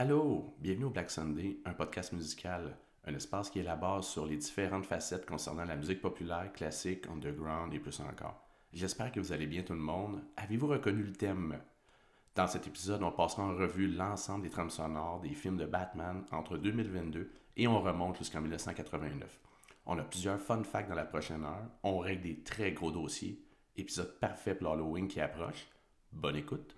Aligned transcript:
Allô, 0.00 0.54
bienvenue 0.60 0.84
au 0.84 0.90
Black 0.90 1.10
Sunday, 1.10 1.58
un 1.64 1.72
podcast 1.72 2.12
musical, 2.12 2.76
un 3.04 3.14
espace 3.16 3.50
qui 3.50 3.58
est 3.58 3.64
la 3.64 3.74
base 3.74 4.06
sur 4.06 4.26
les 4.26 4.36
différentes 4.36 4.86
facettes 4.86 5.26
concernant 5.26 5.64
la 5.64 5.74
musique 5.74 6.00
populaire, 6.00 6.52
classique, 6.52 7.08
underground 7.08 7.74
et 7.74 7.80
plus 7.80 7.98
encore. 7.98 8.40
J'espère 8.72 9.10
que 9.10 9.18
vous 9.18 9.32
allez 9.32 9.48
bien 9.48 9.64
tout 9.64 9.72
le 9.72 9.80
monde. 9.80 10.22
Avez-vous 10.36 10.68
reconnu 10.68 11.02
le 11.02 11.12
thème? 11.12 11.58
Dans 12.36 12.46
cet 12.46 12.68
épisode, 12.68 13.02
on 13.02 13.10
passera 13.10 13.42
en 13.42 13.56
revue 13.56 13.88
l'ensemble 13.88 14.44
des 14.44 14.50
trames 14.50 14.70
sonores 14.70 15.18
des 15.18 15.34
films 15.34 15.56
de 15.56 15.66
Batman 15.66 16.22
entre 16.30 16.58
2022 16.58 17.32
et 17.56 17.66
on 17.66 17.80
remonte 17.80 18.18
jusqu'en 18.18 18.40
1989. 18.40 19.40
On 19.86 19.98
a 19.98 20.04
plusieurs 20.04 20.40
fun 20.40 20.62
facts 20.62 20.90
dans 20.90 20.94
la 20.94 21.06
prochaine 21.06 21.42
heure, 21.42 21.66
on 21.82 21.98
règle 21.98 22.22
des 22.22 22.38
très 22.44 22.70
gros 22.70 22.92
dossiers, 22.92 23.42
épisode 23.76 24.16
parfait 24.20 24.54
pour 24.54 24.68
l'Halloween 24.68 25.08
qui 25.08 25.20
approche. 25.20 25.66
Bonne 26.12 26.36
écoute. 26.36 26.77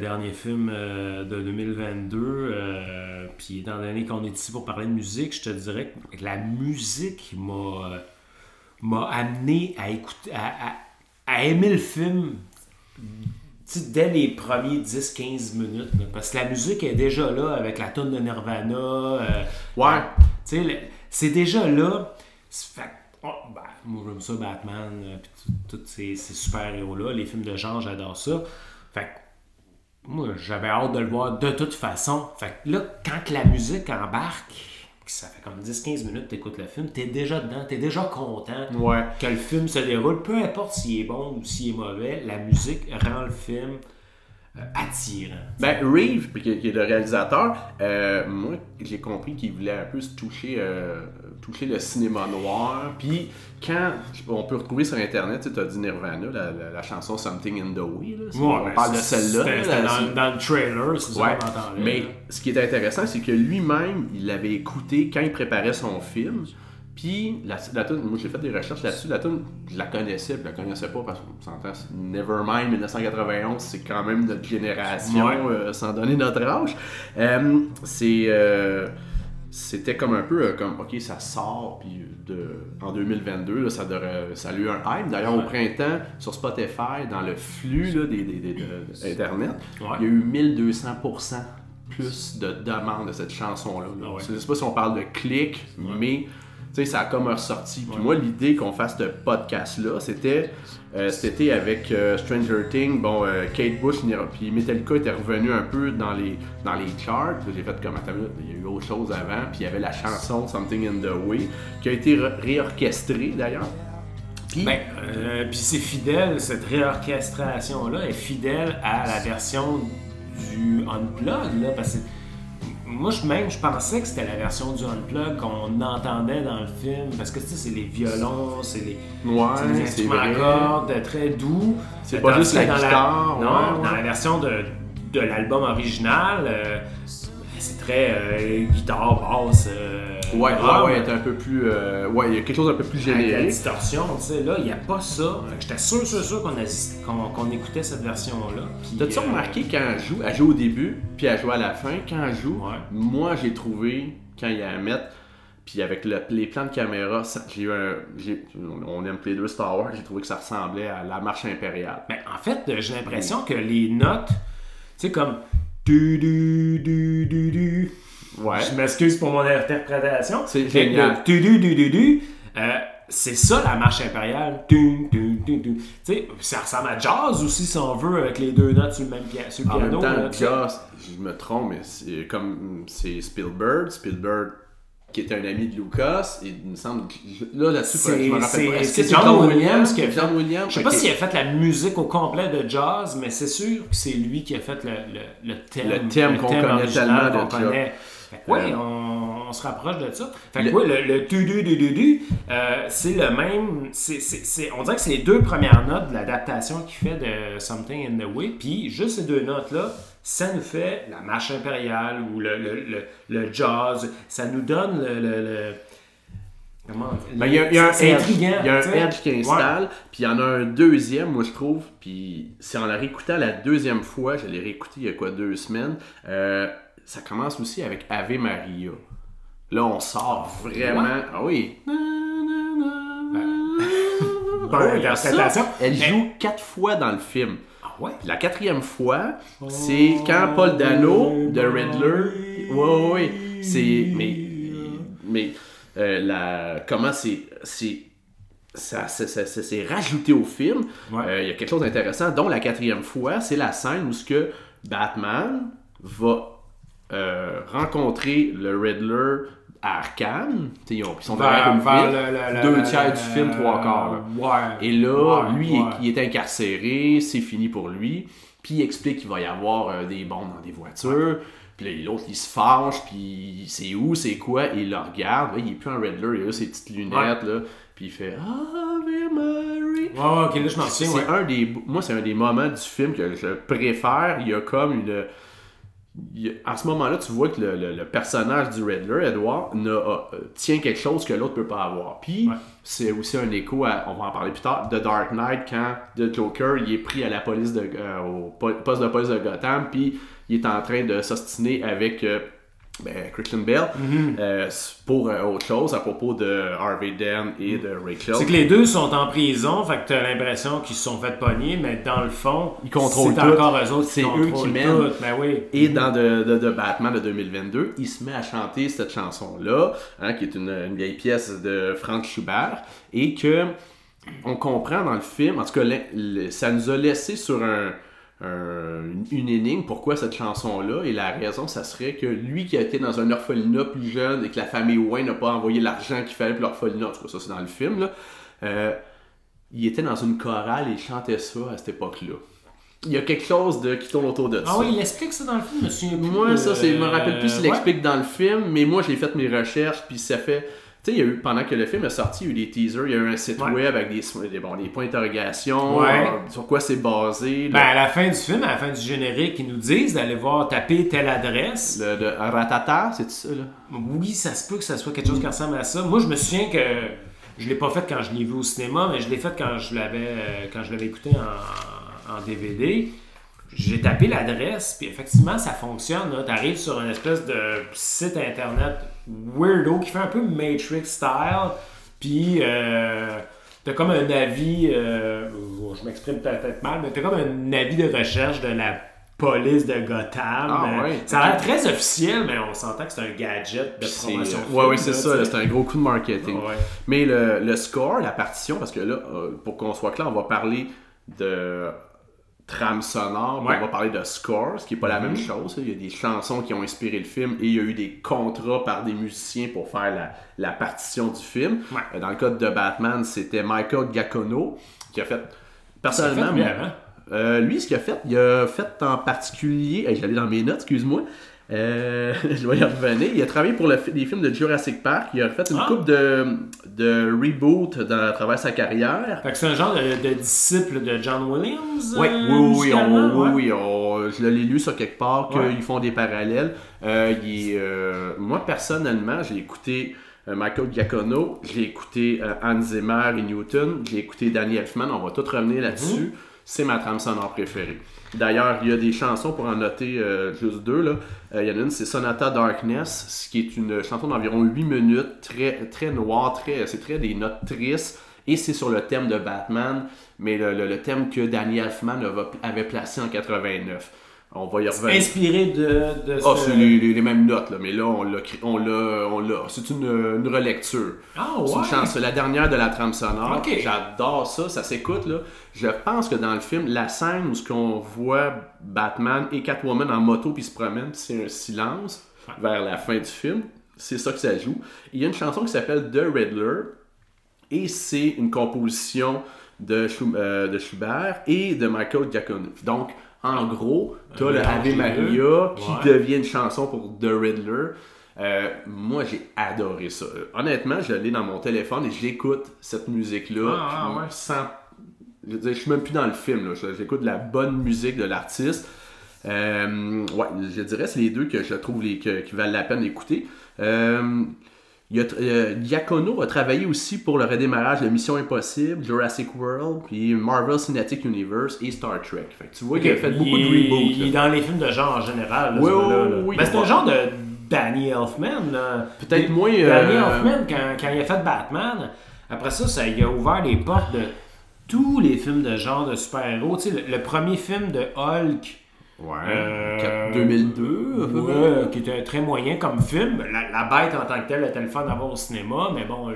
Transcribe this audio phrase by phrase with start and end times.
[0.00, 2.18] Dernier film euh, de 2022.
[2.18, 6.24] euh, puis, étant donné qu'on est ici pour parler de musique, je te dirais que
[6.24, 7.52] la musique m'a
[7.92, 7.98] euh,
[8.82, 10.76] m'a amené à écouter, à, à-
[11.26, 12.36] à aimer le film
[13.92, 15.90] dès les premiers 10-15 minutes.
[15.98, 16.06] là.
[16.12, 18.74] parce que la musique est déjà là avec la tonne de Nirvana.
[18.76, 19.44] euh,
[19.76, 20.00] Ouais.
[20.48, 22.14] tu sais, le- c'est déjà là.
[22.50, 22.82] Fait,
[23.22, 27.12] oh, ben, moi, j'aime ça, Batman, puis tous ces, ces super-héros-là.
[27.12, 28.42] Les films de genre, j'adore ça.
[28.92, 29.08] Fait
[30.06, 32.28] moi, j'avais hâte de le voir de toute façon.
[32.38, 34.50] Fait que là, quand que la musique embarque,
[35.04, 38.02] que ça fait comme 10-15 minutes que t'écoutes le film, t'es déjà dedans, t'es déjà
[38.04, 39.02] content Ouais.
[39.18, 40.22] que le film se déroule.
[40.22, 43.78] Peu importe s'il est bon ou s'il est mauvais, la musique rend le film
[44.74, 45.34] attirant.
[45.60, 50.00] Ben, Reeve, qui, qui est le réalisateur, euh, moi, j'ai compris qu'il voulait un peu
[50.00, 51.02] se toucher, euh,
[51.40, 52.92] toucher le cinéma noir.
[52.98, 53.28] Puis,
[53.64, 53.92] quand
[54.28, 57.72] on peut retrouver sur Internet, tu as dit Nirvana, la, la- la chanson Something in
[57.74, 58.16] the Way.
[58.18, 58.30] Là, Ouais,
[58.60, 59.44] on ben, parle de c'est- celle-là.
[59.62, 61.38] c'était- dans, c'est- dans le trailer, ça Ouais.
[61.78, 62.06] Mais là.
[62.28, 66.44] ce qui est intéressant, c'est que lui-même, il l'avait écouté quand il préparait son film.
[67.00, 69.08] Puis, la, la tune- moi j'ai fait des recherches là-dessus.
[69.08, 69.40] La tune,
[69.70, 71.72] je la connaissais, puis je la connaissais pas parce qu'on s'entend.
[71.96, 75.36] Nevermind 1991, c'est quand même notre génération, Ouais.
[75.50, 76.76] euh, sans donner notre âge.
[77.16, 78.26] Euh, c'est.
[78.28, 78.88] euh,
[79.52, 82.50] c'était comme un peu comme, ok, ça sort, puis de,
[82.82, 85.08] en 2022, là, ça, devrait- ça a eu un hype.
[85.10, 89.50] D'ailleurs, au printemps, sur Spotify, dans le flux là, des, des- des- de- Internet,
[89.80, 89.86] Ouais.
[90.00, 91.36] il y a eu 1200%
[91.88, 93.86] plus de demandes de cette chanson-là.
[94.00, 94.06] là.
[94.16, 94.18] Ah.
[94.28, 96.26] Je sais pas si on parle de clics, mais
[96.72, 97.80] sais, ça a comme ressorti.
[97.82, 98.02] Puis Ouais.
[98.02, 100.50] moi, l'idée qu'on fasse ce podcast-là, c'était
[100.96, 103.96] euh, cet été avec euh, Stranger Things, bon, euh, Kate Bush,
[104.32, 107.36] puis Metallica était revenu un peu dans les, dans les charts.
[107.54, 109.78] J'ai fait comme, attends, il y a eu autre chose avant, puis il y avait
[109.80, 111.48] la chanson Something in the Way,
[111.82, 113.68] qui a été réorchestrée d'ailleurs.
[114.48, 114.80] Puis, Ben,
[115.16, 119.80] euh, puis c'est fidèle, cette réorchestration-là est fidèle à la version
[120.52, 121.98] du Unplug, là, parce que
[122.90, 126.66] moi, je, même, je pensais que c'était la version du Unplug qu'on entendait dans le
[126.66, 131.02] film, parce que, tu sais, c'est les violons, c'est les, ouais, c'est instruments à cordes
[131.02, 131.76] très doux.
[132.02, 133.84] C'est pas juste la guitare, non, ouais, ouais.
[133.84, 134.64] dans la version de,
[135.12, 136.78] de l'album original, euh,
[137.58, 139.68] c'est très euh, guitare, basse.
[139.70, 141.62] euh, Ouais, ouais, ouais, c'est un peu plus.
[141.64, 143.48] euh, ouais, il y a quelque chose d'un peu plus Avec la générique.
[143.48, 145.42] distorsion, tu sais, là, il n'y a pas ça.
[145.58, 148.62] J'étais sûr, sûr, sûr qu'on écoutait cette version-là.
[148.98, 151.72] T'as-tu euh, remarqué quand elle joue, elle joue au début, puis elle joue à la
[151.74, 152.76] fin, quand elle joue, Ouais.
[152.92, 155.04] moi j'ai trouvé, quand il y a à mettre,
[155.66, 157.22] puis avec le- les plans de caméra,
[157.54, 157.94] j'ai eu un.
[158.86, 162.02] on aime les deux Star Wars, j'ai trouvé que ça ressemblait à la marche impériale.
[162.08, 164.34] ben, en fait, euh, j'ai l'impression que les notes, tu
[164.96, 165.36] sais, comme.
[165.86, 167.90] Du, du, du, du, du.
[168.38, 168.58] Ouais.
[168.70, 170.42] Je m'excuse pour mon interprétation.
[170.46, 171.18] C'est génial.
[171.18, 172.22] le Du, du, du, du, du,
[172.56, 172.78] euh,
[173.08, 174.64] c'est ça la marche impériale.
[174.68, 175.08] Tu
[176.04, 179.10] sais, ça ressemble à jazz aussi, si on veut, avec les deux notes sur le
[179.10, 180.00] même pia- sur le En même piano.
[180.02, 180.44] temps, là, tu sais.
[180.44, 180.80] Joss,
[181.18, 182.84] je me trompe, mais c'est comme.
[182.86, 184.50] C'est Spielberg, Spielberg
[185.12, 187.08] qui était un ami de Lucas, et il me semble.
[187.08, 187.14] que-
[187.60, 188.84] Là, là-dessus, je me rappelle pas.
[188.84, 190.66] C'est que John Williams qui a fait- John Williams?
[190.68, 190.94] Je sais pas ok.
[190.94, 194.44] s'il a fait la musique au complet de jazz, mais c'est sûr que c'est lui
[194.44, 195.88] qui a fait le, le, le thème.
[195.88, 197.66] Le thème qu'on connaît tellement de.
[198.30, 200.30] Fait que oui, Euh, on, on se rapproche de ça.
[200.52, 203.88] Fait que le- oui, le, le tu du du du du, euh, c'est le même.
[203.92, 207.16] c'est c'est- c'est- on dirait que c'est les deux premières notes de l'adaptation qu'il fait
[207.18, 208.50] de Something in the Way.
[208.58, 209.92] Puis juste ces deux notes-là,
[210.22, 214.08] ça nous fait la marche impériale ou le, le, le, le jazz.
[214.28, 215.72] Ça nous donne le.
[217.36, 218.14] Ben, il y a, il y a un edge.
[218.14, 218.56] intriguant.
[218.60, 221.44] Il y a un edge qui installe, puis il y en a un deuxième, moi
[221.44, 225.08] je trouve, puis c'est en la réécoutant la deuxième fois, je l'ai réécouté il y
[225.08, 225.96] a quoi, deux semaines,
[226.28, 226.68] euh,
[227.10, 228.92] ça commence aussi avec Ave Maria.
[229.72, 231.04] Là, on sort vraiment...
[231.34, 231.76] Ah oui!
[234.70, 237.56] Ben, ça, Elle Mais- joue quatre fois dans le film.
[237.82, 238.12] Ah ouais?
[238.24, 239.34] La quatrième fois,
[239.68, 242.68] c'est quand Paul Dano de Riddler.
[242.70, 243.64] Oui, oui, oui.
[243.64, 244.12] C'est.
[244.14, 244.36] Mais.
[245.24, 245.50] Mais.
[245.96, 247.40] euh, la, comment c'est.
[247.64, 248.02] c'est
[248.72, 250.84] ça, ça, ça- ça s'est rajouté au film.
[251.12, 251.42] Euh, Ouais.
[251.44, 254.24] Il y a quelque chose d'intéressant, dont la quatrième fois, c'est la scène où ce
[254.24, 254.50] que
[254.88, 255.70] Batman
[256.00, 256.59] va
[257.12, 259.48] euh, rencontrer le Riddler
[259.82, 260.70] à Arkham.
[260.90, 262.18] Ils, ont- ils sont Vers, vers ville.
[262.18, 264.18] le, le- deux tiers du film, trois quarts, là.
[264.38, 264.86] Ouais.
[264.86, 265.84] Et là, Ouais, lui, ouais.
[266.02, 268.28] il est incarcéré, c'est fini pour lui.
[268.62, 271.38] Puis il explique qu'il va y avoir euh, des bombes dans des voitures.
[271.78, 275.56] Puis l'autre, il se fâche, puis c'est où, c'est quoi, et il le regarde.
[275.56, 277.60] Là, il est plus un Riddler, il a ses petites lunettes, là.
[277.94, 280.10] Puis il fait Ave ouais,
[280.46, 283.14] ok, là, je m'en souviens, C'est un des, moi, c'est un des moments du film
[283.14, 284.38] que je préfère.
[284.40, 285.24] Il y a comme une.
[286.64, 290.16] À ce moment-là, tu vois que le, le- le personnage du Riddler, Edward, euh,
[290.54, 292.20] tient quelque chose que l'autre peut pas avoir.
[292.20, 292.54] Puis, Ouais.
[292.82, 295.94] c'est aussi un écho, à, on va en parler plus tard, de Dark Knight quand
[296.16, 299.28] The Joker il est pris à la police de, euh, au po- poste de police
[299.28, 300.18] de Gotham, puis
[300.48, 302.40] il est en train de s'ostiner avec euh,
[303.04, 304.36] ben, Christian Bale Mhm.
[304.38, 304.68] euh,
[305.06, 308.34] pour euh, autre chose à propos de Harvey Dent et de Rachel.
[308.36, 311.38] C'est que les deux sont en prison, fait que t'as l'impression qu'ils se sont fait
[311.38, 313.46] pogner, mais dans le fond, Ils contrôlent c'est tout.
[313.52, 314.88] encore eux autres C'est qui eux qui mènent.
[314.88, 315.14] tout.
[315.20, 315.62] Ben oui.
[315.72, 319.92] Et dans de, de- de Batman de 2022, il se met à chanter cette chanson-là,
[320.20, 322.82] hein, qui est une, une vieille pièce de Frank Schubert,
[323.12, 323.64] et que
[324.44, 327.62] on comprend dans le film, en tout cas, le- le- ça nous a laissé sur
[327.64, 327.92] un,
[328.42, 332.80] un- une énigme pourquoi cette chanson-là, et la raison, ça serait que lui qui a
[332.80, 336.22] été dans un orphelinat plus jeune et que la famille Wayne n'a pas envoyé l'argent
[336.24, 338.10] qu'il fallait pour l'orphelinat, en tout cas, ça c'est dans le film, là,
[338.62, 338.92] euh,
[339.72, 342.34] il était dans une chorale et il chantait ça à cette époque-là.
[343.06, 344.64] Il y a quelque chose de, qui tourne autour de ça.
[344.66, 346.16] Ah oui, il explique ça dans le film, monsieur.
[346.18, 347.68] Moi, ça, c'est, je me rappelle plus s'il ouais.
[347.68, 350.68] l'explique dans le film, mais moi, j'ai fait mes recherches, puis ça fait.
[351.02, 352.52] Tu sais, il y a eu, pendant que le film est sorti, il y a
[352.52, 353.70] eu des teasers, il y a eu un site Ouais.
[353.70, 356.08] web avec des, des, bon, des points d'interrogation, Ouais.
[356.26, 357.70] euh, sur quoi c'est basé.
[357.70, 360.34] Ben, à la fin du film, à la fin du générique, ils nous disent d'aller
[360.34, 361.98] voir taper telle adresse.
[362.02, 363.64] le, de Ratata, c'est ça, là?
[363.92, 366.02] Oui, ça se peut que ça soit quelque chose qui ressemble à ça.
[366.02, 366.78] Moi, je me souviens que
[367.56, 369.78] je l'ai pas fait quand je l'ai vu au cinéma, mais je l'ai fait quand
[369.78, 373.08] je l'avais euh, quand je l'avais écouté en, en DVD.
[373.74, 376.30] J'ai tapé l'adresse, puis effectivement, ça fonctionne.
[376.44, 378.96] Tu arrives sur une espèce de site internet
[379.28, 381.70] weirdo qui fait un peu Matrix style,
[382.18, 383.38] puis euh,
[383.84, 385.48] t'as comme un avis, euh,
[385.98, 389.00] je m'exprime peut-être mal, mais t'as comme un avis de recherche de la
[389.38, 390.34] police de Gotham.
[390.68, 394.06] Ah ouais, ça a l'air très officiel, mais on s'entend que c'est un gadget de
[394.06, 394.58] promotion.
[394.72, 396.56] ouais, ouais, c'est ça, c'est un gros coup de marketing.
[396.56, 396.74] Ouais.
[397.06, 400.32] Mais le, le score, la partition, parce que là, euh, pour qu'on soit clair, on
[400.32, 400.88] va parler
[401.38, 401.86] de
[402.70, 403.76] trame sonore, Ouais.
[403.78, 405.74] on va parler de score, ce qui n'est pas la même chose.
[405.78, 407.94] Il y a des chansons qui ont inspiré le film et il y a eu
[407.94, 411.78] des contrats par des musiciens pour faire la, la partition du film.
[411.92, 412.00] Ouais.
[412.14, 414.78] Euh, Dans le cas de Batman, c'était Michael Giacchino
[415.12, 415.40] qui a fait.
[416.00, 416.76] Personnellement, fait,
[417.32, 420.06] euh, lui, ce qu'il a fait, il a fait en particulier.
[420.18, 421.22] J'allais dans mes notes, excuse-moi.
[421.72, 423.28] Euh, je vais y revenir.
[423.34, 425.28] Il a travaillé pour le les films de Jurassic Park.
[425.34, 425.84] Il a fait une Ah.
[425.88, 426.46] coupe de,
[426.96, 429.40] de reboot dans, à travers sa carrière.
[429.42, 432.16] Fait que c'est un genre de, de disciple de John Williams.
[432.18, 433.50] Oui, euh, oui, oui, on- oui, ouais.
[433.54, 435.80] oui, on- je l'ai lu sur quelque part qu'ils Ouais.
[435.80, 436.74] font des parallèles.
[437.04, 437.78] Euh, il
[438.38, 444.76] moi, personnellement, j'ai écouté Michael Giacchino, j'ai écouté Hans Zimmer et Newton, j'ai écouté Danny
[444.76, 446.32] Elfman, on va tout revenir là-dessus.
[446.64, 447.98] C'est ma trame sonore préférée.
[448.34, 451.00] D'ailleurs, il y a des chansons pour en noter euh, juste deux.
[451.02, 451.12] Là.
[451.54, 454.62] Euh, il y en a une, c'est Sonata Darkness, ce qui est une chanson d'environ
[454.62, 458.20] 8 minutes, très, noire, très, c'est très des notes tristes.
[458.46, 460.06] Et c'est sur le thème de Batman,
[460.38, 464.10] mais le, le- thème que Danny Elfman ava- avait placé en 89.
[464.52, 465.16] On va y revenir.
[465.16, 466.26] Inspiré de.
[466.26, 469.38] de Ah, ce- c'est les, les- les mêmes notes, là, mais là, on l'a, on
[469.38, 469.62] l'a.
[469.68, 471.14] C'est une, une relecture.
[471.36, 473.58] Ah, C'est une chance, la dernière de la trame sonore.
[473.58, 473.78] Ok.
[473.80, 475.38] J'adore ça, ça s'écoute là.
[475.72, 480.10] Je pense que dans le film, la scène où ce qu'on voit Batman et Catwoman
[480.10, 482.26] en moto puis se promènent, c'est un silence
[482.60, 483.62] vers la fin du film.
[483.96, 484.80] C'est ça que ça joue.
[485.12, 486.80] Il y a une chanson qui s'appelle The Riddler
[487.70, 489.42] et c'est une composition
[489.78, 492.70] de, Schum- euh, de Schubert et de Michael Giacchino.
[492.82, 493.10] Donc,
[493.42, 496.12] en gros, tu as Un le Ave Maria qui Ouais.
[496.12, 497.88] devient une chanson pour The Riddler.
[498.38, 500.26] Euh, moi, j'ai adoré ça.
[500.54, 504.26] Honnêtement, je l'ai dans mon téléphone et j'écoute cette musique-là Ah, ah, puis ouais.
[504.30, 504.66] sans...
[505.46, 506.74] Je, veux dire, je suis même plus dans le film.
[506.96, 508.88] J'écoute de la bonne musique de l'artiste.
[509.46, 512.82] Euh, ouais, je dirais c'est les deux que je trouve les, que- qui valent la
[512.82, 513.46] peine d'écouter.
[513.80, 514.42] Euh,
[515.10, 520.02] il a, euh, Giacono a travaillé aussi pour le redémarrage de Mission Impossible, Jurassic World,
[520.06, 522.46] puis Marvel Cinematic Universe et Star Trek.
[522.56, 524.12] Fait que tu vois qu'il a fait beaucoup de reboots.
[524.16, 525.74] Il est dans les films de genre en général.
[525.74, 526.36] là, Oui, ce gars-là, oui, là.
[526.46, 527.12] oui, Ben, c'est un genre de
[527.68, 528.70] Danny Elfman.
[528.72, 529.06] là.
[529.18, 532.10] Peut-être Danny moins, euh, Elfman, quand, quand il a fait Batman,
[532.48, 534.20] après ça, ça il a ouvert les portes de
[534.88, 536.76] tous les films de genre de super-héros.
[536.76, 538.76] Tu sais, le, le premier film de Hulk.
[539.22, 539.36] Ouais.
[539.48, 541.52] euh, 2002, à peu près.
[541.52, 543.44] ouais, qui était très moyen comme film.
[543.52, 546.30] La, la bête en tant que telle était le fun d'avoir au cinéma, mais bon,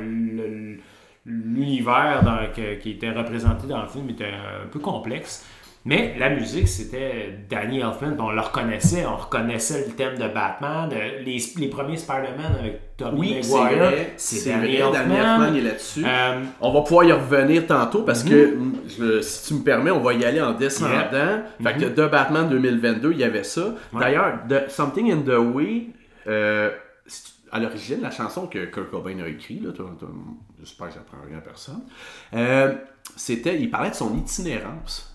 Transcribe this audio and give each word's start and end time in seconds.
l'univers 1.26 2.50
qui 2.82 2.90
était 2.90 3.10
représenté 3.10 3.66
dans 3.66 3.82
le 3.82 3.88
film 3.88 4.10
était 4.10 4.26
un 4.26 4.66
peu 4.70 4.78
complexe. 4.78 5.46
Mais 5.86 6.14
la 6.18 6.30
musique, 6.30 6.66
c'était 6.66 7.40
Danny 7.50 7.80
Elfman, 7.80 8.16
on 8.18 8.30
le 8.30 8.40
reconnaissait, 8.40 9.04
on 9.04 9.16
reconnaissait 9.16 9.84
le 9.86 9.92
thème 9.92 10.16
de 10.16 10.26
Batman. 10.28 10.88
Euh, 10.90 11.20
Les, 11.22 11.36
les 11.58 11.68
premiers 11.68 11.98
Spider-Man 11.98 12.56
avec 12.58 12.96
Tobey 12.96 13.16
Oui, 13.18 13.34
Maguire, 13.52 13.92
c'est 14.16 14.48
Danny 14.50 14.76
vrai, 14.78 14.92
Danny 14.92 15.14
Elfman 15.14 15.42
Elfman. 15.44 15.54
est 15.56 15.60
là-dessus. 15.60 16.04
Euh, 16.06 16.40
On 16.62 16.72
va 16.72 16.80
pouvoir 16.80 17.04
y 17.04 17.12
revenir 17.12 17.66
tantôt 17.66 18.02
parce 18.02 18.24
Mhm. 18.24 18.30
que, 18.30 18.58
je- 18.98 19.20
si 19.20 19.48
tu 19.48 19.54
me 19.60 19.62
permets, 19.64 19.90
on 19.90 20.00
va 20.00 20.14
y 20.14 20.24
aller 20.24 20.40
en 20.40 20.52
descendant. 20.52 20.88
Fait 21.62 21.74
que 21.74 21.84
de 21.94 22.06
Batman 22.06 22.48
2022, 22.48 23.12
il 23.12 23.18
y 23.18 23.24
avait 23.24 23.44
ça. 23.44 23.60
Mhm. 23.60 23.74
Ouais. 23.92 24.00
D'ailleurs, 24.00 24.38
Something 24.70 25.12
in 25.12 25.18
the 25.18 25.36
Way, 25.54 25.88
euh, 26.28 26.70
à 27.52 27.60
l'origine, 27.60 28.00
la 28.00 28.10
chanson 28.10 28.46
que 28.46 28.64
Kurt 28.64 28.90
Cobain 28.90 29.20
a 29.22 29.28
écrite, 29.28 29.62
j'espère 30.58 30.88
que 30.88 30.94
j'apprends 30.94 31.18
rien 31.28 31.36
à 31.38 31.40
personne, 31.42 31.82
euh, 32.34 32.72
c'était, 33.16 33.60
il 33.60 33.70
parlait 33.70 33.90
de 33.90 33.94
son 33.94 34.16
itinérance. 34.16 35.10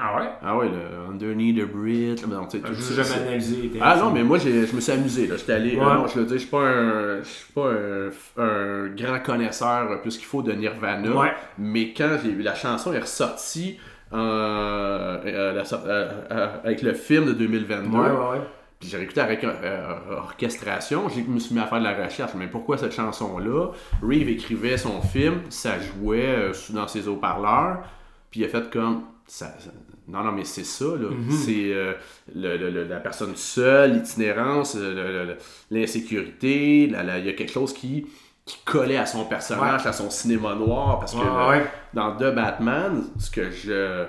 Ah 0.00 0.16
ouais? 0.20 0.28
Ah 0.42 0.56
ouais, 0.56 0.68
le 0.68 1.10
Underneath 1.12 1.56
the 1.56 1.64
Bridge. 1.72 2.22
non, 2.26 2.46
tu 2.46 2.58
sais, 2.60 2.64
c'est- 2.74 2.94
jamais 3.02 3.26
analysé. 3.26 3.70
ah 3.80 3.96
non, 3.96 4.10
mais 4.10 4.22
moi, 4.22 4.38
je 4.38 4.48
me 4.74 4.80
suis 4.80 4.92
amusé. 4.92 5.26
Là. 5.26 5.36
J'étais 5.36 5.52
allé. 5.54 5.76
Ouais. 5.76 5.82
euh, 5.82 5.94
non, 5.94 6.06
je 6.06 6.18
le 6.20 6.24
dis, 6.26 6.34
je 6.34 6.38
suis 6.38 6.48
pas 6.48 6.60
un, 6.62 7.18
je 7.22 7.26
suis 7.28 7.52
pas 7.52 7.70
un, 7.72 8.42
un 8.42 8.88
grand 8.88 9.18
connaisseur 9.20 9.90
euh, 9.90 9.96
plus 9.96 10.16
qu'il 10.16 10.26
faut 10.26 10.42
de 10.42 10.52
Nirvana. 10.52 11.10
Ouais. 11.16 11.32
Mais 11.58 11.92
quand 11.92 12.16
j'ai 12.22 12.30
vu 12.30 12.42
la 12.42 12.54
chanson 12.54 12.92
est 12.92 13.00
ressortie 13.00 13.78
euh, 14.12 15.52
la 15.54 16.60
avec 16.64 16.82
le 16.82 16.94
film 16.94 17.26
de 17.26 17.32
2022, 17.32 17.96
Ouais, 17.98 18.04
ouais, 18.04 18.10
ouais. 18.10 18.40
puis 18.80 18.88
j'ai 18.88 19.02
écouté 19.02 19.20
avec 19.20 19.42
euh, 19.44 19.94
orchestration, 20.16 21.08
j'ai- 21.08 21.24
je 21.24 21.30
me 21.30 21.38
suis 21.38 21.54
mis 21.54 21.60
à 21.60 21.66
faire 21.66 21.78
de 21.80 21.84
la 21.84 21.94
recherche. 22.04 22.32
Mais 22.36 22.46
pourquoi 22.46 22.78
cette 22.78 22.92
chanson-là? 22.94 23.68
Reeve 24.02 24.28
écrivait 24.28 24.76
son 24.76 25.02
film, 25.02 25.40
ça 25.50 25.72
jouait 25.80 26.24
euh, 26.36 26.52
dans 26.70 26.86
ses 26.88 27.08
haut-parleurs, 27.08 27.80
puis 28.30 28.40
il 28.40 28.44
a 28.44 28.48
fait 28.48 28.70
comme. 28.70 29.02
Ça, 29.26 29.46
ça- 29.58 29.70
non, 30.08 30.24
non, 30.24 30.32
mais 30.32 30.44
c'est 30.44 30.64
ça, 30.64 30.86
là. 30.86 31.08
C'est 31.30 31.72
euh, 31.72 31.92
le- 32.34 32.56
le- 32.56 32.70
le- 32.70 32.84
la 32.84 32.98
personne 33.00 33.36
seule, 33.36 33.92
l'itinérance, 33.92 34.76
l'insécurité. 35.70 36.84
Il 36.84 36.92
y 36.92 37.28
a 37.28 37.32
quelque 37.32 37.52
chose 37.52 37.72
qui, 37.72 38.06
qui 38.44 38.58
collait 38.64 38.96
à 38.96 39.06
son 39.06 39.24
personnage, 39.24 39.86
à 39.86 39.92
son 39.92 40.10
cinéma 40.10 40.54
noir. 40.54 40.98
Parce 40.98 41.12
que 41.14 41.18
Ouais, 41.18 41.24
le- 41.24 41.62
ouais. 41.62 41.66
dans 41.94 42.16
The 42.16 42.34
Batman, 42.34 43.04
ce 43.18 43.30
que 43.30 43.50
je. 43.50 44.04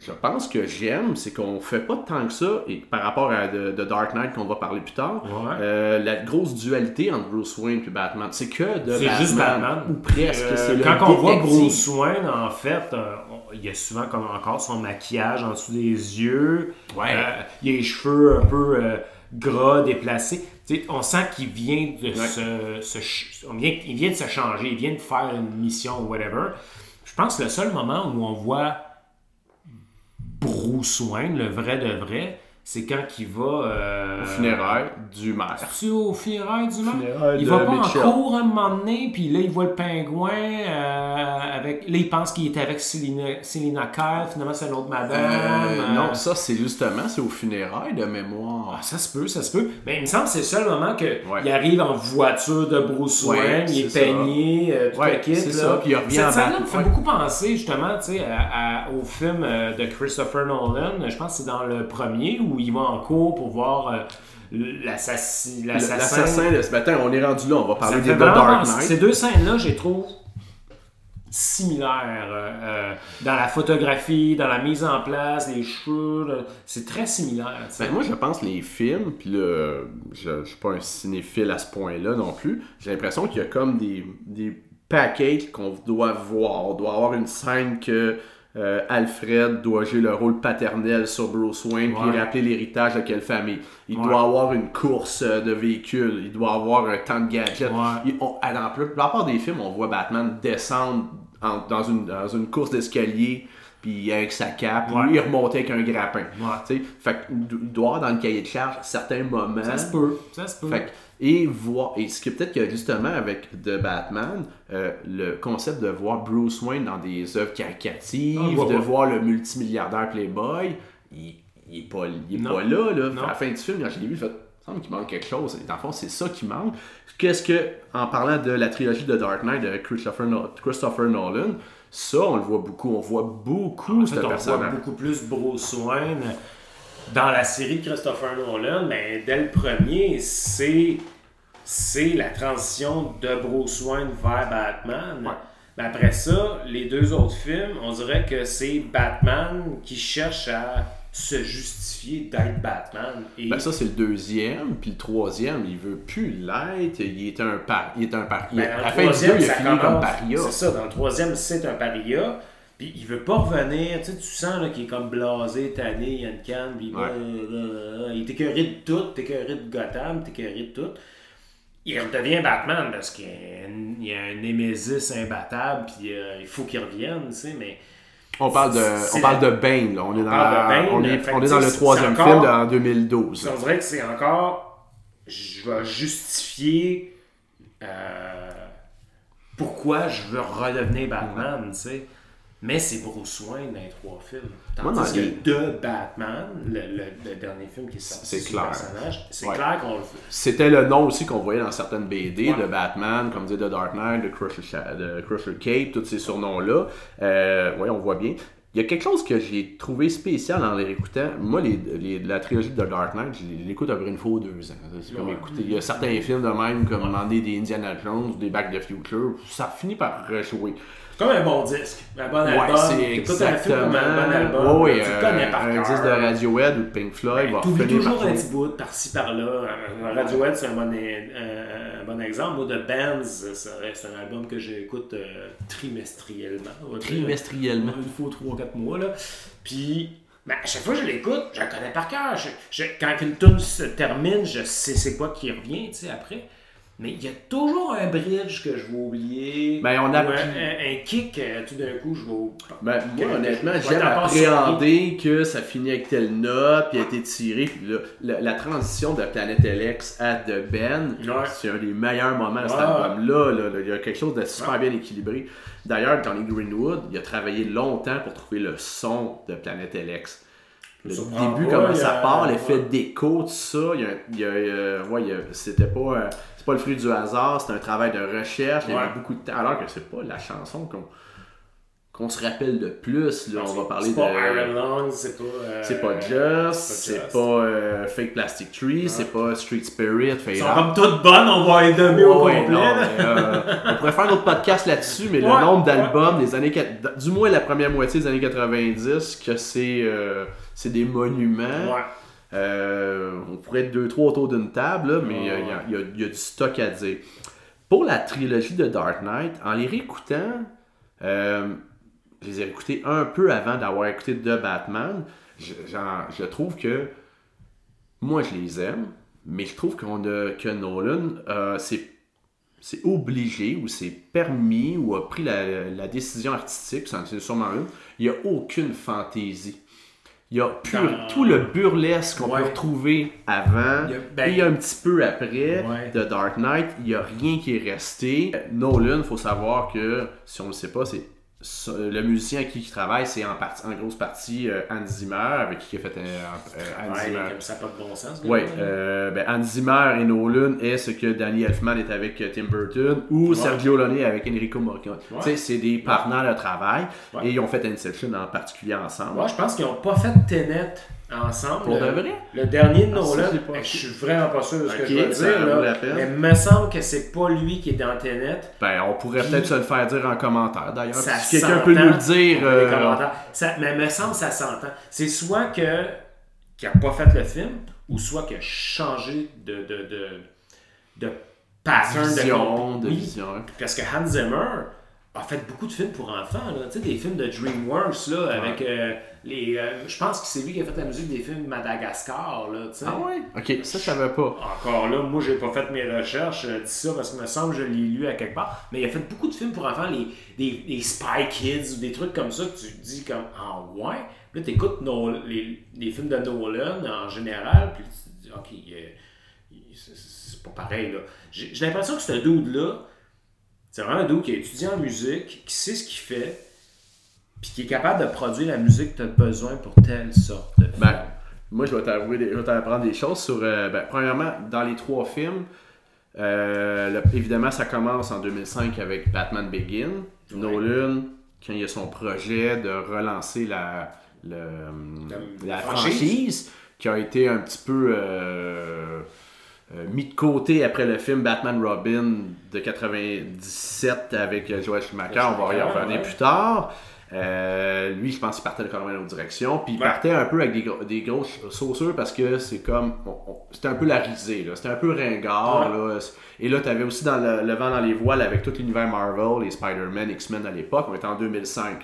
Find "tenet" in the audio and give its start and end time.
360.48-360.94, 368.16-368.60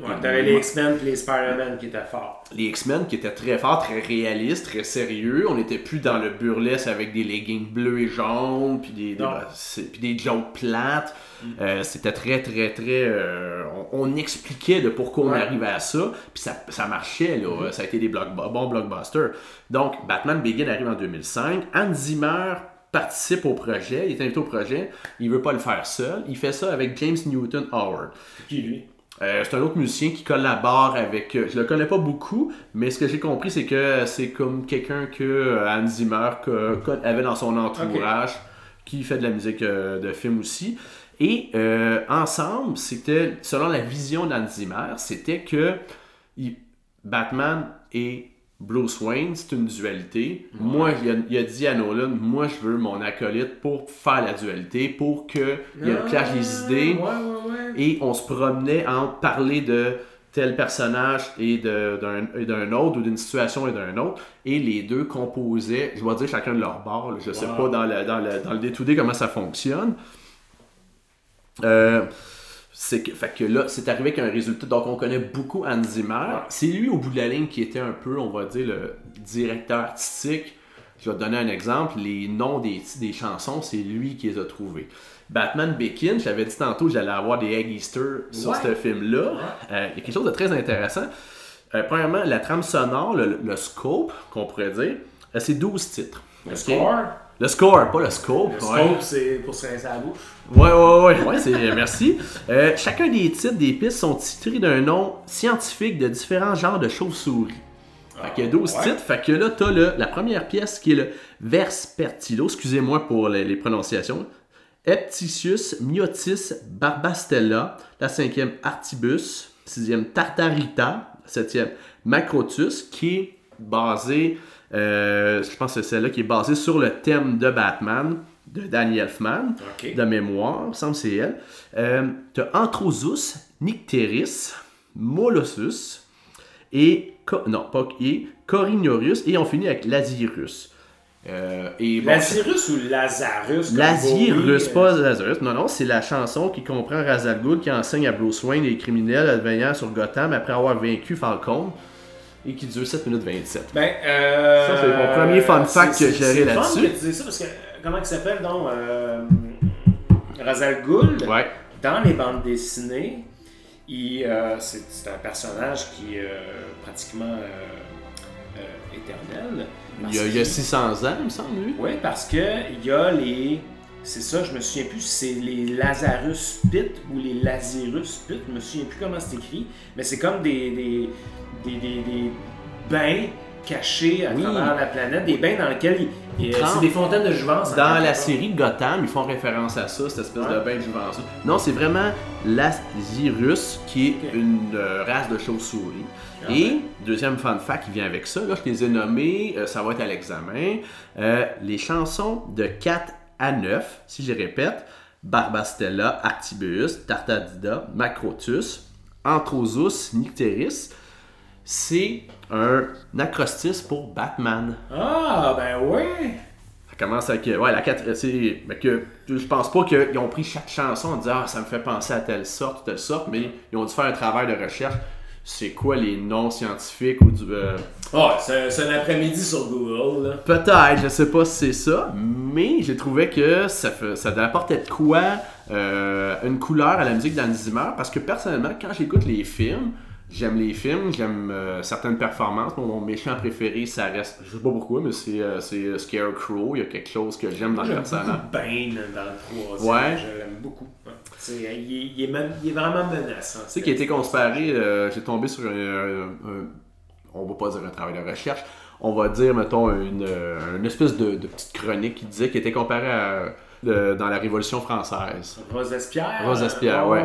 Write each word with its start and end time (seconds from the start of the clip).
Ouais, 0.00 0.14
T'avais 0.22 0.42
les 0.42 0.56
X-Men 0.56 0.98
et 1.02 1.04
les 1.06 1.16
Spider-Man 1.16 1.76
qui 1.78 1.86
étaient 1.86 2.04
forts. 2.10 2.44
Les 2.54 2.64
X-Men 2.64 3.06
qui 3.06 3.16
étaient 3.16 3.32
très 3.34 3.58
forts, 3.58 3.82
très 3.82 4.00
réalistes, 4.00 4.66
très 4.66 4.84
sérieux. 4.84 5.46
On 5.48 5.56
n'était 5.56 5.78
plus 5.78 5.98
dans 5.98 6.18
le 6.18 6.30
burlesque 6.30 6.86
avec 6.86 7.12
des 7.12 7.24
leggings 7.24 7.66
bleus 7.72 8.00
et 8.02 8.08
jaunes, 8.08 8.80
puis 8.80 8.92
des, 8.92 9.14
bah, 9.14 9.48
c'est- 9.52 9.90
puis 9.90 10.00
des 10.00 10.16
jokes 10.18 10.52
plates. 10.54 11.14
Euh, 11.60 11.82
C'était 11.82 12.12
très, 12.12 12.42
très, 12.42 12.70
très. 12.74 13.04
euh, 13.04 13.64
on, 13.92 14.04
on 14.12 14.16
expliquait 14.16 14.80
de 14.80 14.88
pourquoi 14.88 15.24
on 15.26 15.32
arrivait 15.32 15.66
à 15.66 15.78
ça, 15.80 16.12
puis 16.34 16.42
ça, 16.42 16.56
ça 16.68 16.86
marchait, 16.86 17.36
là. 17.38 17.70
Ça 17.72 17.82
a 17.82 17.84
été 17.84 17.98
des 17.98 18.08
block- 18.08 18.34
bons 18.34 18.66
blockbusters. 18.68 19.30
Donc, 19.70 19.94
Batman 20.06 20.40
Begin 20.42 20.68
arrive 20.68 20.88
en 20.88 20.94
2005. 20.94 21.64
Hans 21.74 21.92
Zimmer 21.94 22.54
participe 22.90 23.44
au 23.44 23.54
projet, 23.54 24.06
il 24.08 24.16
est 24.16 24.20
invité 24.24 24.38
au 24.38 24.44
projet, 24.44 24.90
il 25.20 25.28
veut 25.30 25.42
pas 25.42 25.52
le 25.52 25.58
faire 25.58 25.84
seul, 25.86 26.24
il 26.28 26.36
fait 26.36 26.52
ça 26.52 26.72
avec 26.72 26.96
James 26.98 27.16
Newton 27.26 27.66
Howard. 27.70 28.10
Qui 28.48 28.62
lui? 28.62 28.84
Euh, 29.20 29.42
c'est 29.44 29.56
un 29.56 29.60
autre 29.62 29.76
musicien 29.76 30.10
qui 30.10 30.22
collabore 30.22 30.94
avec. 30.96 31.34
euh, 31.34 31.46
je 31.48 31.58
le 31.58 31.64
connais 31.64 31.86
pas 31.86 31.98
beaucoup, 31.98 32.52
mais 32.74 32.90
ce 32.90 32.98
que 33.00 33.08
j'ai 33.08 33.18
compris, 33.18 33.50
c'est 33.50 33.66
que 33.66 34.04
c'est 34.06 34.30
comme 34.30 34.64
quelqu'un 34.66 35.06
que 35.06 35.24
euh, 35.24 35.68
Hans 35.68 35.86
Zimmer 35.86 36.30
que- 36.44 36.76
que- 36.84 37.04
avait 37.04 37.22
dans 37.22 37.34
son 37.34 37.56
entourage, 37.56 38.30
qui 38.84 39.02
fait 39.02 39.18
de 39.18 39.24
la 39.24 39.30
musique 39.30 39.62
euh, 39.62 39.98
de 39.98 40.12
film 40.12 40.38
aussi. 40.40 40.78
Et 41.20 41.50
euh, 41.56 42.00
ensemble, 42.08 42.78
c'était, 42.78 43.38
selon 43.42 43.66
la 43.68 43.80
vision 43.80 44.26
d'Hans 44.26 44.46
Zimmer, 44.46 44.94
c'était 44.98 45.40
que 45.40 45.74
Batman 47.04 47.66
et 47.92 48.30
Bruce 48.60 49.00
Wayne, 49.00 49.36
c'est 49.36 49.52
une 49.54 49.66
dualité. 49.66 50.48
Moi, 50.58 50.90
il 51.02 51.10
a, 51.10 51.14
il 51.30 51.36
a 51.36 51.42
dit 51.44 51.66
à 51.68 51.74
Nolan, 51.74 52.08
moi, 52.08 52.48
je 52.48 52.56
veux 52.66 52.76
mon 52.76 53.00
acolyte 53.00 53.60
pour 53.60 53.88
faire 53.88 54.24
la 54.24 54.32
dualité, 54.32 54.88
pour 54.88 55.28
qu'il 55.28 55.58
y 55.84 55.88
ait 55.88 55.92
un 55.92 56.08
clash 56.08 56.32
des 56.32 56.62
idées. 56.64 56.94
Ouais, 56.94 57.02
ouais, 57.02 57.50
ouais. 57.50 57.80
Et 57.80 57.98
on 58.00 58.14
se 58.14 58.22
promenait 58.22 58.84
en 58.86 59.06
parler 59.06 59.60
de 59.60 59.94
tel 60.32 60.56
personnage 60.56 61.22
et 61.38 61.58
d'un 61.58 62.72
autre, 62.72 62.98
ou 62.98 63.02
d'une 63.02 63.16
situation 63.16 63.68
et 63.68 63.72
d'un 63.72 63.96
autre. 63.96 64.20
Et 64.44 64.58
les 64.58 64.82
deux 64.82 65.04
composaient, 65.04 65.92
je 65.96 66.04
vais 66.04 66.14
dire 66.16 66.26
chacun 66.28 66.52
de 66.52 66.58
leur 66.60 66.80
bord, 66.82 67.12
là, 67.12 67.18
je 67.24 67.30
sais 67.30 67.46
Wow. 67.46 67.54
pas 67.56 67.68
dans 67.68 67.84
le, 67.84 68.04
dans 68.04 68.18
le, 68.18 68.42
dans 68.42 68.52
le 68.54 68.58
day-to-day 68.58 68.96
comment 68.96 69.14
ça 69.14 69.28
fonctionne. 69.28 69.94
Euh, 71.64 72.06
c'est 72.80 73.02
que, 73.02 73.10
fait 73.10 73.34
que 73.36 73.42
là, 73.42 73.64
c'est 73.66 73.88
arrivé 73.88 74.12
qu'un 74.12 74.30
résultat. 74.30 74.66
Donc, 74.66 74.86
on 74.86 74.94
connaît 74.94 75.18
beaucoup 75.18 75.64
Hans 75.66 75.82
Zimmer. 75.82 76.28
C'est 76.48 76.66
lui, 76.68 76.88
au 76.88 76.96
bout 76.96 77.10
de 77.10 77.16
la 77.16 77.26
ligne, 77.26 77.48
qui 77.48 77.60
était 77.60 77.80
un 77.80 77.90
peu, 77.90 78.18
on 78.20 78.30
va 78.30 78.44
dire, 78.44 78.68
le 78.68 78.94
directeur 79.26 79.80
artistique. 79.80 80.54
Je 81.00 81.10
vais 81.10 81.16
te 81.16 81.20
donner 81.24 81.38
un 81.38 81.48
exemple. 81.48 81.98
Les 81.98 82.28
noms 82.28 82.60
des, 82.60 82.80
des 83.00 83.12
chansons, 83.12 83.62
c'est 83.62 83.78
lui 83.78 84.16
qui 84.16 84.28
les 84.28 84.38
a 84.38 84.44
trouvés. 84.44 84.88
Batman 85.28 85.74
Begins, 85.76 86.18
j'avais 86.20 86.44
dit 86.44 86.56
tantôt 86.56 86.86
que 86.86 86.92
j'allais 86.92 87.10
avoir 87.10 87.40
des 87.40 87.52
egg 87.52 87.68
Easter 87.68 88.00
sur 88.30 88.50
Ouais. 88.50 88.56
ce 88.62 88.74
film-là. 88.76 89.32
Euh, 89.72 89.88
Il 89.92 89.98
y 89.98 90.00
a 90.02 90.04
quelque 90.04 90.12
chose 90.12 90.24
de 90.24 90.30
très 90.30 90.52
intéressant. 90.52 91.06
Euh, 91.74 91.82
premièrement, 91.82 92.22
la 92.24 92.38
trame 92.38 92.62
sonore, 92.62 93.16
le, 93.16 93.40
le 93.42 93.56
scope, 93.56 94.12
qu'on 94.30 94.46
pourrait 94.46 94.70
dire, 94.70 94.96
euh, 95.34 95.40
c'est 95.40 95.54
12 95.58 95.90
titres. 95.90 96.22
Le 96.46 96.52
Ok? 96.52 96.58
score? 96.58 97.02
Le 97.40 97.46
score, 97.48 97.90
pas 97.92 98.00
le 98.00 98.10
scope. 98.10 98.54
Le 98.60 98.66
ouais. 98.66 98.84
scope, 98.84 99.02
c'est 99.02 99.34
pour 99.44 99.54
se 99.54 99.66
rincer 99.66 99.84
la 99.84 99.98
bouche. 99.98 100.18
Ouais, 100.54 100.72
ouais, 100.72 101.04
ouais, 101.16 101.22
ouais, 101.24 101.38
c'est, 101.38 101.52
merci. 101.74 102.18
Euh, 102.50 102.72
chacun 102.76 103.06
des 103.08 103.30
titres 103.30 103.54
des 103.54 103.72
pistes 103.74 103.98
sont 103.98 104.14
titrés 104.16 104.58
d'un 104.58 104.80
nom 104.80 105.16
scientifique 105.26 105.98
de 105.98 106.08
différents 106.08 106.54
genres 106.56 106.80
de 106.80 106.88
chauves-souris. 106.88 107.54
Fait 108.20 108.34
qu'il 108.34 108.44
y 108.44 108.48
a 108.48 108.50
12 108.50 108.74
Ouais. 108.74 108.82
titres. 108.82 108.98
Fait 109.00 109.22
que 109.24 109.30
là, 109.30 109.50
t'as 109.50 109.70
le, 109.70 109.92
la 109.96 110.08
première 110.08 110.48
pièce 110.48 110.80
qui 110.80 110.92
est 110.92 110.96
le 110.96 111.08
Verspertilo. 111.40 112.46
Excusez-moi 112.46 113.06
pour 113.06 113.28
les, 113.28 113.44
les 113.44 113.54
prononciations. 113.56 114.26
Epticius, 114.84 115.76
Myotis, 115.80 116.54
Barbastella. 116.66 117.76
La 118.00 118.08
cinquième, 118.08 118.52
Artibus. 118.64 119.52
Sixième, 119.64 120.06
Tartarita. 120.06 121.12
Septième, 121.26 121.68
Macrotus, 122.04 122.82
qui 122.90 123.14
est 123.16 123.34
basé, 123.58 124.38
euh, 124.74 125.42
je 125.42 125.56
pense 125.56 125.74
que 125.74 125.82
c'est 125.82 125.88
celle-là 125.88 126.10
qui 126.10 126.20
est 126.20 126.24
basée 126.24 126.54
sur 126.54 126.78
le 126.78 126.90
thème 126.90 127.38
de 127.38 127.50
Batman, 127.50 128.18
de 128.46 128.62
Danny 128.62 128.98
Elfman 128.98 129.54
de 129.82 130.04
mémoire, 130.04 130.62
il 130.64 130.68
me 130.68 130.72
semble 130.74 130.94
c'est 130.94 131.16
elle. 131.16 131.36
Euh, 131.76 132.06
t'as 132.34 132.48
Anthrosus, 132.54 133.36
Nycteris, 133.60 134.52
Molossus 134.96 136.02
et 136.72 137.14
non, 137.46 137.66
pas 137.70 137.88
et 138.00 138.28
Corynorius 138.46 139.22
et 139.26 139.36
on 139.36 139.44
finit 139.44 139.68
avec 139.68 139.84
Lazirus. 139.84 140.72
Euh, 141.28 141.70
et 141.78 142.00
bon, 142.00 142.10
Lazarus 142.10 142.68
ou 142.68 142.88
Lazarus? 142.88 143.74
Lazirus, 143.74 144.68
pas 144.68 144.96
Lazarus. 144.96 145.42
Non, 145.42 145.52
non, 145.52 145.68
c'est 145.68 145.84
la 145.84 146.00
chanson 146.00 146.48
qui 146.48 146.62
comprend 146.62 147.04
Ra's 147.04 147.26
al 147.26 147.42
Ghul 147.42 147.60
qui 147.60 147.70
enseigne 147.70 148.06
à 148.06 148.12
Bruce 148.12 148.42
Wayne 148.44 148.64
les 148.64 148.78
criminels 148.78 149.28
advenant 149.28 149.74
sur 149.74 149.88
Gotham 149.90 150.32
après 150.32 150.52
avoir 150.52 150.80
vaincu 150.80 151.16
Falcon 151.16 151.72
et 152.46 152.54
qui 152.54 152.66
dure 152.66 152.86
7 152.86 153.06
minutes 153.06 153.22
27. 153.24 153.70
Ben, 153.74 153.90
euh, 154.04 154.66
Ça, 154.66 154.80
c'est 154.82 154.96
mon 154.96 155.14
premier 155.14 155.40
fun 155.40 155.64
fact 155.64 155.98
que 155.98 156.10
j'ai 156.10 156.12
c'est 156.12 156.44
fun 156.46 156.54
là-dessus. 156.54 156.82
que 156.82 157.06
tu 157.06 157.12
ça 157.12 157.24
parce 157.24 157.38
que, 157.38 157.44
comment 157.82 157.98
il 157.98 158.06
s'appelle 158.06 158.42
donc 158.42 158.68
euh, 158.68 159.22
Razal 160.44 160.84
Ouais. 160.86 161.46
dans 161.82 162.00
les 162.04 162.12
bandes 162.12 162.42
dessinées, 162.44 163.24
il, 163.88 164.24
euh, 164.24 164.56
c'est, 164.60 165.08
un 165.08 165.18
personnage 165.18 165.90
qui 165.92 166.16
est 166.16 166.20
euh, 166.20 166.72
pratiquement 166.84 167.24
euh, 167.24 168.58
euh, 168.58 168.96
éternel. 168.96 169.66
Il 170.08 170.14
y, 170.14 170.18
a, 170.20 170.26
il 170.26 170.36
y 170.36 170.40
a 170.40 170.44
600 170.44 171.04
ans, 171.04 171.14
il 171.18 171.24
me 171.24 171.30
semble, 171.30 171.60
lui. 171.64 171.74
Oui, 171.78 171.90
parce 172.00 172.26
que 172.26 172.36
il 172.72 172.84
y 172.86 172.90
a 172.90 173.10
les. 173.10 173.60
C'est 174.02 174.22
ça, 174.22 174.42
je 174.44 174.52
me 174.52 174.60
souviens 174.60 174.88
plus 174.88 175.00
si 175.00 175.34
c'est 175.34 175.40
les 175.40 175.66
Lazarus 175.76 176.60
Pit 176.70 176.92
ou 177.12 177.18
les 177.18 177.34
Lazarus 177.34 178.22
Pit, 178.26 178.38
je 178.48 178.52
me 178.54 178.60
souviens 178.60 178.86
plus 178.86 178.98
comment 178.98 179.20
c'est 179.20 179.36
écrit, 179.36 179.66
mais 179.96 180.02
c'est 180.02 180.18
comme 180.18 180.40
des, 180.42 180.70
des, 180.70 181.10
des, 181.64 181.76
des- 181.78 182.02
des 182.02 182.30
bains 182.88 183.26
cachés 183.66 184.26
à 184.26 184.32
Oui. 184.34 184.42
travers 184.42 184.76
la 184.76 184.86
planète, 184.86 185.26
des 185.26 185.36
bains 185.36 185.56
dans 185.58 185.68
lesquels 185.68 186.08
il- 186.38 186.50
Trente. 186.52 186.70
c'est 186.74 186.80
des 186.80 186.88
fontaines 186.90 187.24
de 187.24 187.32
jouvence. 187.32 187.72
en 187.72 187.76
Dans 187.76 187.98
la 188.02 188.14
série 188.14 188.50
Gotham, 188.50 189.00
ils 189.02 189.08
font 189.08 189.24
référence 189.24 189.76
à 189.76 189.88
ça, 189.88 190.08
cette 190.08 190.20
espèce 190.24 190.42
de 190.46 190.60
bain 190.64 190.76
de 190.76 190.80
jouvence. 190.80 191.20
Non, 191.44 191.58
c'est 191.58 191.72
vraiment 191.72 192.10
l'Azirus, 192.46 193.80
qui 193.86 194.08
est 194.08 194.34
une 194.34 194.60
euh, 194.74 195.04
race 195.04 195.28
de 195.28 195.36
chauves-souris. 195.38 196.04
Ah 196.46 196.52
Et, 196.52 196.62
ouais. 196.64 196.76
deuxième 197.04 197.36
fun 197.36 197.58
fact 197.58 197.84
qui 197.86 197.90
vient 197.90 198.06
avec 198.06 198.26
ça, 198.26 198.40
là, 198.42 198.54
je 198.64 198.70
les 198.70 198.84
ai 198.84 198.88
nommés, 198.88 199.54
euh, 199.58 199.66
ça 199.66 199.82
va 199.82 199.92
être 199.92 200.00
à 200.00 200.06
l'examen. 200.06 200.76
Euh, 201.18 201.44
les 201.62 201.76
chansons 201.78 202.44
de 202.54 202.66
4 202.66 203.12
à 203.38 203.52
9, 203.52 204.02
si 204.06 204.24
je 204.24 204.32
répète, 204.32 204.84
Barbastella, 205.22 206.20
Artibus, 206.24 207.06
Tartadida, 207.06 207.88
Macrotus, 207.94 208.88
Anthrosus, 209.24 210.12
Nycteris, 210.14 210.90
c'est 211.64 212.22
un 212.50 212.86
acrostice 213.18 213.82
pour 213.82 214.12
Batman. 214.14 214.74
Ah, 214.90 215.54
ben 215.56 215.78
oui! 215.82 216.30
Ça 216.88 216.96
commence 216.96 217.28
avec. 217.28 217.46
Ouais, 217.46 217.70
la 217.72 217.82
4. 217.82 218.14
C'est. 218.14 218.62
mais 218.66 218.78
que, 218.78 219.04
je 219.28 219.46
pense 219.46 219.70
pas 219.70 219.84
qu'ils 219.84 220.16
ont 220.18 220.28
pris 220.28 220.44
chaque 220.44 220.68
chanson 220.68 221.08
en 221.08 221.16
disant 221.18 221.42
Ah, 221.44 221.46
ça 221.46 221.60
me 221.60 221.66
fait 221.66 221.82
penser 221.82 222.14
à 222.14 222.20
telle 222.20 222.46
sorte, 222.46 222.86
telle 222.86 222.98
sorte, 222.98 223.28
mais 223.30 223.50
ils 223.70 223.76
ont 223.76 223.84
dû 223.84 223.92
faire 223.92 224.06
un 224.06 224.12
travail 224.12 224.46
de 224.46 224.60
recherche. 224.62 224.94
C'est 225.44 225.70
quoi 225.72 225.96
les 225.96 226.16
noms 226.16 226.50
scientifiques 226.50 227.20
ou 227.20 227.30
du. 227.30 227.44
euh, 227.52 227.76
Ah, 228.14 228.38
c'est, 228.40 228.82
un 228.88 228.94
après-midi 228.94 229.42
sur 229.42 229.68
Google, 229.68 230.28
là. 230.28 230.34
Peut-être, 230.36 231.02
je 231.02 231.08
sais 231.08 231.30
pas 231.30 231.44
si 231.44 231.66
c'est 231.66 231.72
ça, 231.72 232.12
mais 232.16 232.82
j'ai 232.82 232.96
trouvé 232.96 233.28
que 233.28 233.68
ça, 233.68 233.90
fait, 233.90 234.16
ça 234.16 234.30
apportait 234.42 234.78
de 234.78 234.88
quoi 234.88 235.22
euh, 235.70 236.34
une 236.44 236.58
couleur 236.58 236.88
à 237.00 237.04
la 237.04 237.12
musique 237.12 237.34
d'Anne 237.34 237.52
Zimmer 237.54 237.90
parce 237.96 238.10
que 238.10 238.18
personnellement, 238.18 238.70
quand 238.80 238.88
j'écoute 238.96 239.26
les 239.26 239.44
films, 239.44 239.92
j'aime 240.30 240.58
les 240.58 240.72
films, 240.72 241.12
j'aime 241.12 241.50
euh, 241.50 241.82
certaines 241.82 242.16
performances. 242.16 242.74
Mon, 242.78 242.86
mon 242.86 243.00
méchant 243.02 243.34
préféré, 243.36 243.84
ça 243.84 244.06
reste, 244.06 244.40
je 244.44 244.52
sais 244.56 244.62
pas 244.62 244.70
pourquoi, 244.70 245.02
mais 245.02 245.12
c'est 245.12 245.40
euh, 245.40 245.98
Scarecrow. 245.98 246.76
Il 246.76 246.78
y 246.78 246.82
a 246.82 246.86
quelque 246.86 247.10
chose 247.10 247.36
que 247.36 247.50
j'aime 247.50 247.74
dans 247.74 247.82
le 247.82 247.94
personnage. 247.94 248.40
Bane 248.50 248.98
dans 249.14 249.24
le 249.24 249.66
troisième. 249.76 249.94
Ouais. 249.94 250.16
Je 250.18 250.38
l'aime 250.38 250.56
beaucoup. 250.62 250.88
Ouais. 251.06 251.12
Il, 251.50 251.64
est, 251.64 251.82
il 252.16 252.24
est 252.24 252.32
même- 252.32 252.52
il 252.64 252.70
est 252.70 252.72
vraiment 252.72 253.04
menaçant. 253.06 253.60
Tu 253.66 253.72
sais, 253.72 253.82
qui 253.82 253.90
a 253.90 253.92
été 253.92 254.06
comparé, 254.06 254.70
euh, 254.70 255.10
j'ai 255.10 255.20
tombé 255.20 255.46
sur 255.48 255.64
un, 255.68 255.72
un- 255.74 256.28
un- 256.50 256.66
on 257.34 257.44
va 257.44 257.54
pas 257.54 257.70
dire 257.70 257.80
un 257.86 257.90
travail 257.90 258.14
de 258.14 258.28
recherche, 258.28 258.60
on 259.00 259.12
va 259.14 259.28
dire, 259.28 259.54
mettons, 259.54 259.90
une, 259.90 260.24
euh, 260.26 260.76
une 260.76 260.86
espèce 260.86 261.16
de, 261.16 261.36
de 261.36 261.46
petite 261.46 261.72
chronique 261.72 262.16
qui 262.16 262.24
disait 262.24 262.50
qu'il 262.50 262.60
était 262.60 262.72
comparé 262.72 263.10
à, 263.10 263.54
euh, 263.86 264.14
dans 264.16 264.28
la 264.28 264.38
Révolution 264.38 264.80
française. 264.80 265.60
Robespierre. 265.72 266.42
Robespierre, 266.44 267.08
ouais. 267.08 267.22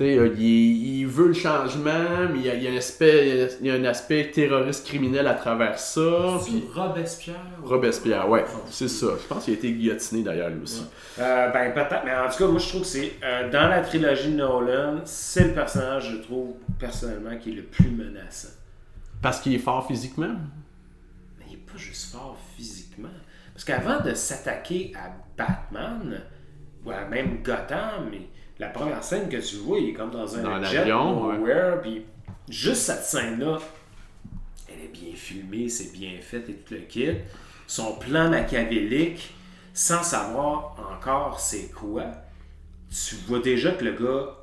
Euh, 0.00 0.34
il, 0.36 1.00
il 1.00 1.06
veut 1.06 1.28
le 1.28 1.32
changement, 1.32 2.26
mais 2.32 2.38
il 2.40 2.46
y 2.46 2.50
a, 2.50 2.54
il 2.54 2.62
y 2.64 2.66
a 2.66 2.72
un 2.72 2.76
aspect, 2.76 3.50
il 3.60 3.66
y 3.66 3.70
a 3.70 3.74
un 3.74 3.84
aspect 3.84 4.32
terroriste 4.34 4.86
criminel 4.86 5.28
à 5.28 5.34
travers 5.34 5.78
ça. 5.78 6.40
Puis 6.44 6.64
Robespierre. 6.74 7.36
Robespierre, 7.62 8.28
ouais, 8.28 8.44
c'est 8.68 8.88
ça. 8.88 9.08
Je 9.22 9.26
pense 9.28 9.44
qu'il 9.44 9.54
a 9.54 9.56
été 9.58 9.70
guillotiné 9.70 10.24
d'ailleurs 10.24 10.48
lui 10.50 10.62
aussi. 10.62 10.84
Euh, 11.20 11.50
ben 11.50 11.72
peut-être, 11.72 12.02
mais 12.04 12.16
en 12.16 12.28
tout 12.28 12.38
cas, 12.38 12.46
moi 12.48 12.58
je 12.58 12.68
trouve 12.68 12.80
que 12.80 12.86
c'est 12.88 13.12
euh, 13.22 13.50
dans 13.50 13.68
la 13.68 13.80
trilogie 13.82 14.32
de 14.32 14.36
Nolan, 14.38 15.02
c'est 15.04 15.44
le 15.48 15.52
personnage, 15.52 16.10
je 16.10 16.16
trouve, 16.16 16.54
personnellement, 16.80 17.36
qui 17.40 17.50
est 17.50 17.56
le 17.56 17.62
plus 17.62 17.90
menaçant. 17.90 18.48
Parce 19.22 19.40
qu'il 19.40 19.54
est 19.54 19.58
fort 19.58 19.86
physiquement? 19.86 20.34
Mais 21.38 21.44
il 21.48 21.52
n'est 21.52 21.56
pas 21.58 21.76
juste 21.76 22.12
fort 22.12 22.36
physiquement. 22.56 23.08
Parce 23.54 23.64
qu'avant 23.64 24.00
de 24.00 24.14
s'attaquer 24.14 24.92
à 24.96 25.10
Batman, 25.36 26.20
ou 26.84 26.90
à 26.90 27.04
même 27.04 27.42
Gotham, 27.42 28.10
la 28.58 28.68
première 28.68 29.04
scène 29.04 29.28
que 29.28 29.36
tu 29.36 29.56
vois, 29.56 29.78
il 29.78 29.90
est 29.90 29.92
comme 29.92 30.10
dans 30.10 30.36
un 30.36 30.42
Dans 30.42 30.64
jet 30.64 30.86
nowhere, 30.86 31.80
puis 31.80 32.04
juste 32.48 32.82
cette 32.82 33.04
scène-là, 33.04 33.58
elle 34.68 34.84
est 34.84 34.92
bien 34.92 35.14
filmée, 35.14 35.68
c'est 35.68 35.92
bien 35.92 36.20
fait 36.20 36.48
et 36.48 36.54
tout 36.54 36.74
le 36.74 36.80
kit. 36.80 37.18
Son 37.66 37.94
plan 37.94 38.28
machiavélique, 38.28 39.34
sans 39.72 40.02
savoir 40.02 40.76
encore 40.92 41.40
c'est 41.40 41.70
quoi, 41.70 42.04
tu 42.90 43.14
vois 43.26 43.38
déjà 43.38 43.72
que 43.72 43.84
le 43.84 43.92
gars, 43.92 44.41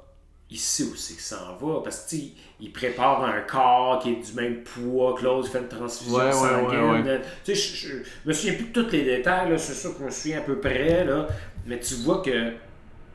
il 0.52 0.58
sait 0.58 0.84
où 0.84 0.96
c'est 0.96 1.14
qu'il 1.14 1.22
s'en 1.24 1.56
va. 1.62 1.82
Parce 1.84 2.02
que, 2.06 2.10
sais, 2.12 2.24
il 2.60 2.72
prépare 2.72 3.24
un 3.24 3.42
corps 3.42 4.00
qui 4.02 4.12
est 4.14 4.16
du 4.16 4.34
même 4.34 4.64
poids 4.64 5.14
que 5.18 5.24
l'autre, 5.24 5.48
il 5.48 5.52
fait 5.52 5.60
une 5.60 5.68
transfusion 5.68 6.16
Ouais, 6.18 6.32
sanguine. 6.32 7.06
ouais, 7.06 7.22
sais, 7.44 7.56
je, 7.56 7.88
je- 7.88 7.94
me 8.26 8.34
souviens 8.34 8.54
plus 8.56 8.66
de 8.66 8.82
tous 8.82 8.92
les 8.92 9.04
détails, 9.04 9.54
c'est 9.60 9.74
sûr 9.74 9.92
que 9.94 10.00
je 10.00 10.06
me 10.06 10.10
souviens 10.12 10.38
à 10.40 10.42
peu 10.42 10.58
près, 10.60 11.04
là, 11.06 11.28
mais 11.66 11.80
tu 11.80 11.94
vois 11.96 12.22
que 12.22 12.54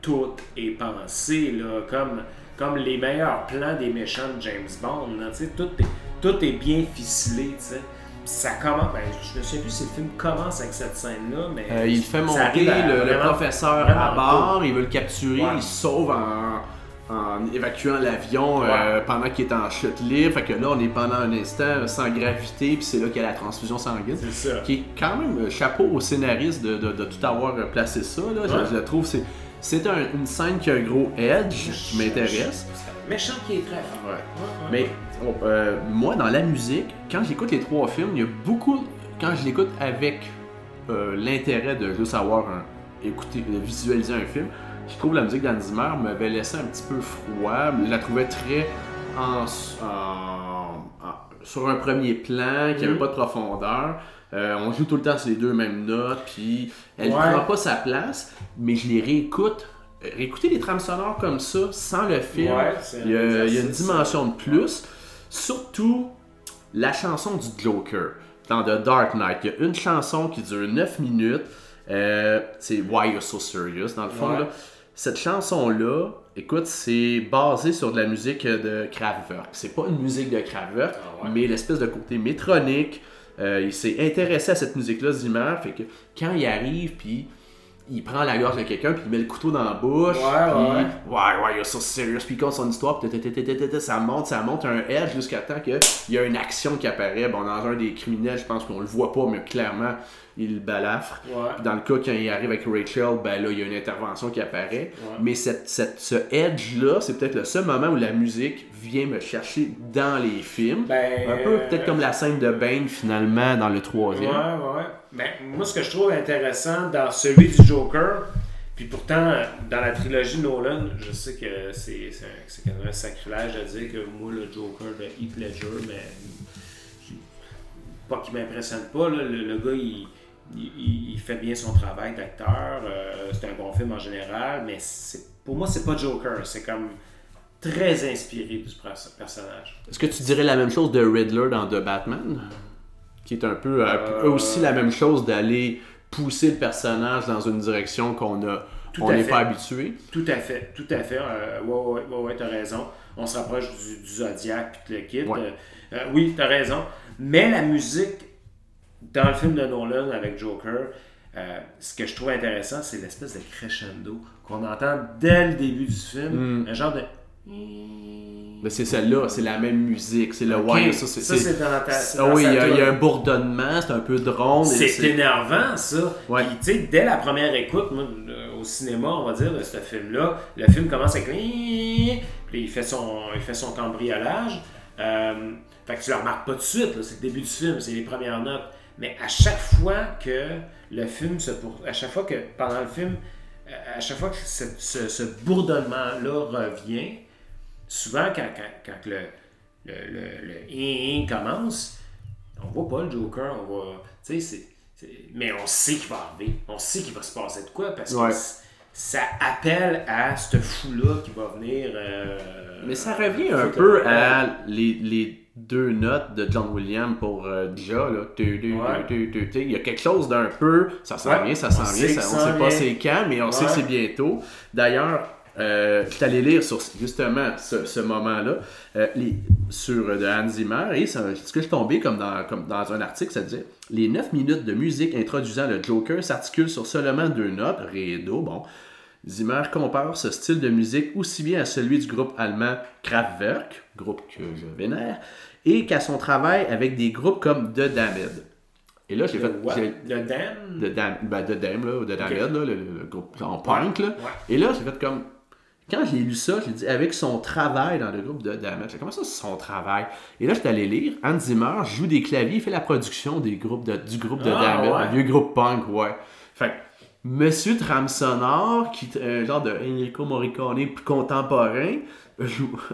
tout 0.01 0.33
est 0.55 0.71
pensé, 0.77 1.51
là, 1.51 1.81
comme 1.89 2.21
comme 2.57 2.77
les 2.77 2.97
meilleurs 2.97 3.45
plans 3.47 3.75
des 3.77 3.89
méchants 3.89 4.29
de 4.37 4.41
James 4.41 4.69
Bond. 4.81 5.09
là, 5.19 5.33
sais, 5.33 5.47
tout, 5.57 5.69
est, 5.77 5.85
tout 6.21 6.41
est 6.41 6.53
bien 6.53 6.85
ficelé. 6.93 7.53
sais. 7.57 7.81
Ça 8.23 8.51
commence. 8.53 8.93
Ben, 8.93 9.01
je 9.33 9.37
me 9.39 9.43
souviens 9.43 9.61
plus 9.61 9.69
si 9.71 9.83
le 9.83 9.89
film 9.89 10.07
commence 10.17 10.61
avec 10.61 10.73
cette 10.73 10.95
scène-là, 10.95 11.49
mais. 11.53 11.67
Euh, 11.69 11.85
il 11.85 12.01
fait 12.01 12.19
ça 12.19 12.45
monter 12.45 12.69
à- 12.69 12.87
le, 12.87 13.19
professeur 13.19 13.87
à 13.89 14.15
bord, 14.15 14.61
il 14.63 14.73
veut 14.73 14.81
le 14.81 14.87
capturer, 14.87 15.41
Ouais. 15.43 15.49
il 15.57 15.61
sauve 15.61 16.09
en, 16.11 16.61
en 17.09 17.53
évacuant 17.53 17.99
l'avion 17.99 18.63
euh, 18.63 18.99
pendant 19.05 19.29
qu'il 19.29 19.45
est 19.45 19.53
en 19.53 19.69
chute 19.69 19.99
libre. 20.01 20.33
Fait 20.33 20.43
que 20.43 20.53
là, 20.53 20.69
on 20.71 20.79
est 20.79 20.87
pendant 20.87 21.15
un 21.15 21.31
instant 21.33 21.87
sans 21.87 22.09
gravité, 22.09 22.75
puis 22.75 22.83
c'est 22.83 22.99
là 22.99 23.07
qu'il 23.09 23.21
y 23.21 23.25
a 23.25 23.27
la 23.27 23.33
transfusion 23.33 23.77
sanguine. 23.77 24.17
C'est 24.19 24.49
ça. 24.49 24.59
Qui 24.61 24.73
est 24.73 24.83
quand 24.99 25.17
même 25.17 25.37
euh, 25.45 25.49
chapeau 25.49 25.85
au 25.93 25.99
scénariste 25.99 26.63
de, 26.63 26.77
de- 26.77 26.91
de 26.93 27.05
tout 27.05 27.23
avoir 27.25 27.55
euh, 27.57 27.65
placé 27.71 28.01
ça. 28.03 28.21
Là. 28.21 28.41
Je- 28.47 28.53
Ouais. 28.53 28.63
Je, 28.69 28.75
le 28.75 28.83
trouve, 28.83 29.05
c'est, 29.05 29.23
c'est 29.61 29.85
un- 29.85 30.07
une 30.15 30.25
scène 30.25 30.57
qui 30.59 30.71
a 30.71 30.75
un 30.75 30.79
gros 30.81 31.11
edge 31.17 31.69
qui 31.71 31.97
m'intéresse. 31.97 32.65
Méchant 33.07 33.33
qui 33.45 33.57
est 33.57 33.65
très 33.67 33.75
fort. 33.83 34.11
Ouais. 34.11 34.69
Mais 34.71 34.89
euh, 35.43 35.77
moi, 35.91 36.15
dans 36.15 36.25
la 36.29 36.41
musique, 36.41 36.87
quand 37.11 37.23
j'écoute 37.23 37.51
les 37.51 37.59
trois 37.59 37.87
films, 37.87 38.09
il 38.15 38.19
y 38.21 38.23
a 38.23 38.27
beaucoup. 38.43 38.83
Quand 39.21 39.35
je 39.35 39.45
l'écoute 39.45 39.69
avec 39.79 40.21
euh, 40.89 41.15
l'intérêt 41.15 41.75
de 41.75 41.93
juste 41.93 42.15
avoir 42.15 42.45
un. 42.49 42.63
écouter, 43.07 43.43
de 43.47 43.59
visualiser 43.59 44.13
un 44.15 44.25
film, 44.25 44.47
je 44.87 44.97
trouve 44.97 45.13
la 45.13 45.21
musique 45.21 45.41
d'Anne 45.41 45.61
Zimmer 45.61 45.89
m'avait 46.01 46.29
laissé 46.29 46.57
un 46.57 46.63
petit 46.65 46.83
peu 46.87 46.99
froid. 47.01 47.71
Je 47.85 47.89
la 47.89 47.99
trouvais 47.99 48.25
très 48.25 48.67
en, 49.17 49.45
en- 49.83 51.05
en- 51.05 51.15
sur 51.43 51.67
un 51.69 51.75
premier 51.75 52.13
plan, 52.13 52.73
qui 52.75 52.81
n'avait 52.81 52.93
Mhm. 52.93 52.97
pas 52.99 53.07
de 53.07 53.13
profondeur. 53.13 53.95
Euh, 54.33 54.55
on 54.59 54.71
joue 54.73 54.85
tout 54.85 54.95
le 54.97 55.01
temps 55.01 55.17
sur 55.17 55.29
les 55.29 55.35
deux 55.35 55.53
mêmes 55.53 55.85
notes, 55.85 56.23
puis 56.25 56.73
elle 56.97 57.09
ne 57.11 57.15
Ouais. 57.15 57.31
prend 57.31 57.45
pas 57.45 57.57
sa 57.57 57.75
place, 57.75 58.33
mais 58.57 58.75
je 58.75 58.87
les 58.87 58.99
réécoute. 59.01 59.67
Réécouter 60.17 60.49
les 60.49 60.59
trames 60.59 60.79
sonores 60.79 61.17
comme 61.17 61.39
ça, 61.39 61.59
sans 61.71 62.07
le 62.07 62.19
film, 62.19 62.53
Ouais, 62.55 62.75
il 63.05 63.11
y, 63.11 63.17
a, 63.17 63.45
il 63.45 63.53
y 63.53 63.57
a 63.57 63.61
une 63.61 63.69
dimension 63.71 64.25
de 64.27 64.33
plus. 64.33 64.83
Surtout 65.29 66.09
la 66.73 66.93
chanson 66.93 67.37
du 67.37 67.47
Joker 67.63 68.11
dans 68.49 68.63
The 68.63 68.83
Dark 68.83 69.15
Knight. 69.15 69.37
Il 69.43 69.49
y 69.49 69.53
a 69.53 69.65
une 69.65 69.73
chanson 69.73 70.27
qui 70.27 70.41
dure 70.43 70.67
9 70.67 70.99
minutes. 70.99 71.43
Euh, 71.89 72.41
c'est 72.59 72.81
Why 72.81 73.11
You're 73.11 73.23
So 73.23 73.39
Serious, 73.39 73.93
dans 73.95 74.05
le 74.05 74.09
fond. 74.11 74.29
Ouais. 74.31 74.39
là. 74.39 74.47
Cette 74.97 75.17
chanson-là, 75.17 76.11
écoute, 76.37 76.67
c'est 76.67 77.19
basé 77.19 77.73
sur 77.73 77.91
de 77.91 77.99
la 77.99 78.07
musique 78.07 78.47
de 78.47 78.87
Kraftwerk. 78.91 79.47
C'est 79.51 79.75
pas 79.75 79.87
une 79.89 79.99
musique 79.99 80.29
de 80.29 80.39
Kraftwerk, 80.39 80.95
Ah 80.95 81.23
ouais. 81.25 81.29
mais 81.33 81.47
l'espèce 81.47 81.79
de 81.79 81.85
côté 81.87 82.17
métronique. 82.17 83.01
Euh, 83.39 83.61
il 83.65 83.73
s'est 83.73 83.97
intéressé 83.99 84.51
à 84.53 84.55
cette 84.55 84.75
musique-là, 84.77 85.11
Zimmer. 85.11 85.55
Fait 85.61 85.71
que 85.71 85.83
quand 86.17 86.31
il 86.33 86.45
arrive, 86.45 86.93
puis 86.93 87.27
il 87.91 88.01
prend 88.05 88.23
la 88.23 88.37
gorge 88.37 88.55
de 88.55 88.63
quelqu'un, 88.63 88.93
puis 88.93 89.01
il 89.05 89.11
met 89.11 89.17
le 89.17 89.25
couteau 89.25 89.51
dans 89.51 89.65
la 89.65 89.73
bouche. 89.73 90.15
Ouais, 90.15 90.23
ouais. 90.23 90.85
ouais, 91.09 91.43
ouais, 91.43 91.55
you're 91.57 91.65
so 91.65 91.81
serious. 91.81 92.19
Puis 92.25 92.35
il 92.35 92.37
compte 92.37 92.53
son 92.53 92.69
histoire, 92.69 92.99
puis 93.01 93.09
ça 93.79 93.99
monte, 93.99 94.27
ça 94.27 94.41
monte 94.43 94.63
un 94.63 94.79
edge 94.87 95.13
jusqu'à 95.13 95.39
temps 95.39 95.59
qu'il 95.59 95.77
y 96.07 96.17
a 96.17 96.23
une 96.23 96.37
action 96.37 96.77
qui 96.77 96.87
apparaît. 96.87 97.27
Bon, 97.27 97.41
dans 97.43 97.65
un 97.65 97.73
des 97.75 97.93
criminels, 97.93 98.39
je 98.39 98.45
pense 98.45 98.63
qu'on 98.63 98.79
le 98.79 98.85
voit 98.85 99.11
pas, 99.11 99.25
mais 99.29 99.43
clairement, 99.43 99.95
il 100.37 100.59
balafre. 100.59 101.21
Ouais. 101.29 101.63
Dans 101.63 101.73
le 101.73 101.79
cas, 101.81 101.93
quand 102.03 102.11
il 102.11 102.29
arrive 102.29 102.49
avec 102.51 102.65
Rachel, 102.65 103.17
ben 103.23 103.41
là, 103.41 103.49
il 103.51 103.59
y 103.59 103.63
a 103.63 103.65
une 103.65 103.73
intervention 103.75 104.29
qui 104.29 104.41
apparaît. 104.41 104.91
Ouais. 105.01 105.17
Mais 105.21 105.33
cette, 105.35 105.69
cette- 105.69 105.99
ce 105.99 106.15
edge-là, 106.31 106.99
c'est 107.01 107.17
peut-être 107.17 107.35
le 107.35 107.45
seul 107.45 107.63
moment 107.65 107.87
où 107.87 107.95
la 107.95 108.11
musique 108.11 108.65
vient 108.81 109.05
me 109.05 109.19
chercher 109.19 109.69
dans 109.93 110.21
les 110.21 110.41
films. 110.41 110.85
Ben, 110.87 111.29
Un 111.29 111.37
peu 111.43 111.53
euh, 111.53 111.67
peut-être 111.69 111.85
comme 111.85 111.99
la 112.01 112.11
scène 112.13 112.37
de 112.39 112.51
Bane, 112.51 112.87
finalement, 112.87 113.55
dans 113.55 113.69
le 113.69 113.75
Ouais, 113.75 113.81
troisième. 113.81 114.29
ouais. 114.29 114.83
Ben, 115.13 115.27
moi, 115.55 115.65
ce 115.65 115.73
que 115.73 115.81
je 115.83 115.89
trouve 115.89 116.11
intéressant 116.11 116.89
dans 116.89 117.09
celui 117.11 117.47
du 117.47 117.63
Joker, 117.65 118.23
puis 118.75 118.85
pourtant, 118.85 119.31
dans 119.71 119.79
la 119.79 119.91
trilogie 119.93 120.39
Nolan, 120.41 120.87
je 120.99 121.13
sais 121.13 121.35
que 121.35 121.71
c'est 121.71 122.09
c'est 122.11 122.25
un, 122.25 122.29
c'est 122.45 122.63
quand 122.65 122.77
même 122.77 122.89
un 122.89 122.91
sacrilège 122.91 123.53
de 123.53 123.61
dire 123.79 123.91
que 123.93 123.97
moi, 124.19 124.33
le 124.33 124.47
Joker 124.53 124.87
de 124.99 125.05
Heath 125.05 125.37
Ledger, 125.37 125.85
mais 125.87 126.03
pas 128.09 128.21
qu'il 128.23 128.33
m'impressionne 128.35 128.83
pas, 128.93 129.09
là, 129.09 129.23
le, 129.23 129.45
le 129.45 129.57
gars, 129.57 129.71
il, 129.73 130.07
il- 130.55 131.11
il 131.13 131.19
fait 131.19 131.35
bien 131.35 131.55
son 131.55 131.73
travail 131.73 132.15
d'acteur, 132.15 132.81
euh, 132.83 133.31
c'est 133.33 133.47
un 133.49 133.53
bon 133.53 133.71
film 133.73 133.91
en 133.93 133.99
général, 133.99 134.63
mais 134.65 134.75
c'est- 134.79 135.27
pour 135.43 135.55
moi, 135.55 135.67
c'est 135.67 135.85
pas 135.85 135.95
Joker, 135.95 136.45
c'est 136.45 136.63
comme 136.63 136.89
très 137.61 138.11
inspiré 138.11 138.57
du 138.57 138.73
perso- 138.81 139.11
personnage. 139.17 139.81
Est-ce 139.89 139.97
que 139.99 140.05
tu 140.05 140.21
dirais 140.23 140.43
la 140.43 140.55
même 140.55 140.69
chose 140.69 140.91
de 140.91 141.03
Riddler 141.05 141.49
dans 141.49 141.67
The 141.67 141.83
Batman 141.83 142.41
Qui 143.23 143.33
est 143.35 143.43
un 143.43 143.55
peu, 143.55 143.77
peu 143.77 143.81
Euh, 143.83 144.29
aussi 144.31 144.59
la 144.59 144.71
même 144.71 144.91
chose 144.91 145.25
d'aller 145.25 145.81
pousser 146.11 146.51
le 146.51 146.57
personnage 146.57 147.25
dans 147.25 147.41
une 147.41 147.57
direction 147.59 148.13
qu'on 148.13 148.47
a. 148.47 148.65
Tout 148.93 149.01
on 149.03 149.11
n'est 149.11 149.23
pas 149.23 149.39
habitué? 149.39 149.95
Tout 150.11 150.23
à 150.27 150.35
fait, 150.37 150.71
tout 150.75 150.85
à 150.91 150.99
fait. 150.99 151.17
Euh, 151.19 151.59
ouais, 151.63 152.01
ouais, 152.03 152.15
ouais, 152.15 152.23
ouais, 152.23 152.35
t'as 152.37 152.47
raison. 152.47 152.85
On 153.17 153.25
se 153.25 153.37
rapproche 153.37 153.65
du, 153.71 153.97
du 154.03 154.07
Zodiac 154.07 154.81
puis 154.85 154.93
de 154.93 154.99
l'équipe. 154.99 155.27
Ouais. 155.27 155.39
Euh, 155.39 155.51
euh, 155.97 156.05
oui, 156.13 156.33
t'as 156.37 156.45
raison. 156.47 156.83
Mais 157.17 157.49
la 157.49 157.63
musique 157.63 158.19
dans 159.13 159.27
le 159.27 159.33
film 159.33 159.55
de 159.55 159.65
Nolan 159.65 160.11
avec 160.11 160.37
Joker, 160.37 160.87
euh, 161.37 161.59
ce 161.79 161.95
que 161.95 162.05
je 162.07 162.15
trouve 162.15 162.29
intéressant, 162.29 162.81
c'est 162.81 163.01
l'espèce 163.01 163.33
de 163.33 163.41
crescendo 163.51 164.21
qu'on 164.43 164.63
entend 164.63 164.99
dès 165.19 165.49
le 165.49 165.53
début 165.55 165.85
du 165.85 165.91
film. 165.91 166.63
Mm. 166.63 166.67
Un 166.69 166.73
genre 166.73 166.93
de. 166.93 167.01
Mais 168.63 168.69
c'est 168.69 168.85
celle-là, 168.85 169.29
c'est 169.29 169.41
la 169.41 169.59
même 169.59 169.77
musique. 169.77 170.33
C'est 170.33 170.45
le 170.45 170.55
Ok, 170.55 170.73
ouais, 170.73 170.91
ça 170.91 171.05
c'est. 171.05 171.59
dans 171.59 171.65
ta. 171.85 171.91
Ah 172.19 172.33
oui, 172.33 172.43
il 172.45 172.53
y, 172.53 172.57
a, 172.57 172.67
y 172.69 172.81
un 172.81 172.93
bourdonnement, 172.93 173.81
c'est 173.81 173.91
un 173.91 173.99
peu 173.99 174.17
drôle. 174.17 174.65
C'est 174.65 175.09
énervant, 175.09 175.75
ça. 175.75 176.15
Ouais. 176.27 176.43
Puis, 176.45 176.55
tu 176.57 176.65
sais, 176.71 176.87
dès 176.89 177.05
la 177.05 177.17
première 177.17 177.53
écoute, 177.53 177.91
moi, 177.91 178.05
euh, 178.27 178.55
au 178.59 178.63
cinéma, 178.63 179.09
on 179.09 179.25
va 179.25 179.33
dire, 179.33 179.53
de 179.53 179.61
ce 179.61 179.77
film-là, 179.77 180.39
le 180.57 180.65
film 180.71 180.87
commence 180.87 181.15
avec. 181.15 181.27
Puis 181.27 182.23
il 182.53 182.69
fait 182.69 182.83
son, 182.83 183.25
il 183.35 183.41
fait 183.41 183.53
son 183.53 183.73
cambriolage. 183.73 184.61
Euh, 184.99 185.51
fait 185.85 185.95
que 185.95 186.01
tu 186.01 186.09
le 186.09 186.15
remarques 186.15 186.47
pas 186.47 186.53
tout 186.53 186.59
de 186.59 186.63
suite, 186.63 187.03
c'est 187.03 187.21
le 187.21 187.27
début 187.27 187.41
du 187.41 187.47
film, 187.47 187.79
c'est 187.79 187.91
les 187.91 188.01
premières 188.01 188.41
notes. 188.41 188.63
Mais 188.97 189.17
à 189.21 189.27
chaque 189.27 189.57
fois 189.59 190.17
que 190.23 190.59
le 190.91 191.05
film 191.07 191.39
se 191.39 191.51
pour... 191.51 191.81
à 191.85 191.93
chaque 191.93 192.11
fois 192.11 192.23
que 192.23 192.35
pendant 192.57 192.81
le 192.81 192.87
film, 192.87 193.15
euh, 193.67 193.71
à 193.97 193.99
chaque 193.99 194.17
fois 194.17 194.29
que 194.29 194.37
ce, 194.37 194.65
ce- 194.77 195.07
ce 195.09 195.23
bourdonnement-là 195.43 196.69
revient, 196.69 197.19
souvent 197.87 198.27
quand, 198.35 198.49
quand, 198.55 198.71
quand 198.85 199.05
le, 199.09 199.19
le, 199.85 199.93
le, 200.69 201.27
commence, 201.27 201.99
on 202.63 202.67
voit 202.67 202.87
pas 202.99 203.03
le 203.05 203.11
Joker, 203.11 203.55
on 203.61 203.65
voit. 203.65 204.03
Tu 204.25 204.39
sais, 204.39 204.61
Mais 205.33 205.51
on 205.51 205.67
sait 205.67 205.95
qu'il 205.95 206.09
va 206.09 206.33
arriver. 206.33 206.53
On 206.67 206.77
sait 206.79 207.01
qu'il 207.01 207.13
va 207.13 207.21
se 207.21 207.37
passer 207.37 207.63
de 207.63 207.69
quoi 207.69 207.93
parce 207.95 208.13
Ouais. 208.13 208.29
que 208.29 208.35
ça 208.93 209.21
appelle 209.41 210.03
à 210.07 210.35
ce 210.37 210.57
fou-là 210.57 211.21
qui 211.23 211.31
va 211.31 211.47
venir. 211.47 211.91
euh, 211.93 212.83
Mais 212.87 212.95
ça 212.95 213.13
revient 213.13 213.49
un 213.51 213.63
foutre 213.65 213.75
peu 213.77 214.07
à 214.07 214.57
les, 214.67 214.93
les 214.93 215.44
deux 215.55 215.91
notes 215.91 216.35
de 216.35 216.47
John 216.49 216.67
Williams 216.73 217.15
pour 217.19 217.45
euh, 217.45 217.67
Dja. 217.75 218.09
Là. 218.09 218.21
Tu, 218.35 218.59
tu, 219.31 219.49
tu. 219.49 219.61
Il 219.61 219.71
y 219.71 219.75
a 219.75 219.79
quelque 219.79 220.01
chose 220.01 220.27
d'un 220.27 220.49
peu. 220.59 220.87
Ça 221.03 221.17
s'en 221.17 221.29
Ouais. 221.29 221.45
vient, 221.45 221.55
ça 221.55 221.67
On 221.67 221.71
s'en 221.71 221.85
sait 221.85 222.07
vient. 222.07 222.15
que 222.15 222.21
ça- 222.21 222.27
ça 222.27 222.35
on 222.35 222.39
sait 222.45 222.51
s'en 222.53 222.59
pas 222.59 222.71
c'est 222.71 222.95
quand, 222.95 223.25
mais 223.29 223.41
on 223.41 223.51
sait 223.51 223.65
que 223.65 223.71
c'est 223.71 223.87
bientôt. 223.87 224.39
D'ailleurs, 224.73 225.29
euh, 225.57 226.03
je 226.09 226.13
suis 226.13 226.25
allé 226.25 226.41
lire 226.41 226.61
sur 226.61 226.79
justement 226.99 227.51
ce, 227.57 227.85
ce 227.85 228.01
moment-là 228.01 228.57
euh, 228.97 229.07
sur 229.69 230.09
euh, 230.09 230.17
de 230.17 230.25
Hans 230.27 230.49
Zimmer 230.49 230.87
et 230.95 231.07
ça, 231.07 231.21
ce 231.33 231.53
que 231.53 231.59
je 231.61 231.65
suis 231.65 231.69
tombé 231.69 232.01
comme 232.01 232.17
dans, 232.17 232.43
comme 232.43 232.67
dans 232.67 232.91
un 232.91 232.99
article, 232.99 233.31
ça 233.31 233.39
disait 233.39 233.65
les 233.89 234.09
9 234.09 234.33
minutes 234.33 234.65
de 234.65 234.73
musique 234.73 235.15
introduisant 235.15 235.67
le 235.69 235.81
Joker 235.81 236.21
s'articulent 236.21 236.67
sur 236.69 236.85
seulement 236.85 237.29
deux 237.29 237.49
notes, 237.51 237.77
Ré 237.93 238.11
et 238.13 238.17
Do, 238.17 238.41
bon. 238.41 238.63
Zimmer 239.27 239.63
compare 239.73 240.15
ce 240.17 240.29
style 240.31 240.59
de 240.59 240.69
musique 240.69 241.11
aussi 241.15 241.41
bien 241.43 241.61
à 241.61 241.65
celui 241.65 241.99
du 241.99 242.07
groupe 242.07 242.33
allemand 242.37 242.75
Kraftwerk, 243.03 243.83
groupe 243.97 244.21
que 244.29 244.43
je 244.55 244.65
vénère, 244.77 245.19
et 245.65 245.85
qu'à 245.85 245.99
son 245.99 246.17
travail 246.17 246.65
avec 246.69 246.95
des 246.95 247.11
groupes 247.11 247.41
comme 247.41 247.73
The 247.73 247.91
Damned. 247.93 248.45
Et 249.09 249.15
là, 249.15 249.27
j'ai 249.27 249.39
fait. 249.39 249.51
Le 250.07 250.21
Dan. 250.23 250.79
The 250.81 250.93
Dam, 250.93 251.15
ben, 251.23 251.43
The 251.43 251.51
Dam, 251.59 251.85
là, 251.85 252.05
The 252.05 252.17
Damned, 252.17 252.53
là, 252.55 252.65
le, 252.65 253.05
groupe 253.09 253.35
en 253.41 253.57
punk, 253.59 253.99
là. 253.99 254.07
Ouais. 254.07 254.13
Et 254.49 254.57
là, 254.57 254.69
j'ai 254.77 254.83
fait 254.83 254.99
comme. 254.99 255.23
Quand 255.89 256.03
j'ai 256.11 256.17
lu 256.17 256.33
ça, 256.33 256.55
j'ai 256.65 256.71
dit 256.71 256.87
avec 256.87 257.13
son 257.13 257.37
travail 257.37 257.99
dans 257.99 258.09
le 258.11 258.19
groupe 258.21 258.41
de 258.41 258.53
Damned. 258.55 258.89
J'ai 258.89 258.97
Comment 258.97 259.11
ça, 259.11 259.23
son 259.23 259.55
travail? 259.57 260.07
Et 260.39 260.47
là, 260.47 260.55
j'étais 260.55 260.69
allé 260.69 260.87
lire. 260.87 261.13
Hans 261.23 261.39
Zimmer 261.39 261.83
joue 261.85 262.07
des 262.07 262.23
claviers, 262.23 262.55
il 262.55 262.61
fait 262.61 262.71
la 262.71 262.79
production 262.79 263.39
des 263.39 263.57
groupes 263.57 263.85
de- 263.85 263.95
du 263.97 264.17
groupe 264.17 264.41
de 264.41 264.49
Ah, 264.51 264.61
Damned, 264.61 264.91
ouais. 264.91 264.97
un 264.97 265.05
vieux 265.11 265.23
groupe 265.23 265.53
punk, 265.53 265.87
ouais. 265.89 266.15
Fait 266.55 266.69
que, 266.69 266.73
Monsieur 267.27 267.75
Trame 267.75 268.07
Sonore, 268.07 268.91
qui 268.91 269.05
est 269.07 269.19
un 269.19 269.45
genre 269.45 269.63
de 269.63 269.71
Enrico 269.71 270.25
Morricone 270.25 270.75
plus 270.93 271.03
contemporain, 271.03 271.95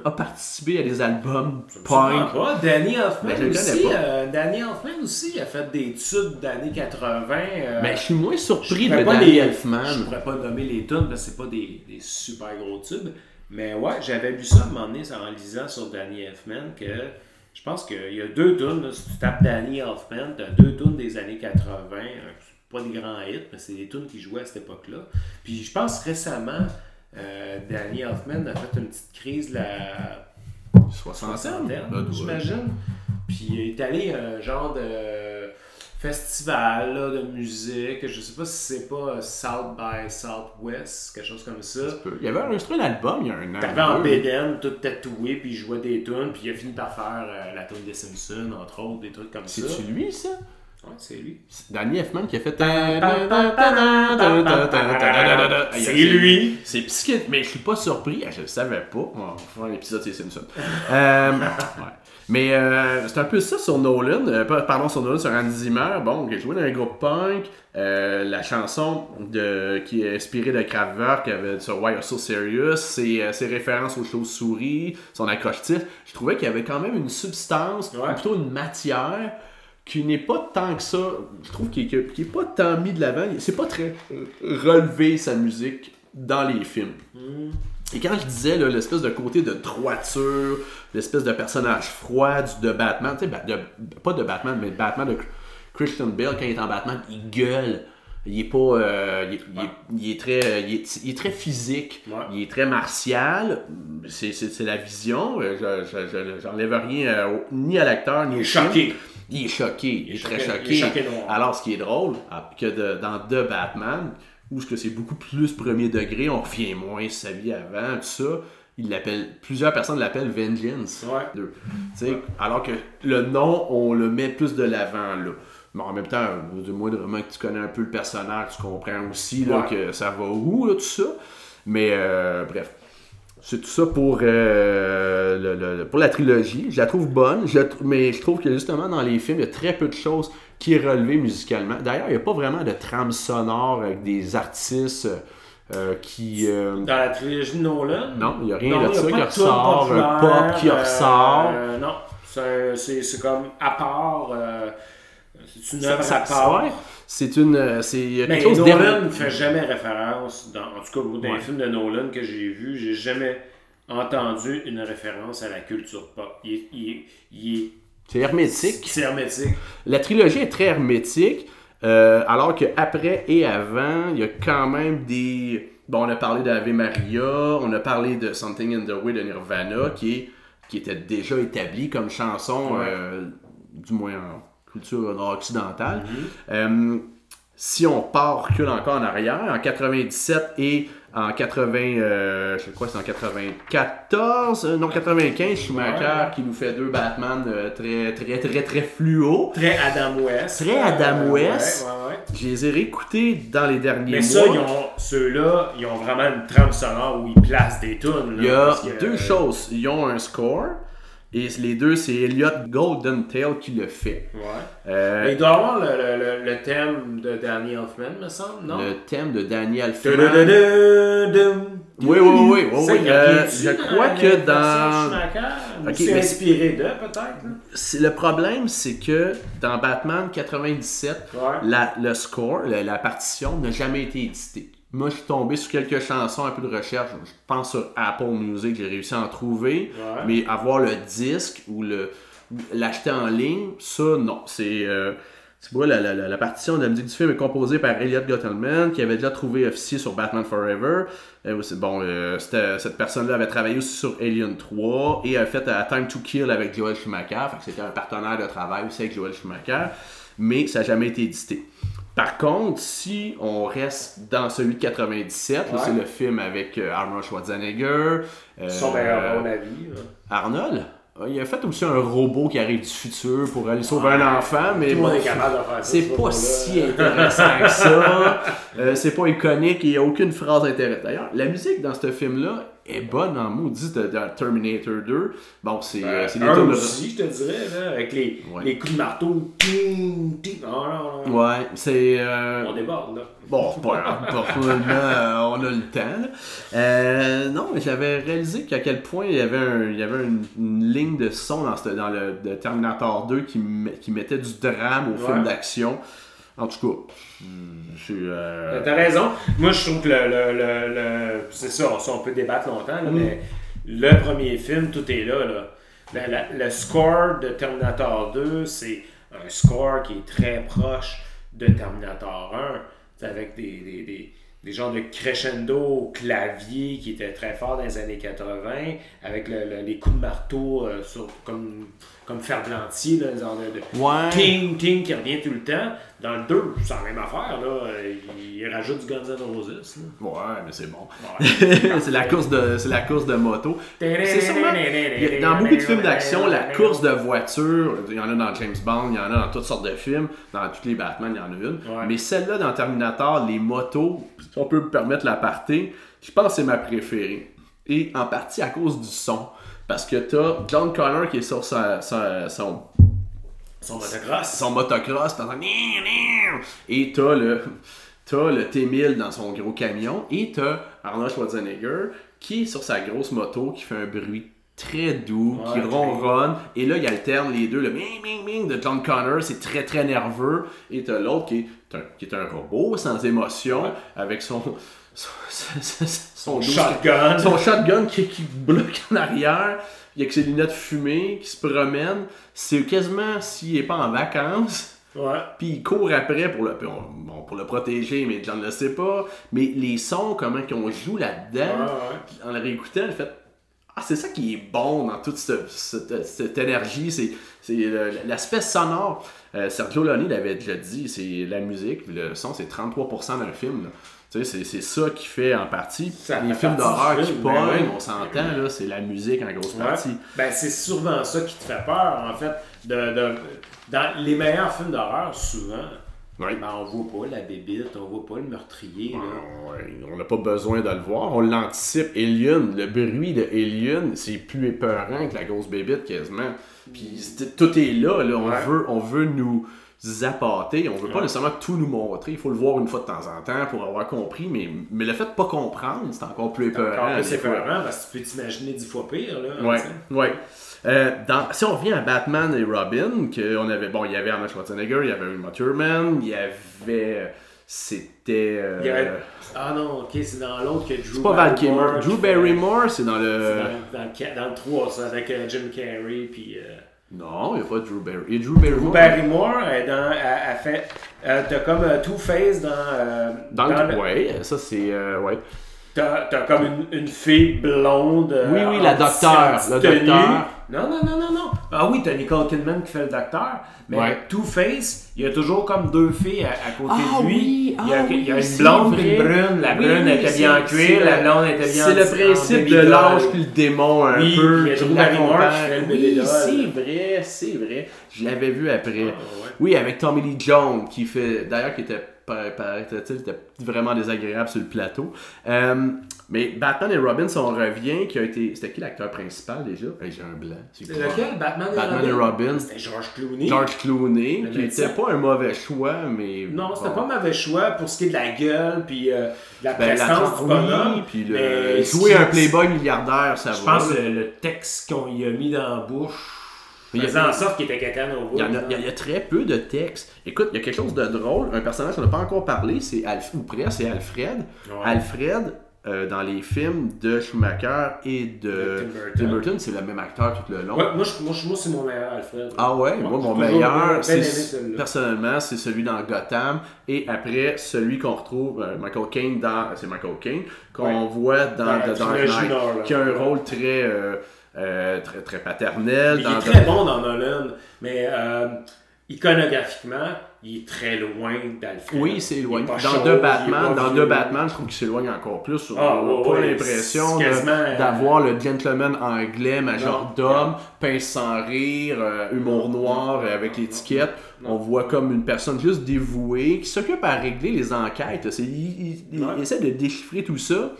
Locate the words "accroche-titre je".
75.28-76.13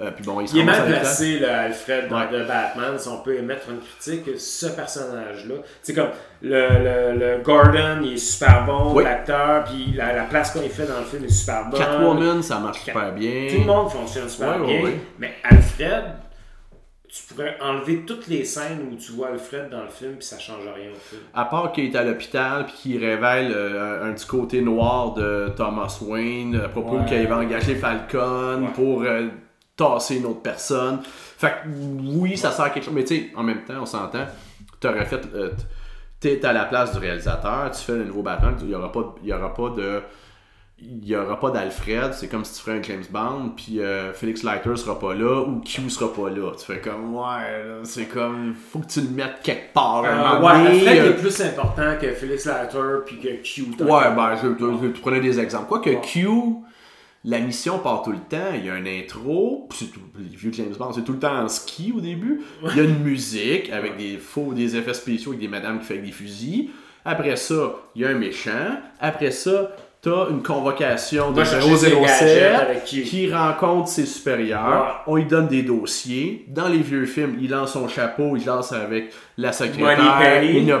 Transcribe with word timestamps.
Euh, 0.00 0.10
puis 0.12 0.24
bon, 0.24 0.40
il 0.40 0.48
se 0.48 0.54
Il 0.54 0.60
est 0.60 0.64
mal 0.64 0.86
placé, 0.86 1.38
là, 1.40 1.62
Alfred, 1.62 2.08
dans 2.08 2.16
Ouais. 2.20 2.44
Batman, 2.46 2.98
si 2.98 3.08
on 3.08 3.18
peut 3.18 3.34
émettre 3.34 3.68
une 3.68 3.80
critique, 3.80 4.38
ce 4.38 4.66
personnage-là. 4.66 5.56
C'est 5.82 5.92
comme 5.94 6.08
le, 6.42 6.68
le, 6.68 7.18
le 7.18 7.42
Gordon, 7.42 8.00
il 8.02 8.14
est 8.14 8.16
super 8.16 8.64
bon, 8.64 8.94
Oui. 8.94 9.04
l'acteur, 9.04 9.64
puis 9.64 9.92
la, 9.94 10.14
la 10.14 10.22
place 10.24 10.52
qu'on 10.52 10.60
fait 10.68 10.86
dans 10.86 11.00
le 11.00 11.04
film 11.04 11.24
est 11.24 11.28
super 11.28 11.66
bonne. 11.68 11.78
Catwoman, 11.80 12.42
ça 12.42 12.58
marche 12.58 12.80
super 12.84 13.12
bien. 13.12 13.48
Tout 13.50 13.60
le 13.60 13.66
monde 13.66 13.90
fonctionne 13.90 14.28
super 14.28 14.58
Ouais, 14.60 14.66
bien. 14.66 14.82
ouais. 14.84 14.96
Mais 15.18 15.34
Alfred, 15.44 16.04
tu 17.12 17.34
pourrais 17.34 17.56
enlever 17.60 18.04
toutes 18.06 18.28
les 18.28 18.44
scènes 18.44 18.88
où 18.90 18.94
tu 18.96 19.12
vois 19.12 19.28
Alfred 19.28 19.68
dans 19.68 19.82
le 19.82 19.88
film, 19.88 20.12
puis 20.14 20.24
ça 20.24 20.38
change 20.38 20.62
rien 20.62 20.90
au 20.92 20.98
film. 20.98 21.22
À 21.34 21.44
part 21.44 21.72
qu'il 21.72 21.86
est 21.92 21.96
à 21.96 22.04
l'hôpital 22.04 22.66
puis 22.66 22.74
qu'il 22.82 23.04
révèle 23.04 23.52
euh, 23.54 24.04
un, 24.04 24.10
un 24.10 24.12
petit 24.12 24.26
côté 24.26 24.60
noir 24.62 25.12
de 25.14 25.48
Thomas 25.56 25.98
Wayne 26.02 26.60
à 26.64 26.68
propos 26.68 26.98
Ouais. 26.98 27.04
qu'il 27.06 27.26
va 27.26 27.38
engager 27.38 27.74
Falcon 27.74 28.62
Ouais. 28.62 28.68
pour 28.74 29.02
euh, 29.02 29.26
tasser 29.84 30.16
une 30.16 30.26
autre 30.26 30.42
personne. 30.42 31.00
Fait 31.04 31.48
que 31.64 31.68
oui, 32.18 32.36
ça 32.36 32.50
sert 32.50 32.66
à 32.66 32.70
quelque 32.70 32.84
chose. 32.84 32.94
Mais 32.94 33.04
tu 33.04 33.16
sais, 33.16 33.30
en 33.34 33.42
même 33.42 33.64
temps, 33.64 33.74
on 33.80 33.86
s'entend, 33.86 34.26
t'aurais 34.80 35.06
fait. 35.06 35.22
euh, 35.34 35.50
T'es 36.20 36.44
à 36.44 36.52
la 36.52 36.66
place 36.66 36.92
du 36.92 36.98
réalisateur, 36.98 37.70
tu 37.70 37.80
fais 37.82 37.96
le 37.96 38.04
nouveau 38.04 38.22
Batman, 38.22 38.54
il 38.60 38.66
n'y 38.66 38.74
aura 38.74 38.92
pas, 38.92 39.14
il 39.22 39.28
y 39.30 39.32
aura 39.32 39.54
pas 39.54 39.70
de. 39.70 40.02
il 40.78 40.98
n'y 40.98 41.16
aura 41.16 41.40
pas 41.40 41.50
d'Alfred, 41.50 42.12
c'est 42.12 42.28
comme 42.28 42.44
si 42.44 42.54
tu 42.56 42.60
ferais 42.62 42.78
un 42.78 42.82
James 42.82 43.04
Bond, 43.10 43.52
puis 43.56 43.80
euh, 43.80 44.12
Felix 44.12 44.42
Leiter 44.44 44.76
sera 44.76 44.98
pas 44.98 45.14
là, 45.14 45.40
ou 45.48 45.60
Q 45.60 45.88
sera 45.88 46.12
pas 46.12 46.28
là. 46.28 46.52
Tu 46.58 46.66
fais 46.66 46.80
comme, 46.80 47.14
ouais, 47.14 47.80
c'est 47.84 48.04
comme, 48.04 48.54
faut 48.54 48.80
que 48.80 48.86
tu 48.88 49.00
le 49.00 49.08
mettes 49.08 49.40
quelque 49.42 49.72
part. 49.72 50.02
Euh, 50.04 50.40
ouais, 50.40 50.52
donné, 50.52 50.68
Alfred 50.88 50.98
euh, 50.98 51.10
est 51.10 51.16
plus 51.16 51.40
important 51.40 51.96
que 51.98 52.12
Felix 52.12 52.44
Leiter 52.44 52.78
puis 53.06 53.18
que 53.18 53.28
Q. 53.42 53.62
Ouais, 53.80 54.14
ben, 54.14 54.36
je, 54.36 54.48
je, 54.58 54.94
je 54.94 55.00
prenais 55.00 55.20
des 55.20 55.40
exemples. 55.40 55.68
Quoi 55.68 55.80
que 55.80 56.02
Q, 56.02 56.28
la 57.24 57.38
mission 57.38 57.78
part 57.78 58.02
tout 58.02 58.12
le 58.12 58.18
temps, 58.18 58.52
il 58.54 58.64
y 58.64 58.70
a 58.70 58.74
un 58.74 58.86
intro, 58.86 59.66
puis 59.68 59.78
c'est 59.80 59.92
tout, 59.92 60.00
les 60.18 60.36
vieux 60.36 60.50
James 60.54 60.74
Bond, 60.78 60.92
c'est 60.94 61.04
tout 61.04 61.12
le 61.12 61.18
temps 61.18 61.36
en 61.36 61.48
ski 61.48 61.92
au 61.96 62.00
début. 62.00 62.40
Il 62.62 62.76
y 62.76 62.80
a 62.80 62.84
une 62.84 63.00
musique 63.02 63.70
avec 63.70 63.96
des 63.98 64.16
faux, 64.16 64.54
des 64.54 64.76
effets 64.76 64.94
spéciaux 64.94 65.32
avec 65.32 65.40
des 65.40 65.48
madames 65.48 65.80
qui 65.80 65.84
font 65.86 65.92
avec 65.94 66.04
des 66.06 66.12
fusils. 66.12 66.70
Après 67.04 67.36
ça, 67.36 67.74
il 67.94 68.02
y 68.02 68.04
a 68.04 68.08
un 68.08 68.14
méchant. 68.14 68.78
Après 69.00 69.30
ça, 69.30 69.70
t'as 70.02 70.30
une 70.30 70.42
convocation 70.42 71.30
de 71.32 71.36
Va 71.36 71.44
chercher 71.44 71.76
ses 71.76 71.90
007 71.90 72.00
gadgets 72.02 72.54
avec 72.54 72.84
Q. 72.86 73.02
qui 73.02 73.30
rencontre 73.32 73.88
ses 73.88 74.06
supérieurs. 74.06 74.66
Ouais. 75.06 75.12
On 75.12 75.16
lui 75.16 75.24
donne 75.26 75.46
des 75.48 75.62
dossiers. 75.62 76.46
Dans 76.48 76.68
les 76.68 76.78
vieux 76.78 77.04
films, 77.06 77.36
il 77.40 77.50
lance 77.50 77.72
son 77.74 77.86
chapeau, 77.88 78.34
il 78.36 78.44
lance 78.46 78.72
avec 78.72 79.12
la 79.36 79.52
secrétaire. 79.52 79.84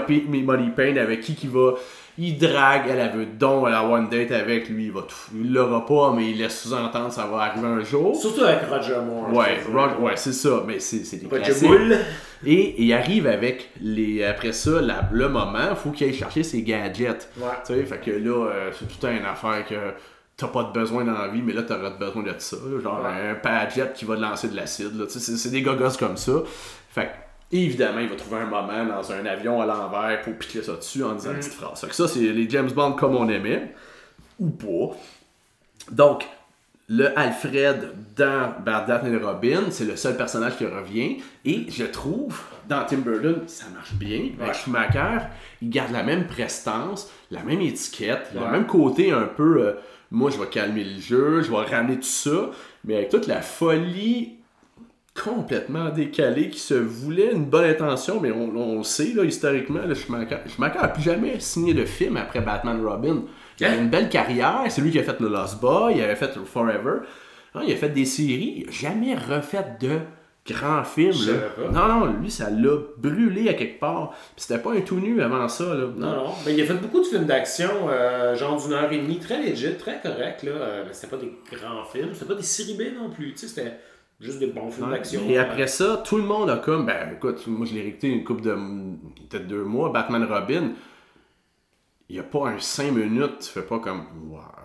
Pi- 0.06 0.24
mais 0.28 0.40
Money 0.40 0.70
Pain 0.74 0.96
avec 0.96 1.20
qui 1.20 1.34
qui 1.34 1.48
va. 1.48 1.72
Il 2.22 2.36
drague, 2.36 2.82
elle, 2.90 2.98
elle 2.98 3.12
veut 3.16 3.24
donc 3.26 3.64
elle 3.66 3.72
a 3.74 3.82
one 3.82 4.08
date 4.10 4.30
avec 4.32 4.68
lui, 4.68 4.86
il 4.86 4.92
va 4.92 5.00
tout. 5.02 5.14
Il 5.34 5.52
l'aura 5.54 5.86
pas, 5.86 6.12
mais 6.14 6.30
il 6.30 6.38
laisse 6.38 6.60
sous-entendre 6.60 7.10
ça 7.10 7.24
va 7.26 7.44
arriver 7.44 7.66
un 7.66 7.80
jour. 7.82 8.14
Surtout 8.14 8.42
avec 8.42 8.68
Roger 8.68 8.96
Moore. 9.06 9.32
Ouais, 9.32 9.58
ouais, 10.00 10.12
c'est 10.16 10.32
ça, 10.34 10.62
mais 10.66 10.78
c'est 10.80 11.04
c'est 11.04 11.16
des 11.16 11.26
Roger 11.26 11.44
classiques. 11.44 11.70
Et 12.44 12.82
il 12.82 12.92
arrive 12.92 13.26
avec 13.26 13.70
les 13.80 14.22
après 14.24 14.52
ça 14.52 14.80
la- 14.82 15.08
le 15.12 15.28
moment, 15.28 15.74
faut 15.74 15.90
qu'il 15.92 16.08
aille 16.08 16.14
chercher 16.14 16.42
ses 16.42 16.62
gadgets. 16.62 17.28
Ouais. 17.38 17.44
Tu 17.66 17.74
sais, 17.74 17.84
fait 17.84 18.00
que 18.00 18.10
là 18.10 18.46
euh, 18.50 18.70
c'est 18.78 18.86
tout 18.86 19.06
une 19.06 19.24
affaire 19.24 19.64
que 19.66 19.74
t'as 20.36 20.48
pas 20.48 20.64
de 20.64 20.72
besoin 20.72 21.04
dans 21.04 21.12
la 21.18 21.28
vie, 21.28 21.42
mais 21.42 21.52
là 21.54 21.62
t'auras 21.62 21.90
besoin 21.90 22.22
de 22.22 22.32
ça, 22.38 22.56
genre 22.82 23.00
Ouais. 23.04 23.30
un 23.30 23.34
padjet 23.34 23.90
qui 23.94 24.04
va 24.04 24.16
te 24.16 24.20
lancer 24.20 24.48
de 24.48 24.56
l'acide 24.56 24.94
là, 24.98 25.06
tu 25.06 25.12
sais, 25.12 25.20
c'est 25.20 25.36
c'est 25.36 25.50
des 25.50 25.62
gogos 25.62 25.96
comme 25.98 26.16
ça. 26.16 26.32
Fait 26.90 27.04
que 27.06 27.10
évidemment, 27.52 28.00
il 28.00 28.08
va 28.08 28.16
trouver 28.16 28.40
un 28.40 28.46
moment 28.46 28.84
dans 28.86 29.12
un 29.12 29.26
avion 29.26 29.60
à 29.60 29.66
l'envers 29.66 30.20
pour 30.22 30.34
piquer 30.34 30.62
ça 30.62 30.74
dessus 30.76 31.02
en 31.04 31.14
disant 31.14 31.30
une 31.32 31.38
petite 31.38 31.52
phrase. 31.54 31.80
Que 31.80 31.94
ça 31.94 32.06
c'est 32.08 32.20
les 32.20 32.48
James 32.50 32.70
Bond 32.70 32.92
comme 32.92 33.16
on 33.16 33.28
aimait 33.28 33.74
ou 34.38 34.48
pas. 34.50 34.96
Donc, 35.90 36.26
le 36.88 37.16
Alfred 37.18 37.92
dans 38.16 38.52
Batman 38.64 39.14
et 39.14 39.24
Robin, 39.24 39.62
c'est 39.70 39.84
le 39.84 39.94
seul 39.96 40.16
personnage 40.16 40.56
qui 40.56 40.66
revient. 40.66 41.18
Et 41.44 41.66
je 41.70 41.84
trouve, 41.84 42.40
dans 42.68 42.84
Tim 42.84 42.98
Burton, 42.98 43.42
ça 43.46 43.66
marche 43.72 43.92
bien. 43.94 44.30
Avec 44.40 44.48
Ouais. 44.48 44.54
Schumacher, 44.54 45.18
il 45.62 45.70
garde 45.70 45.92
la 45.92 46.02
même 46.02 46.26
prestance, 46.26 47.08
la 47.30 47.42
même 47.44 47.60
étiquette, 47.60 48.30
le 48.34 48.40
même 48.50 48.66
côté 48.66 49.12
un 49.12 49.26
peu. 49.26 49.62
euh, 49.62 49.72
moi, 50.10 50.30
je 50.30 50.38
vais 50.40 50.46
calmer 50.48 50.82
le 50.82 51.00
jeu, 51.00 51.42
je 51.42 51.50
vais 51.52 51.56
ramener 51.58 51.96
tout 51.96 52.02
ça. 52.02 52.50
Mais 52.84 52.96
avec 52.96 53.08
toute 53.10 53.28
la 53.28 53.40
folie 53.40 54.34
complètement 55.22 55.90
décalée 55.90 56.48
qui 56.50 56.58
se 56.60 56.74
voulait 56.74 57.32
une 57.32 57.44
bonne 57.44 57.64
intention, 57.64 58.20
mais 58.20 58.30
on, 58.30 58.54
on 58.56 58.78
le 58.78 58.84
sait, 58.84 59.12
là, 59.14 59.24
historiquement, 59.24 59.80
le 59.86 59.94
Schumacher, 59.94 60.36
n'a 60.58 60.88
plus 60.88 61.02
jamais 61.02 61.38
signé 61.40 61.74
de 61.74 61.84
film 61.84 62.16
après 62.16 62.40
Batman 62.40 62.84
Robin. 62.84 63.22
Il 63.58 63.66
a 63.66 63.70
Hein? 63.70 63.78
une 63.82 63.88
belle 63.90 64.08
carrière, 64.08 64.62
c'est 64.68 64.80
lui 64.80 64.90
qui 64.90 64.98
a 64.98 65.02
fait 65.02 65.20
le 65.20 65.28
Lost 65.28 65.60
Boy, 65.60 65.96
il 65.96 66.02
avait 66.02 66.16
fait 66.16 66.32
Forever, 66.44 67.00
Hein, 67.54 67.62
il 67.66 67.72
a 67.72 67.76
fait 67.76 67.88
des 67.88 68.04
séries, 68.04 68.54
il 68.58 68.66
n'a 68.66 68.70
jamais 68.72 69.14
refait 69.16 69.64
de 69.80 69.98
grands 70.48 70.84
films. 70.84 71.16
Là. 71.26 71.68
Non, 71.72 71.88
non, 71.88 72.12
lui, 72.20 72.30
ça 72.30 72.48
l'a 72.48 72.76
brûlé 72.96 73.48
à 73.48 73.54
quelque 73.54 73.80
part. 73.80 74.10
Puis 74.36 74.44
c'était 74.46 74.60
pas 74.60 74.72
un 74.72 74.80
tout 74.80 75.00
nu 75.00 75.20
avant 75.20 75.48
ça. 75.48 75.64
Là. 75.74 75.86
Non, 75.96 76.10
non. 76.16 76.30
Ben, 76.44 76.54
il 76.56 76.60
a 76.62 76.64
fait 76.64 76.74
beaucoup 76.74 77.00
de 77.00 77.06
films 77.06 77.24
d'action, 77.26 77.68
euh, 77.88 78.36
genre 78.36 78.60
d'une 78.62 78.72
heure 78.72 78.90
et 78.92 78.98
demie, 78.98 79.18
très 79.18 79.42
legit, 79.42 79.74
très 79.76 80.00
correct. 80.00 80.44
Là. 80.44 80.52
Euh, 80.52 80.84
mais 80.86 80.92
c'était 80.92 81.08
pas 81.08 81.16
des 81.22 81.32
grands 81.52 81.84
films, 81.84 82.10
c'était 82.14 82.26
pas 82.26 82.34
des 82.34 82.42
séries 82.44 82.74
B 82.74 82.96
non 82.96 83.10
plus. 83.10 83.32
Tu 83.32 83.38
sais, 83.40 83.48
c'était 83.48 83.74
juste 84.20 84.38
des 84.38 84.46
bons 84.48 84.70
films 84.70 84.90
d'action. 84.90 85.22
Et 85.28 85.38
après 85.38 85.66
ça, 85.66 86.02
tout 86.04 86.16
le 86.16 86.24
monde 86.24 86.50
a 86.50 86.56
comme, 86.58 86.86
ben 86.86 87.12
écoute, 87.14 87.46
moi 87.46 87.66
je 87.66 87.74
l'ai 87.74 87.82
réécouté 87.82 88.08
une 88.08 88.24
couple 88.24 88.42
de, 88.42 88.54
peut-être 89.28 89.46
deux 89.46 89.64
mois, 89.64 89.90
Batman 89.90 90.24
Robin, 90.24 90.72
il 92.08 92.14
n'y 92.14 92.20
a 92.20 92.24
pas 92.24 92.48
un 92.48 92.58
5 92.58 92.92
minutes, 92.92 93.38
tu 93.40 93.48
fais 93.48 93.62
pas 93.62 93.78
comme, 93.78 94.04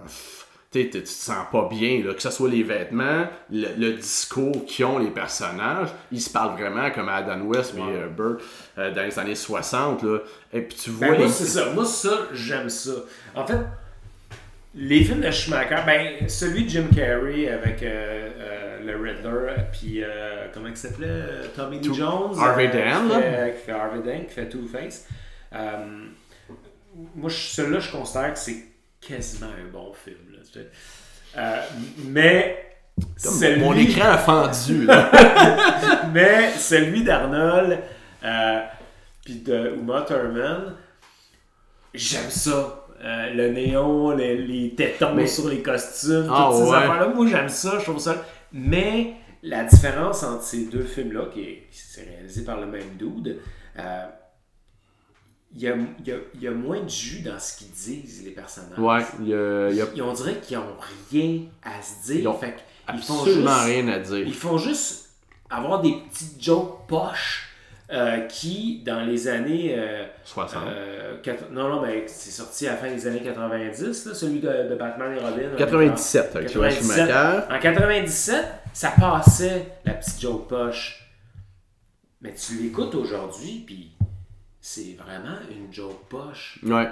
pff. 0.03 0.41
Tu 0.71 0.89
te 0.89 1.05
sens 1.05 1.45
pas 1.53 1.69
bien, 1.71 2.03
là, 2.03 2.13
que 2.13 2.21
ce 2.21 2.29
soit 2.29 2.49
les 2.49 2.61
vêtements, 2.63 3.27
le, 3.49 3.67
le 3.77 3.93
discours 3.93 4.65
qu'ils 4.65 4.83
ont 4.83 4.99
les 4.99 5.09
personnages, 5.09 5.87
ils 6.11 6.19
se 6.19 6.29
parlent 6.29 6.59
vraiment 6.59 6.91
comme 6.91 7.07
Adam 7.07 7.39
West 7.43 7.75
et 7.77 7.79
Ouais. 7.81 7.93
euh, 7.93 8.07
Burke 8.09 8.41
euh, 8.77 8.93
dans 8.93 9.03
les 9.03 9.17
années 9.17 9.35
60, 9.35 10.03
là. 10.03 10.17
et 10.51 10.59
puis 10.59 10.75
tu 10.77 10.89
vois 10.89 11.07
Ben, 11.11 11.13
moi, 11.19 11.25
les... 11.27 11.31
c'est 11.31 11.45
ça. 11.45 11.71
Moi, 11.71 11.85
ça, 11.85 12.27
j'aime 12.33 12.67
ça. 12.67 12.91
En 13.35 13.47
fait, 13.47 13.59
les 14.73 15.01
films 15.05 15.21
de 15.21 15.31
Schumacher, 15.31 15.77
ben, 15.85 16.27
celui 16.27 16.65
de 16.65 16.69
Jim 16.69 16.87
Carrey 16.93 17.47
avec 17.47 17.81
euh, 17.81 17.85
euh, 18.24 18.24
le 18.85 18.95
Riddler, 19.01 19.55
puis 19.71 20.03
euh, 20.03 20.47
comment 20.53 20.67
il 20.69 20.77
s'appelait 20.77 21.07
euh, 21.09 21.47
Tommy 21.55 21.79
Lee 21.79 21.93
Jones. 21.93 22.37
Harvey 22.39 22.67
euh, 22.67 22.71
Dent, 22.93 23.03
qui 23.07 23.09
là. 23.13 23.21
fait, 23.21 23.55
qui 23.57 23.65
fait 23.65 23.71
Harvey 23.71 23.99
Dent, 23.99 24.25
qui 24.25 24.33
fait 24.33 24.49
Two-Face. 24.49 25.07
Moi, 27.15 27.29
celui-là, 27.29 27.79
je 27.79 27.91
considère 27.91 28.33
que 28.33 28.39
c'est 28.39 28.63
quasiment 29.01 29.47
un 29.47 29.71
bon 29.71 29.91
film. 29.93 30.17
Là, 31.35 31.63
mais. 32.05 32.77
celui- 33.17 33.59
Mon 33.59 33.73
écran 33.75 34.09
a 34.11 34.17
fendu, 34.17 34.85
là. 34.85 35.11
mais 36.13 36.51
celui 36.51 37.03
d'Arnold, 37.03 37.79
puis 39.25 39.35
de 39.41 39.73
Uma 39.79 40.03
Thurman, 40.03 40.73
j'aime 41.93 42.29
ça. 42.29 42.81
Euh, 43.03 43.29
le 43.35 43.49
néon, 43.49 44.11
les, 44.15 44.35
les 44.37 44.73
tétons 44.73 45.13
Mais- 45.13 45.27
sur 45.27 45.47
les 45.49 45.61
costumes, 45.61 46.27
Ah, 46.31 46.47
toutes 46.49 46.63
ces 46.63 46.71
ouais. 46.71 46.77
affaires-là. 46.77 47.07
Moi, 47.13 47.27
j'aime 47.29 47.49
ça, 47.49 47.77
je 47.77 47.83
trouve 47.83 47.99
ça. 47.99 48.15
Mais 48.57 49.15
la 49.43 49.65
différence 49.65 50.23
entre 50.23 50.43
ces 50.43 50.65
deux 50.67 50.83
films-là, 50.83 51.25
qui 51.33 51.41
est, 51.41 51.67
qui 51.69 51.77
s'est 51.77 52.03
réalisé 52.03 52.43
par 52.45 52.59
le 52.59 52.67
même 52.67 52.95
dude, 52.97 53.39
euh, 53.77 54.05
il 55.53 55.61
y, 55.61 55.67
a, 55.67 55.75
il 55.99 56.07
y 56.07 56.11
a- 56.11 56.17
il 56.35 56.41
y 56.41 56.47
a 56.47 56.51
moins 56.51 56.81
de 56.81 56.89
jus 56.89 57.21
dans 57.21 57.37
ce 57.39 57.57
qu'ils 57.57 57.71
disent, 57.71 58.23
les 58.23 58.31
personnages. 58.31 58.79
ouais, 58.79 59.01
il 59.21 59.27
y 59.27 59.33
a, 59.33 59.69
il 59.69 59.75
y 59.77 59.81
a 59.81 59.85
Ils- 59.95 60.01
On 60.01 60.13
dirait 60.13 60.39
qu'ils 60.39 60.57
n'ont 60.57 60.65
rien 61.11 61.41
à 61.63 61.81
se 61.81 62.05
dire. 62.07 62.21
Ils 62.21 62.27
ont 62.27 62.37
fait 62.37 62.55
qu'ils 62.87 63.01
font 63.01 63.19
absolument 63.19 63.51
juste- 63.55 63.65
rien 63.65 63.87
à 63.89 63.99
dire. 63.99 64.27
ils 64.27 64.33
font 64.33 64.57
juste 64.57 65.09
avoir 65.49 65.81
des 65.81 65.93
petites 66.09 66.41
jokes 66.43 66.87
poches 66.87 67.49
euh, 67.91 68.21
qui, 68.21 68.81
dans 68.85 69.01
les 69.01 69.27
années. 69.27 69.75
euh, 69.77 70.05
60. 70.23 70.63
euh, 70.67 71.17
non, 71.51 71.69
non, 71.69 71.81
mais 71.81 72.05
c'est 72.07 72.31
sorti 72.31 72.67
à 72.67 72.71
la 72.71 72.77
fin 72.77 72.89
des 72.89 73.05
années 73.07 73.21
90, 73.21 74.05
là, 74.05 74.13
celui 74.13 74.39
de, 74.39 74.69
de 74.69 74.75
Batman 74.75 75.15
et 75.15 75.19
Robin. 75.19 75.55
97 75.57 76.35
avec 76.35 76.51
Joel 76.51 76.73
97. 76.73 77.05
Schumacher. 77.07 77.53
En 77.53 77.59
97, 77.59 78.45
ça 78.73 78.91
passait 78.99 79.67
la 79.85 79.93
petite 79.93 80.19
joke 80.21 80.47
poche. 80.47 81.01
Mais 82.21 82.33
tu 82.33 82.53
l'écoutes 82.55 82.95
aujourd'hui, 82.95 83.63
puis 83.65 83.91
c'est 84.59 84.97
vraiment 84.97 85.37
une 85.51 85.71
joke 85.71 86.07
poche. 86.09 86.59
Ouais. 86.63 86.87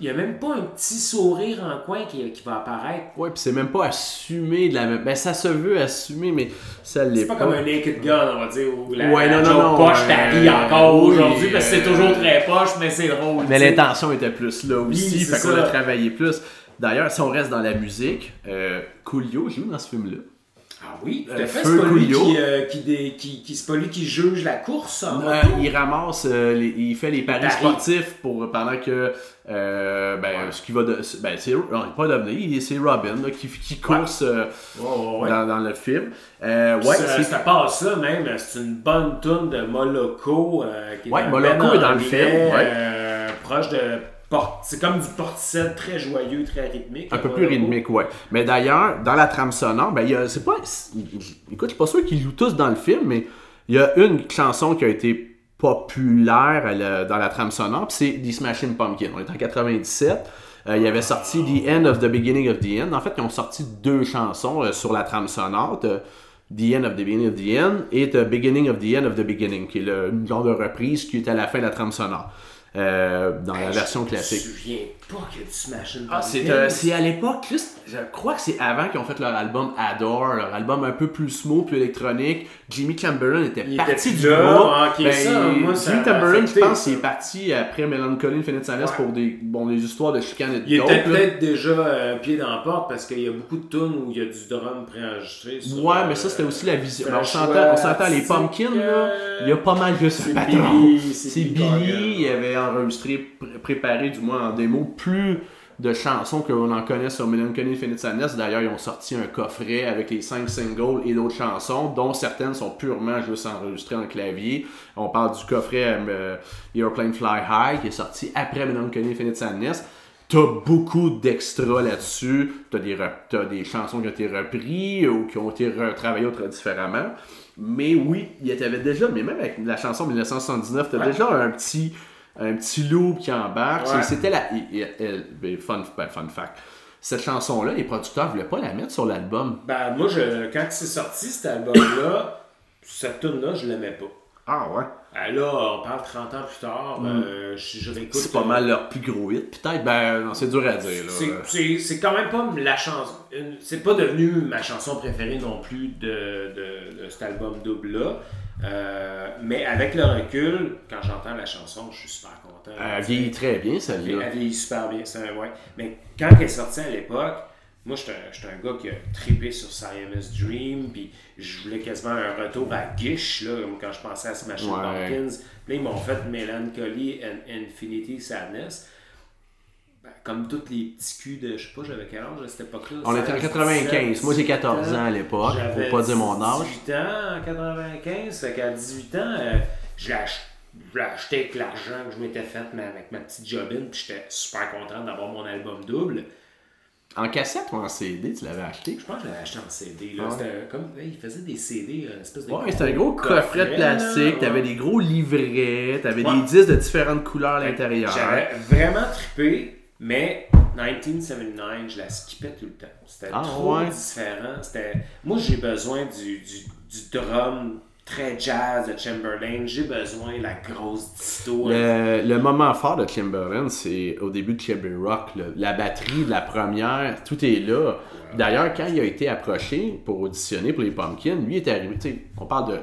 Il 0.00 0.04
n'y 0.04 0.08
a 0.10 0.14
même 0.14 0.38
pas 0.38 0.54
un 0.56 0.62
petit 0.62 0.94
sourire 0.98 1.62
en 1.62 1.84
coin 1.84 2.06
qui, 2.08 2.30
qui 2.32 2.42
va 2.42 2.56
apparaître. 2.56 3.08
Ouais, 3.18 3.28
puis 3.28 3.38
c'est 3.38 3.52
même 3.52 3.68
pas 3.68 3.86
assumé 3.88 4.70
de 4.70 4.74
la 4.74 4.86
même. 4.86 5.04
Ben, 5.04 5.14
ça 5.14 5.34
se 5.34 5.48
veut 5.48 5.78
assumer, 5.78 6.32
mais 6.32 6.48
ça 6.82 7.04
l'est 7.04 7.20
C'est 7.20 7.26
pas 7.26 7.36
comme 7.36 7.52
un 7.52 7.60
Naked 7.62 8.00
Gun, 8.02 8.32
on 8.36 8.40
va 8.40 8.46
dire, 8.48 8.66
où 8.78 8.94
la, 8.94 9.10
Ouais, 9.10 9.28
la 9.28 9.42
non, 9.42 9.50
non, 9.52 9.62
non, 9.72 9.76
poche 9.76 9.98
euh, 10.08 10.48
encore 10.50 11.04
oui, 11.04 11.10
aujourd'hui, 11.14 11.48
parce 11.52 11.68
que 11.68 11.76
c'est 11.76 11.82
euh, 11.86 11.92
toujours 11.92 12.12
très 12.14 12.44
poche, 12.46 12.70
mais 12.80 12.88
c'est 12.88 13.08
drôle. 13.08 13.44
Mais 13.46 13.58
l'intention 13.58 14.10
était 14.12 14.30
plus 14.30 14.64
là 14.66 14.78
aussi, 14.80 15.10
Oui, 15.18 15.24
fait 15.24 15.40
qu'on 15.46 15.54
a 15.54 15.64
travaillé 15.64 16.08
plus. 16.10 16.40
D'ailleurs, 16.78 17.10
si 17.10 17.20
on 17.20 17.28
reste 17.28 17.50
dans 17.50 17.60
la 17.60 17.74
musique, 17.74 18.32
euh, 18.48 18.80
Coolio 19.04 19.50
joue 19.50 19.66
dans 19.70 19.78
ce 19.78 19.90
film-là. 19.90 20.16
Ah 20.82 20.98
oui, 21.04 21.26
tout 21.28 21.34
Euh, 21.38 21.44
à 21.44 21.46
fait. 21.46 21.58
Feu 21.58 21.76
C'est 21.76 21.82
pas, 21.82 21.94
lui 21.94 22.06
qui, 22.08 22.36
euh, 22.38 22.62
qui, 22.64 22.78
dé- 22.78 23.14
qui, 23.18 23.64
pas 23.68 23.76
lui 23.76 23.88
qui 23.90 24.06
juge 24.06 24.42
la 24.44 24.54
course 24.54 25.02
en 25.02 25.20
Euh, 25.20 25.34
moto. 25.42 25.48
il 25.60 25.68
ramasse, 25.76 26.26
euh, 26.30 26.54
les- 26.54 26.74
il 26.74 26.96
fait 26.96 27.10
les 27.10 27.20
paris 27.20 27.40
Paris. 27.42 27.52
sportifs 27.52 28.14
pour, 28.22 28.50
pendant 28.50 28.78
que, 28.78 29.12
euh, 29.50 30.16
ben, 30.16 30.28
Ouais. 30.28 30.36
ce 30.52 30.62
qui 30.62 30.72
va, 30.72 30.82
de, 30.82 30.98
ben, 31.22 31.36
c'est, 31.36 31.54
pas 31.96 32.06
devenir, 32.06 32.62
c'est 32.62 32.78
Robin 32.78 33.16
là, 33.22 33.30
qui, 33.30 33.48
qui 33.48 33.80
course 33.80 34.22
euh, 34.22 34.44
Ouais, 34.78 34.86
ouais, 34.88 35.20
ouais. 35.22 35.28
dans, 35.28 35.46
dans 35.46 35.58
le 35.58 35.74
film. 35.74 36.10
Euh, 36.42 36.76
ouais, 36.78 36.94
ça, 36.96 37.16
c'est 37.16 37.24
ça 37.24 37.40
passe 37.40 37.80
ça 37.80 37.96
même, 37.96 38.26
c'est 38.38 38.60
une 38.60 38.76
bonne 38.76 39.18
tune 39.20 39.50
de 39.50 39.62
Moloko. 39.62 40.64
qui 41.02 41.08
est 41.08 41.12
Ouais, 41.12 41.22
un 41.22 41.28
Moloko 41.28 41.58
band 41.58 41.72
est 41.74 41.78
dans 41.78 41.92
le 41.92 41.98
film, 41.98 42.50
proche 43.42 43.68
de. 43.70 43.78
C'est 44.62 44.80
comme 44.80 45.00
du 45.00 45.08
portishead 45.16 45.74
très 45.74 45.98
joyeux, 45.98 46.44
très 46.44 46.68
rythmique. 46.68 47.12
Un 47.12 47.18
peu 47.18 47.30
plus 47.30 47.46
rythmique, 47.46 47.90
ouais. 47.90 48.06
Mais 48.30 48.44
d'ailleurs, 48.44 49.00
dans 49.04 49.14
la 49.16 49.26
trame 49.26 49.50
sonore, 49.50 49.90
ben, 49.90 50.02
il 50.02 50.10
y 50.10 50.14
a, 50.14 50.28
c'est 50.28 50.44
pas. 50.44 50.54
Écoute, 51.50 51.62
je 51.62 51.66
suis 51.70 51.76
pas 51.76 51.86
sûr 51.86 52.04
qu'ils 52.04 52.20
jouent 52.20 52.30
tous 52.36 52.54
dans 52.54 52.68
le 52.68 52.76
film, 52.76 53.00
mais 53.06 53.26
il 53.68 53.74
y 53.74 53.78
a 53.80 53.92
une 53.98 54.30
chanson 54.30 54.76
qui 54.76 54.84
a 54.84 54.88
été 54.88 55.29
populaire 55.60 56.74
la- 56.74 57.04
dans 57.04 57.16
la 57.16 57.28
trame 57.28 57.50
sonore, 57.50 57.86
c'est 57.90 58.20
The 58.22 58.32
Smashing 58.32 58.74
Pumpkins. 58.76 59.10
On 59.14 59.18
est 59.20 59.30
en 59.30 59.34
97. 59.34 60.28
Euh, 60.68 60.76
il 60.76 60.86
avait 60.86 61.02
sorti 61.02 61.42
The 61.42 61.68
End 61.68 61.84
of 61.86 61.98
the 62.00 62.06
Beginning 62.06 62.48
of 62.50 62.58
the 62.60 62.80
End. 62.82 62.92
En 62.92 63.00
fait, 63.00 63.12
ils 63.16 63.22
ont 63.22 63.28
sorti 63.30 63.64
deux 63.82 64.04
chansons 64.04 64.62
euh, 64.62 64.72
sur 64.72 64.92
la 64.92 65.02
trame 65.04 65.28
sonore. 65.28 65.80
The 65.80 66.74
End 66.74 66.84
of 66.84 66.94
the 66.94 66.96
Beginning 67.04 67.28
of 67.28 67.34
the 67.36 67.56
End 67.58 67.74
et 67.92 68.10
The 68.10 68.24
Beginning 68.28 68.68
of 68.68 68.78
the 68.78 68.94
End 68.96 69.04
of 69.06 69.14
the 69.14 69.24
Beginning, 69.24 69.68
qui 69.68 69.78
est 69.78 69.82
le 69.82 70.12
genre 70.26 70.42
de 70.42 70.50
reprise 70.50 71.04
qui 71.08 71.18
est 71.18 71.28
à 71.28 71.34
la 71.34 71.46
fin 71.46 71.58
de 71.58 71.64
la 71.64 71.70
trame 71.70 71.92
sonore. 71.92 72.30
Euh, 72.76 73.32
dans 73.44 73.54
la 73.54 73.70
version 73.70 74.04
Je 74.04 74.10
classique. 74.10 74.46
me 74.46 74.52
souviens 74.52 74.76
pas 75.08 75.28
que 75.32 75.38
du 75.38 75.50
Smashing 75.50 76.06
Ah, 76.08 76.22
c'est 76.22 76.48
euh, 76.48 76.68
c'est 76.68 76.92
à 76.92 77.00
l'époque, 77.00 77.44
juste, 77.50 77.78
je 77.88 77.96
crois 78.12 78.34
que 78.34 78.40
c'est 78.40 78.56
avant 78.60 78.88
qu'ils 78.88 79.00
ont 79.00 79.04
fait 79.04 79.18
leur 79.18 79.34
album 79.34 79.72
Adore, 79.76 80.34
leur 80.34 80.54
album 80.54 80.84
un 80.84 80.92
peu 80.92 81.08
plus 81.08 81.30
smooth, 81.30 81.66
plus 81.66 81.78
électronique. 81.78 82.46
Jimmy 82.68 82.96
Chamberlain 82.96 83.42
était 83.42 83.64
Il 83.68 83.76
parti 83.76 84.10
était 84.10 84.18
du 84.18 84.28
là, 84.28 84.42
groupe. 84.54 84.70
ok, 84.98 85.02
Ben, 85.04 85.12
ça, 85.12 85.40
moi, 85.40 85.74
ça 85.74 85.90
Jimmy 85.90 86.04
Chamberlain, 86.04 86.46
je 86.46 86.60
pense, 86.60 86.80
ça. 86.82 86.90
il 86.90 86.92
est 86.94 87.00
parti 87.00 87.52
après 87.52 87.86
Melancholy 87.88 88.38
Infinite 88.38 88.64
Sadness 88.64 88.90
Ouais. 88.90 88.96
pour 88.96 89.06
des, 89.12 89.36
bon, 89.42 89.66
des 89.66 89.82
histoires 89.84 90.12
de 90.12 90.20
chicane 90.20 90.54
et 90.54 90.60
de 90.60 90.64
Il 90.68 90.78
dope, 90.78 90.86
était 90.90 90.96
là. 90.98 91.02
peut-être 91.02 91.38
déjà 91.40 91.70
euh, 91.70 92.16
pied 92.18 92.36
dans 92.36 92.50
la 92.50 92.58
porte 92.58 92.88
parce 92.88 93.04
qu'il 93.04 93.18
y 93.20 93.26
a 93.28 93.32
beaucoup 93.32 93.56
de 93.56 93.66
tunes 93.68 93.94
où 94.06 94.12
il 94.12 94.18
y 94.18 94.20
a 94.20 94.26
du 94.26 94.48
drum 94.48 94.86
préenregistré. 94.86 95.60
sur, 95.60 95.84
Ouais, 95.84 95.96
euh, 95.96 96.04
mais 96.08 96.14
ça, 96.14 96.28
c'était 96.28 96.44
aussi 96.44 96.66
la 96.66 96.76
vision. 96.76 97.08
Ben, 97.10 97.18
on 97.20 97.24
s'entend, 97.24 97.72
on 97.72 97.76
s'entend, 97.76 98.08
les 98.08 98.20
Pumpkins, 98.22 98.74
là, 98.76 98.82
euh, 98.82 99.38
il 99.42 99.48
y 99.48 99.52
a 99.52 99.56
pas 99.56 99.74
mal 99.74 99.94
de 100.00 100.08
ce 100.08 100.22
c'est 100.22 100.34
patron. 100.34 100.70
Billy, 100.70 101.12
C'est 101.12 101.28
c'est 101.30 101.40
Billy, 101.40 101.68
Billy 101.80 102.16
il 102.20 102.28
avait 102.28 102.56
enregistré, 102.68 103.28
pr- 103.40 103.58
préparé 103.58 104.10
du 104.10 104.20
moins 104.20 104.50
en 104.50 104.52
démo 104.52 104.84
plus 104.84 105.38
de 105.78 105.94
chansons 105.94 106.42
qu'on 106.42 106.70
en 106.72 106.82
connaît 106.82 107.08
sur 107.08 107.26
Melancholy 107.26 107.72
Infinite 107.72 107.98
Sadness. 107.98 108.36
D'ailleurs, 108.36 108.60
ils 108.60 108.68
ont 108.68 108.76
sorti 108.76 109.14
un 109.14 109.26
coffret 109.26 109.84
avec 109.86 110.10
les 110.10 110.20
5 110.20 110.46
singles 110.48 111.00
et 111.06 111.14
d'autres 111.14 111.34
chansons, 111.36 111.88
dont 111.94 112.12
certaines 112.12 112.52
sont 112.52 112.70
purement 112.70 113.22
juste 113.22 113.46
enregistrées 113.46 113.96
en 113.96 114.06
clavier. 114.06 114.66
On 114.96 115.08
parle 115.08 115.34
du 115.34 115.42
coffret 115.46 115.98
euh, 116.06 116.36
Airplane 116.76 117.14
Fly 117.14 117.40
High 117.50 117.80
qui 117.80 117.86
est 117.88 117.92
sorti 117.92 118.30
après 118.34 118.66
Melancholy 118.66 119.10
Infinite 119.12 119.36
Sadness. 119.36 119.84
T'as 120.28 120.46
beaucoup 120.66 121.10
d'extras 121.10 121.80
là-dessus. 121.82 122.52
T'as 122.70 122.78
des, 122.78 122.96
des 123.50 123.64
chansons 123.64 124.00
qui 124.00 124.06
ont 124.06 124.10
été 124.10 124.28
reprises 124.28 125.08
ou 125.08 125.26
qui 125.26 125.38
ont 125.38 125.50
été 125.50 125.70
retravaillées 125.70 126.26
autre 126.26 126.46
différemment. 126.46 127.06
Mais 127.56 127.94
oui, 127.94 128.28
il 128.40 128.46
y 128.48 128.52
avait 128.62 128.78
déjà, 128.78 129.08
mais 129.08 129.22
même 129.22 129.38
avec 129.40 129.56
la 129.64 129.76
chanson 129.76 130.06
1979, 130.06 130.88
t'as 130.90 130.98
Ouais. 130.98 131.06
déjà 131.06 131.28
un 131.32 131.50
petit, 131.50 131.94
un 132.38 132.54
petit 132.54 132.84
loop 132.84 133.18
qui 133.18 133.32
embarque. 133.32 133.86
Ouais. 133.88 134.02
C'était 134.02 134.30
la. 134.30 134.42
ben, 135.40 135.58
fun, 135.58 135.82
ben, 135.96 136.08
fun 136.08 136.28
fact. 136.28 136.58
Cette 137.00 137.22
chanson-là, 137.22 137.72
les 137.72 137.84
producteurs 137.84 138.28
voulaient 138.30 138.44
pas 138.44 138.60
la 138.60 138.74
mettre 138.74 138.90
sur 138.92 139.06
l'album. 139.06 139.60
Ben, 139.66 139.94
moi, 139.96 140.06
je, 140.08 140.50
quand 140.52 140.66
c'est 140.68 140.86
sorti 140.86 141.26
cet 141.26 141.46
album-là, 141.52 142.42
cette 142.82 143.20
tune-là, 143.20 143.54
je 143.54 143.66
l'aimais 143.66 143.92
pas. 143.92 144.06
Ah 144.46 144.68
ouais. 144.70 144.84
Ben 145.14 145.34
là, 145.34 145.52
on 145.54 145.82
parle 145.82 146.02
30 146.02 146.34
ans 146.34 146.42
plus 146.46 146.60
tard, 146.60 147.00
euh, 147.04 147.56
je, 147.56 147.78
je 147.78 147.90
réécoute. 147.90 148.14
C'est 148.20 148.32
pas 148.32 148.40
euh, 148.40 148.44
mal 148.44 148.66
leur 148.66 148.88
plus 148.88 149.00
gros 149.00 149.30
hit. 149.30 149.60
Peut-être, 149.60 149.82
ben, 149.84 150.20
non, 150.20 150.34
c'est 150.34 150.48
dur 150.48 150.66
à 150.66 150.76
dire. 150.76 151.04
C'est- 151.08 152.00
quand 152.00 152.12
même 152.12 152.28
pas 152.28 152.48
la 152.56 152.76
chanson. 152.76 153.14
C'est 153.60 153.82
pas 153.82 153.94
devenu 153.94 154.42
ma 154.42 154.62
chanson 154.62 154.96
préférée 154.96 155.38
non 155.38 155.60
plus 155.60 155.88
de, 155.88 156.52
de, 156.54 157.02
de 157.04 157.08
cet 157.08 157.22
album 157.22 157.56
double-là. 157.64 158.16
Euh, 158.64 159.28
mais 159.42 159.64
avec 159.64 159.94
le 159.94 160.04
recul, 160.04 160.76
quand 160.88 161.02
j'entends 161.02 161.34
la 161.34 161.46
chanson, 161.46 161.90
je 161.92 161.98
suis 162.00 162.08
super 162.08 162.40
content. 162.42 162.76
Elle 162.78 163.02
vieillit 163.04 163.30
très 163.30 163.58
bien, 163.58 163.74
Elle 163.74 163.80
celle-là. 163.80 164.24
elle 164.26 164.32
vieillit 164.32 164.54
super 164.54 164.88
bien, 164.88 165.00
un 165.02 165.36
ouais. 165.36 165.50
Mais 165.78 165.96
quand 166.18 166.28
elle 166.36 166.42
est 166.42 166.48
sortie 166.48 166.80
à 166.80 166.90
l'époque, 166.90 167.36
moi 167.86 167.96
j'étais 167.96 168.12
un, 168.12 168.48
un 168.48 168.62
gars 168.62 168.78
qui 168.80 168.90
a 168.90 168.92
trippé 169.14 169.50
sur 169.50 169.70
Siamese 169.70 170.32
Dream, 170.38 170.90
puis 170.92 171.10
je 171.38 171.62
voulais 171.62 171.78
quasiment 171.78 172.12
un 172.12 172.34
retour 172.34 172.70
à 172.72 172.94
Gish, 172.96 173.42
là, 173.42 173.56
quand 173.80 173.92
je 173.92 174.00
pensais 174.00 174.28
à 174.28 174.34
Smashing 174.34 174.68
Ouais. 174.70 174.76
Pumpkins. 175.08 175.36
Puis 175.64 175.74
là, 175.76 175.80
ils 175.80 175.82
m'ont 175.82 175.96
fait 175.96 176.24
Melancholy 176.28 177.20
and 177.24 177.50
Infinity 177.50 178.20
Sadness. 178.20 178.88
Comme 180.24 180.48
tous 180.48 180.62
les 180.70 180.94
petits 180.96 181.18
culs 181.22 181.38
de, 181.38 181.56
je 181.56 181.66
sais 181.68 181.74
pas, 181.74 181.82
j'avais 181.86 182.06
quel 182.10 182.20
âge 182.20 182.42
à 182.44 182.48
cette 182.48 182.60
époque-là? 182.68 182.98
On 183.04 183.16
était 183.16 183.32
en 183.32 183.34
16, 183.40 183.42
95. 183.42 184.22
Moi, 184.22 184.34
j'ai 184.34 184.44
14 184.44 184.92
ans 184.94 185.04
à 185.04 185.10
l'époque. 185.10 185.54
Faut 185.74 185.96
pas 185.96 186.02
dire 186.02 186.16
mon 186.16 186.42
âge. 186.42 186.66
18 186.86 186.94
ans 186.94 187.38
en 187.38 187.44
95. 187.44 188.40
Fait 188.40 188.52
qu'à 188.54 188.70
18 188.70 189.14
ans, 189.16 189.18
euh, 189.40 189.52
je 189.96 190.08
l'ai 190.08 190.14
ach- 190.14 190.46
je 190.92 190.98
l'ai 190.98 191.04
acheté 191.04 191.36
avec 191.40 191.54
l'argent 191.56 192.04
que 192.08 192.14
je 192.14 192.20
m'étais 192.20 192.42
fait 192.42 192.60
mais 192.74 192.84
avec 192.84 193.10
ma 193.12 193.18
petite 193.18 193.46
jobine. 193.48 193.88
Puis 193.90 194.04
j'étais 194.06 194.24
super 194.28 194.70
content 194.70 195.04
d'avoir 195.04 195.28
mon 195.28 195.44
album 195.44 195.84
double. 195.84 196.24
En 197.16 197.28
cassette 197.28 197.64
ou 197.72 197.76
en 197.76 197.88
CD, 197.88 198.32
tu 198.34 198.44
l'avais 198.44 198.62
acheté? 198.62 198.96
Je 199.00 199.04
pense 199.04 199.16
que 199.16 199.22
je 199.24 199.28
l'avais 199.30 199.40
acheté 199.42 199.58
en 199.58 199.68
CD. 199.68 200.12
Là. 200.16 200.28
Ah 200.30 200.44
comme, 200.70 200.90
hey, 200.96 201.08
il 201.08 201.18
faisait 201.18 201.40
des 201.40 201.56
CD, 201.56 202.08
une 202.14 202.20
espèce 202.20 202.46
de. 202.46 202.52
Ouais, 202.52 202.70
c'était 202.70 202.84
un 202.84 202.92
gros 202.92 203.14
coffret 203.14 203.66
de 203.66 203.74
plastique, 203.74 204.38
t'avais 204.38 204.60
ouais. 204.60 204.68
des 204.68 204.76
gros 204.76 205.00
livrets, 205.00 205.98
t'avais 206.00 206.24
Ouais. 206.24 206.36
des 206.36 206.42
disques 206.42 206.68
de 206.68 206.76
différentes 206.76 207.24
couleurs 207.24 207.56
à 207.56 207.64
l'intérieur. 207.64 208.12
J'avais 208.16 208.50
vraiment 208.68 209.06
trippé, 209.12 209.79
mais 210.00 210.48
1979, 210.76 211.88
je 211.88 211.98
la 211.98 212.08
skippais 212.08 212.54
tout 212.58 212.66
le 212.66 212.72
temps. 212.72 212.86
C'était 213.06 213.30
Ah, 213.32 213.42
trop 213.42 213.76
ouais? 213.78 213.86
différent. 213.90 214.54
C'était... 214.62 214.92
Moi, 215.24 215.38
j'ai 215.38 215.56
besoin 215.56 216.04
du, 216.06 216.38
du, 216.38 216.64
du 216.90 217.10
drum 217.12 217.80
très 218.04 218.38
jazz 218.38 218.88
de 218.88 218.98
Chamberlain. 218.98 219.66
J'ai 219.66 219.84
besoin 219.84 220.36
de 220.38 220.42
la 220.42 220.54
grosse 220.54 221.14
disto. 221.14 221.68
Le, 221.68 222.22
le 222.24 222.38
moment 222.38 222.72
fort 222.74 222.96
de 222.96 223.04
Timberland, 223.04 223.70
c'est 223.70 224.18
au 224.20 224.30
début 224.30 224.54
de 224.54 224.60
Chubby 224.60 224.94
Rock. 224.94 225.36
là. 225.36 225.44
La 225.56 225.72
batterie 225.74 226.24
de 226.24 226.30
la 226.30 226.40
première, 226.40 227.22
tout 227.24 227.44
est 227.44 227.60
là. 227.60 227.94
D'ailleurs, 228.36 228.72
quand 228.74 228.86
il 228.88 228.98
a 229.00 229.04
été 229.04 229.28
approché 229.28 230.00
pour 230.04 230.20
auditionner 230.20 230.72
pour 230.72 230.82
les 230.82 230.90
Pumpkins, 230.92 231.36
lui 231.46 231.56
était 231.56 231.72
arrivé. 231.72 231.96
On 232.38 232.46
parle 232.46 232.72
de, 232.72 232.78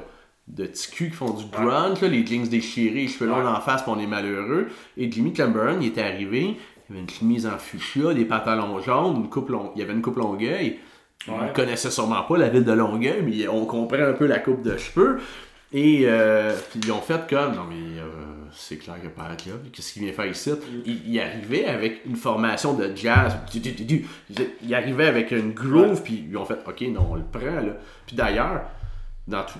de 0.62 0.66
petits 0.66 0.90
culs 0.90 1.10
qui 1.10 1.16
font 1.16 1.30
du 1.30 1.44
grunge, 1.46 2.00
là, 2.00 2.08
les 2.08 2.24
jeans 2.26 2.46
déchirés, 2.48 2.94
les 3.02 3.08
cheveux 3.08 3.28
longs 3.28 3.38
Ouais. 3.42 3.46
en 3.48 3.60
face, 3.60 3.82
puis 3.82 3.90
on 3.94 3.98
est 3.98 4.06
malheureux. 4.06 4.68
Et 4.96 5.10
Jimmy 5.10 5.34
Chamberlain, 5.34 5.78
il 5.80 5.88
était 5.88 6.02
arrivé, 6.02 6.56
il 6.88 6.92
avait 6.94 7.00
une 7.02 7.10
chemise 7.10 7.46
en 7.46 7.58
fuchsia, 7.58 8.14
des 8.14 8.24
pantalons 8.24 8.80
jaunes, 8.80 9.16
une 9.16 9.28
coupe 9.28 9.50
long- 9.50 9.72
il 9.76 9.82
avait 9.82 9.92
une 9.92 10.02
coupe 10.02 10.16
longueuil. 10.16 10.78
Ouais. 11.26 11.34
On 11.50 11.52
connaissait 11.52 11.90
sûrement 11.90 12.22
pas 12.22 12.38
la 12.38 12.48
ville 12.48 12.64
de 12.64 12.72
Longueuil, 12.72 13.22
mais 13.22 13.48
on 13.48 13.66
comprend 13.66 14.02
un 14.04 14.12
peu 14.12 14.26
la 14.26 14.38
coupe 14.38 14.62
de 14.62 14.76
cheveux. 14.76 15.18
Et 15.72 16.04
euh, 16.04 16.54
puis 16.70 16.80
ils 16.82 16.92
ont 16.92 17.00
fait 17.00 17.28
comme, 17.28 17.54
non 17.54 17.64
mais 17.68 18.00
euh, 18.00 18.06
c'est 18.52 18.76
clair 18.76 18.94
que 19.02 19.08
pas 19.08 19.32
être 19.34 19.44
là, 19.44 19.52
qu'est-ce 19.70 19.92
qu'il 19.92 20.04
vient 20.04 20.12
faire 20.12 20.26
ici? 20.26 20.52
Il, 20.86 21.10
il 21.12 21.20
arrivait 21.20 21.66
avec 21.66 22.06
une 22.06 22.16
formation 22.16 22.72
de 22.72 22.90
jazz, 22.96 23.36
il 23.52 24.74
arrivait 24.74 25.08
avec 25.08 25.30
une 25.32 25.52
groove, 25.52 26.02
puis 26.02 26.24
ils 26.30 26.36
ont 26.38 26.46
fait, 26.46 26.58
ok, 26.66 26.80
non, 26.92 27.08
on 27.10 27.16
le 27.16 27.24
prend 27.30 27.44
là. 27.60 27.76
Puis 28.06 28.16
d'ailleurs, 28.16 28.62
dans 29.28 29.44
tout, 29.44 29.58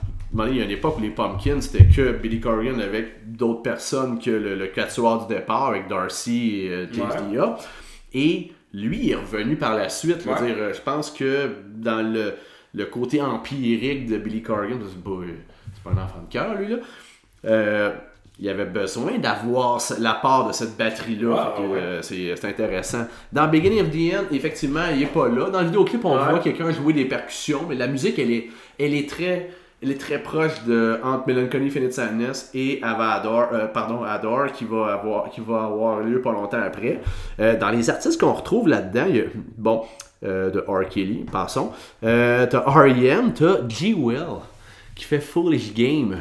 il 0.48 0.56
y 0.56 0.60
a 0.60 0.64
une 0.64 0.70
époque 0.70 0.98
où 0.98 1.00
les 1.02 1.10
Pumpkins, 1.10 1.60
c'était 1.60 1.84
que 1.84 2.12
Billy 2.12 2.40
Corgan 2.40 2.80
avec 2.80 3.32
d'autres 3.36 3.62
personnes 3.62 4.18
que 4.18 4.30
le, 4.30 4.54
le 4.56 4.66
quatuor 4.66 5.26
du 5.26 5.34
départ, 5.34 5.68
avec 5.68 5.88
Darcy 5.88 6.62
et 6.62 6.70
euh, 6.70 6.86
James 6.92 7.10
Ouais. 7.30 7.56
Et 8.14 8.52
lui 8.72 8.98
il 9.04 9.10
est 9.12 9.14
revenu 9.16 9.56
par 9.56 9.74
la 9.76 9.88
suite. 9.88 10.24
Ouais. 10.26 10.46
dire, 10.46 10.56
euh, 10.58 10.72
je 10.72 10.80
pense 10.80 11.10
que 11.10 11.50
dans 11.76 12.02
le, 12.02 12.34
le 12.74 12.84
côté 12.86 13.20
empirique 13.22 14.06
de 14.06 14.18
Billy 14.18 14.42
Corgan, 14.42 14.78
c'est 14.88 15.02
pas, 15.04 15.10
c'est 15.74 15.82
pas 15.82 15.90
un 15.90 16.04
enfant 16.04 16.22
de 16.26 16.32
cœur, 16.32 16.54
lui, 16.54 16.68
là. 16.68 16.76
euh, 17.44 17.94
il 18.40 18.48
avait 18.48 18.64
besoin 18.66 19.18
d'avoir 19.18 19.80
la 19.98 20.14
part 20.14 20.46
de 20.46 20.52
cette 20.52 20.76
batterie-là. 20.76 21.54
Ouais. 21.60 21.78
euh, 21.78 22.02
c'est, 22.02 22.44
intéressant. 22.44 23.06
Dans 23.32 23.48
Beginning 23.48 23.80
of 23.82 23.90
the 23.90 24.14
End, 24.14 24.34
effectivement, 24.34 24.86
il 24.94 25.02
est 25.02 25.06
pas 25.06 25.28
là. 25.28 25.50
Dans 25.50 25.60
le 25.60 25.66
vidéoclip, 25.66 26.04
on 26.04 26.16
Ouais. 26.16 26.30
voit 26.30 26.38
quelqu'un 26.38 26.70
jouer 26.70 26.92
des 26.92 27.04
percussions, 27.06 27.62
mais 27.68 27.74
la 27.74 27.86
musique, 27.88 28.18
elle 28.18 28.30
est, 28.30 28.48
elle 28.78 28.94
est 28.94 29.08
très. 29.08 29.50
Elle 29.80 29.92
est 29.92 30.00
très 30.00 30.20
proche 30.20 30.64
de 30.66 30.98
entre 31.04 31.28
Melancholy 31.28 31.66
Infinite 31.68 31.92
Sadness 31.92 32.50
et 32.52 32.80
Avador, 32.82 33.50
euh, 33.52 33.66
pardon, 33.68 34.02
Adore 34.02 34.50
qui 34.52 34.64
va 34.64 34.94
avoir 34.94 35.30
qui 35.30 35.40
va 35.40 35.66
avoir 35.66 36.00
lieu 36.00 36.20
pas 36.20 36.32
longtemps 36.32 36.60
après. 36.60 37.00
Euh, 37.38 37.56
dans 37.56 37.70
les 37.70 37.88
artistes 37.88 38.20
qu'on 38.20 38.32
retrouve 38.32 38.66
là-dedans, 38.66 39.04
il 39.08 39.16
y 39.16 39.20
a, 39.20 39.24
bon, 39.56 39.82
euh, 40.24 40.50
de 40.50 40.64
R. 40.66 40.88
Kelly, 40.88 41.24
passons. 41.30 41.70
T'as 42.02 42.46
R.E.M., 42.66 43.32
t'as 43.32 43.68
G. 43.68 43.94
Will 43.94 44.24
qui 44.96 45.04
fait 45.04 45.20
Foolish 45.20 45.72
Game. 45.74 46.16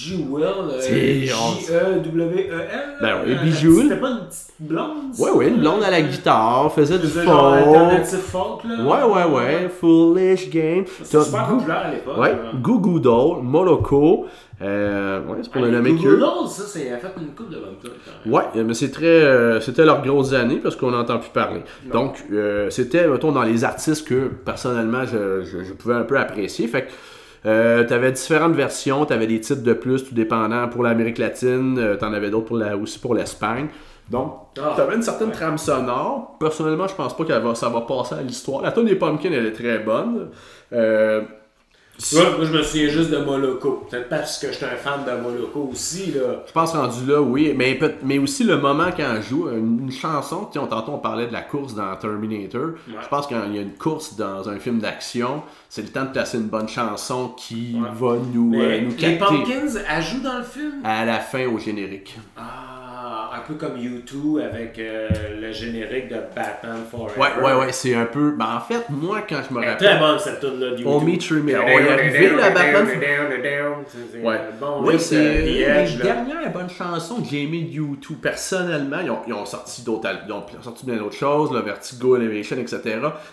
G-Will, 0.00 0.44
euh, 0.44 0.80
J-E-W-E-L. 0.80 2.96
Ben 3.00 3.14
oui, 3.24 3.32
euh, 3.32 3.42
Bijou. 3.42 3.82
C'était 3.82 3.96
pas 3.96 4.10
une 4.10 4.26
petite 4.26 4.52
blonde? 4.60 4.96
Ouais, 5.18 5.30
ouais, 5.30 5.48
une 5.48 5.60
blonde 5.60 5.82
à 5.82 5.90
la 5.90 6.02
guitare, 6.02 6.72
faisait 6.72 6.98
du 6.98 7.06
folk. 7.06 7.26
alternative 7.28 8.18
folk, 8.18 8.64
là. 8.64 8.84
Ouais, 8.84 9.14
ouais, 9.14 9.24
ouais, 9.34 9.68
Foolish 9.80 10.50
Game. 10.50 10.84
C'était 11.02 11.24
super 11.24 11.46
populaire 11.46 11.82
à 11.86 11.90
l'époque. 11.90 12.18
Ouais. 12.18 12.36
Goo 12.62 12.78
Goo 12.78 12.98
Doll, 12.98 13.42
Moloko, 13.42 14.26
euh, 14.62 15.20
ouais, 15.26 15.38
c'est 15.42 15.52
pour 15.52 15.62
le 15.62 15.70
nommer 15.70 15.94
que. 15.96 16.20
Ça, 16.48 16.62
c'est 16.66 16.92
a 16.92 16.98
fait 16.98 17.08
une 17.20 17.34
coupe 17.34 17.50
de 17.50 17.56
même. 17.56 18.32
Ouais, 18.32 18.44
mais 18.64 18.74
c'est 18.74 18.90
très, 18.90 19.04
euh, 19.06 19.60
c'était 19.60 19.84
leurs 19.84 20.02
grosses 20.02 20.32
années 20.32 20.60
parce 20.62 20.76
qu'on 20.76 20.90
n'entend 20.90 21.18
plus 21.18 21.30
parler. 21.30 21.62
Donc, 21.92 22.24
euh, 22.32 22.70
c'était, 22.70 23.06
mettons, 23.08 23.32
dans 23.32 23.42
les 23.42 23.64
artistes 23.64 24.06
que 24.06 24.28
personnellement 24.44 25.04
je, 25.04 25.42
je- 25.44 25.64
je 25.64 25.72
pouvais 25.72 25.94
un 25.94 26.04
peu 26.04 26.18
apprécier. 26.18 26.66
Fait 26.68 26.82
que 26.82 26.90
euh, 27.46 27.84
t'avais 27.84 28.12
différentes 28.12 28.54
versions, 28.54 29.04
t'avais 29.04 29.26
des 29.26 29.40
titres 29.40 29.62
de 29.62 29.72
plus, 29.72 30.04
tout 30.04 30.14
dépendant 30.14 30.68
pour 30.68 30.82
l'Amérique 30.82 31.18
latine, 31.18 31.78
euh, 31.78 31.96
t'en 31.96 32.12
avais 32.12 32.30
d'autres 32.30 32.46
pour 32.46 32.56
la, 32.56 32.76
aussi 32.76 32.98
pour 32.98 33.14
l'Espagne. 33.14 33.68
Donc, 34.10 34.32
Ah, 34.60 34.74
t'avais 34.76 34.94
une 34.94 35.02
certaine 35.02 35.28
ouais. 35.28 35.34
trame 35.34 35.58
sonore. 35.58 36.36
Personnellement, 36.38 36.86
je 36.86 36.94
pense 36.94 37.16
pas 37.16 37.24
que 37.24 37.54
ça 37.54 37.68
va 37.68 37.80
passer 37.80 38.14
à 38.14 38.22
l'histoire. 38.22 38.62
La 38.62 38.70
tune 38.72 38.84
des 38.84 38.94
Pumpkins, 38.96 39.30
elle 39.32 39.46
est 39.46 39.52
très 39.52 39.78
bonne. 39.80 40.28
Euh, 40.72 41.22
Ouais, 42.12 42.36
moi, 42.36 42.44
je 42.44 42.52
me 42.52 42.62
souviens 42.62 42.88
juste 42.88 43.10
de 43.10 43.16
Moloko. 43.16 43.86
Peut-être 43.90 44.08
parce 44.10 44.38
que 44.38 44.52
j'étais 44.52 44.66
un 44.66 44.76
fan 44.76 45.00
de 45.06 45.22
Moloko 45.22 45.70
aussi, 45.72 46.12
là. 46.12 46.44
Je 46.46 46.52
pense 46.52 46.72
rendu 46.72 47.06
là, 47.06 47.20
oui. 47.22 47.54
Mais, 47.56 47.78
mais 48.02 48.18
aussi 48.18 48.44
le 48.44 48.58
moment 48.58 48.88
quand 48.94 49.14
elle 49.16 49.22
joue, 49.22 49.48
une, 49.48 49.80
une 49.84 49.92
chanson, 49.92 50.48
on, 50.56 50.66
tantôt 50.66 50.92
on 50.92 50.98
parlait 50.98 51.26
de 51.26 51.32
la 51.32 51.40
course 51.42 51.74
dans 51.74 51.96
Terminator. 51.96 52.72
Je 52.86 53.08
pense 53.08 53.26
qu'il 53.26 53.36
y 53.36 53.58
a 53.58 53.62
une 53.62 53.74
course 53.74 54.14
dans 54.16 54.48
un 54.48 54.58
film 54.58 54.78
d'action, 54.78 55.42
c'est 55.70 55.82
le 55.82 55.88
temps 55.88 56.04
de 56.04 56.10
placer 56.10 56.36
une 56.36 56.48
bonne 56.48 56.68
chanson 56.68 57.28
qui 57.36 57.76
Ouais. 57.76 57.88
va 57.94 58.16
nous, 58.32 58.52
euh, 58.60 58.80
nous 58.82 58.90
les 58.90 58.94
capter 58.96 59.18
Pumpkins, 59.18 59.80
elle 59.88 60.02
joue 60.02 60.20
dans 60.20 60.38
le 60.38 60.44
film? 60.44 60.72
à 60.84 61.04
la 61.06 61.18
fin 61.18 61.46
au 61.46 61.58
générique. 61.58 62.18
Ah, 62.36 62.75
un 63.06 63.40
peu 63.46 63.54
comme 63.54 63.76
U2 63.76 64.42
avec 64.44 64.78
euh, 64.78 65.08
le 65.40 65.52
générique 65.52 66.08
de 66.08 66.16
Batman 66.34 66.78
Forever. 66.90 67.12
Ouais, 67.20 67.44
ouais, 67.44 67.54
ouais, 67.66 67.72
c'est 67.72 67.94
un 67.94 68.06
peu. 68.06 68.32
Ben, 68.32 68.56
en 68.56 68.60
fait, 68.60 68.84
moi, 68.90 69.20
quand 69.28 69.40
je 69.48 69.54
me 69.54 69.60
rappelle. 69.60 69.76
très 69.88 69.98
bonne 69.98 70.18
cette 70.18 70.40
tune 70.40 70.58
là 70.60 70.74
du 70.74 70.84
On 70.86 71.00
U2. 71.00 71.04
meet 71.04 71.30
me. 71.30 71.60
On 71.60 71.66
est 71.66 71.88
arrivé, 71.92 72.30
la 72.36 72.50
Batman. 72.50 72.86
Ouais. 74.22 74.40
Bon, 74.60 74.82
Oui, 74.82 74.98
c'est 74.98 75.14
The 75.16 75.90
une 75.90 75.96
des 75.98 76.02
dernières 76.02 76.52
bonnes 76.52 76.70
chansons 76.70 77.20
que 77.22 77.28
j'ai 77.30 77.42
aimées 77.44 77.62
de 77.62 77.72
YouTube. 77.72 78.18
Personnellement, 78.20 78.98
ils 79.02 79.10
ont, 79.10 79.18
ils 79.26 79.32
ont 79.34 79.46
sorti 79.46 79.82
d'autres 79.82 80.08
al- 80.08 80.24
ils 80.26 80.32
ont 80.32 80.44
sorti 80.62 80.86
bien 80.86 80.96
d'autres 80.96 81.16
choses, 81.16 81.52
le 81.52 81.60
Vertigo, 81.60 82.16
Elevation, 82.16 82.56
etc. 82.56 82.80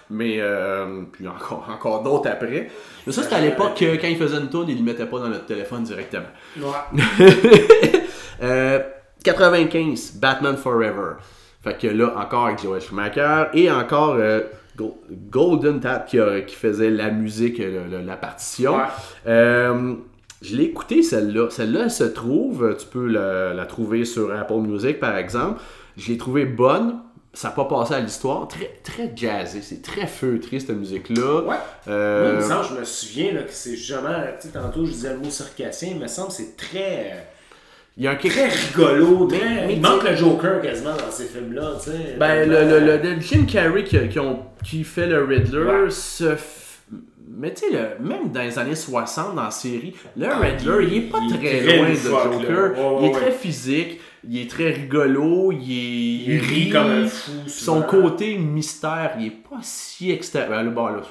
Mais, 0.09 0.37
euh, 0.39 1.01
puis 1.11 1.27
encore, 1.27 1.67
encore 1.69 2.03
d'autres 2.03 2.29
après. 2.29 2.69
Mais 3.05 3.11
ça, 3.13 3.23
c'était 3.23 3.35
à 3.35 3.41
l'époque 3.41 3.75
que 3.77 3.95
quand 3.95 4.07
ils 4.07 4.17
faisaient 4.17 4.37
une 4.37 4.49
tune, 4.49 4.65
ils 4.67 4.77
ne 4.79 4.83
mettaient 4.83 5.05
pas 5.05 5.19
dans 5.19 5.29
notre 5.29 5.45
téléphone 5.45 5.83
directement. 5.83 6.25
Ouais. 6.57 7.25
Euh, 8.41 8.79
95, 9.23 10.13
Batman 10.19 10.57
Forever. 10.57 11.13
Fait 11.63 11.77
que 11.77 11.87
là, 11.87 12.13
encore 12.17 12.47
avec 12.47 12.61
Joel 12.61 12.81
Schumacher 12.81 13.45
et 13.53 13.71
encore 13.71 14.15
euh, 14.19 14.41
Go- 14.75 14.99
Golden 15.29 15.79
Tap 15.79 16.07
qui, 16.07 16.19
a- 16.19 16.41
qui 16.41 16.55
faisait 16.55 16.89
la 16.89 17.09
musique, 17.09 17.57
le- 17.57 17.85
le- 17.89 18.01
la 18.01 18.17
partition. 18.17 18.75
Ouais. 18.77 18.83
Euh, 19.27 19.93
je 20.41 20.55
l'ai 20.57 20.63
écouté 20.65 21.03
celle-là. 21.03 21.49
Celle-là, 21.49 21.83
elle 21.85 21.91
se 21.91 22.03
trouve, 22.03 22.75
tu 22.77 22.85
peux 22.87 23.07
la, 23.07 23.53
la 23.53 23.65
trouver 23.65 24.03
sur 24.03 24.33
Apple 24.35 24.55
Music 24.59 24.99
par 24.99 25.15
exemple. 25.17 25.61
Je 25.95 26.11
l'ai 26.11 26.17
trouvée 26.17 26.45
bonne. 26.45 26.99
Ça 27.35 27.47
n'a 27.47 27.55
pas 27.55 27.65
passé 27.65 27.95
à 27.95 27.99
l'histoire. 27.99 28.47
Très, 28.47 28.79
très 28.83 29.11
jazzé. 29.15 29.61
C'est 29.63 29.81
très 29.81 30.05
feutré 30.05 30.59
cette 30.59 30.69
musique-là. 30.77 31.41
Ouais. 31.41 31.55
Euh, 31.87 32.21
Moi, 32.23 32.31
il 32.33 32.37
me 32.45 32.47
semble, 32.47 32.65
je 32.75 32.79
me 32.81 32.85
souviens 32.85 33.31
là, 33.33 33.41
que 33.43 33.51
c'est 33.51 33.75
justement, 33.75 34.09
tantôt 34.53 34.85
je 34.85 34.91
disais 34.91 35.13
le 35.13 35.19
mot 35.19 35.29
circassien, 35.31 35.89
il 35.93 35.99
me 35.99 36.05
semble 36.07 36.27
que 36.27 36.33
c'est 36.35 36.55
très, 36.55 37.11
euh, 37.11 37.21
il 37.97 38.03
y 38.03 38.07
a 38.07 38.11
un 38.11 38.15
très 38.15 38.47
rigolo, 38.47 39.27
très... 39.27 39.67
mais 39.67 39.73
il 39.75 39.81
manque 39.81 40.07
le 40.09 40.15
Joker 40.15 40.61
quasiment 40.61 40.91
dans 40.95 41.11
ces 41.11 41.25
films-là, 41.25 41.73
tu 41.83 41.91
sais. 41.91 42.15
Ben, 42.19 42.49
le, 42.49 42.63
le, 42.63 42.79
le- 42.79 42.97
le 43.15 43.19
Jim 43.21 43.45
Carrey 43.45 43.83
qui, 43.83 43.97
qui, 44.09 44.19
ont- 44.19 44.39
qui 44.63 44.83
fait 44.83 45.07
le 45.07 45.23
Riddler 45.23 45.59
Ouais. 45.83 45.89
se. 45.89 46.23
f- 46.23 46.79
Mais 47.35 47.53
tu 47.53 47.65
sais, 47.65 47.71
le- 47.71 48.03
même 48.05 48.31
dans 48.31 48.41
les 48.41 48.57
années 48.57 48.75
60, 48.75 49.35
dans 49.35 49.43
la 49.43 49.51
série, 49.51 49.95
le 50.17 50.25
Ah, 50.27 50.39
Riddler, 50.39 50.85
il, 50.87 50.93
il- 50.93 50.97
est 50.97 51.01
pas 51.09 51.17
il 51.29 51.35
est 51.45 51.61
très, 51.61 51.77
loin 51.77 51.89
de 51.89 51.95
Joker. 51.95 52.71
il 52.99 53.05
est 53.05 53.09
ouais, 53.09 53.11
très 53.11 53.31
physique, 53.31 54.01
il 54.29 54.37
est 54.39 54.49
très 54.49 54.71
rigolo, 54.71 55.51
il 55.51 55.71
est. 55.71 56.35
il 56.35 56.39
rit 56.39 56.69
comme 56.69 56.87
un 56.89 57.07
fou. 57.07 57.31
Son 57.47 57.81
côté 57.81 58.37
mystère, 58.37 59.15
il 59.19 59.27
est 59.27 59.29
pas 59.29 59.59
si 59.61 60.11
extra. 60.11 60.43
ben 60.45 60.69
bon, 60.69 60.87
là, 60.87 61.01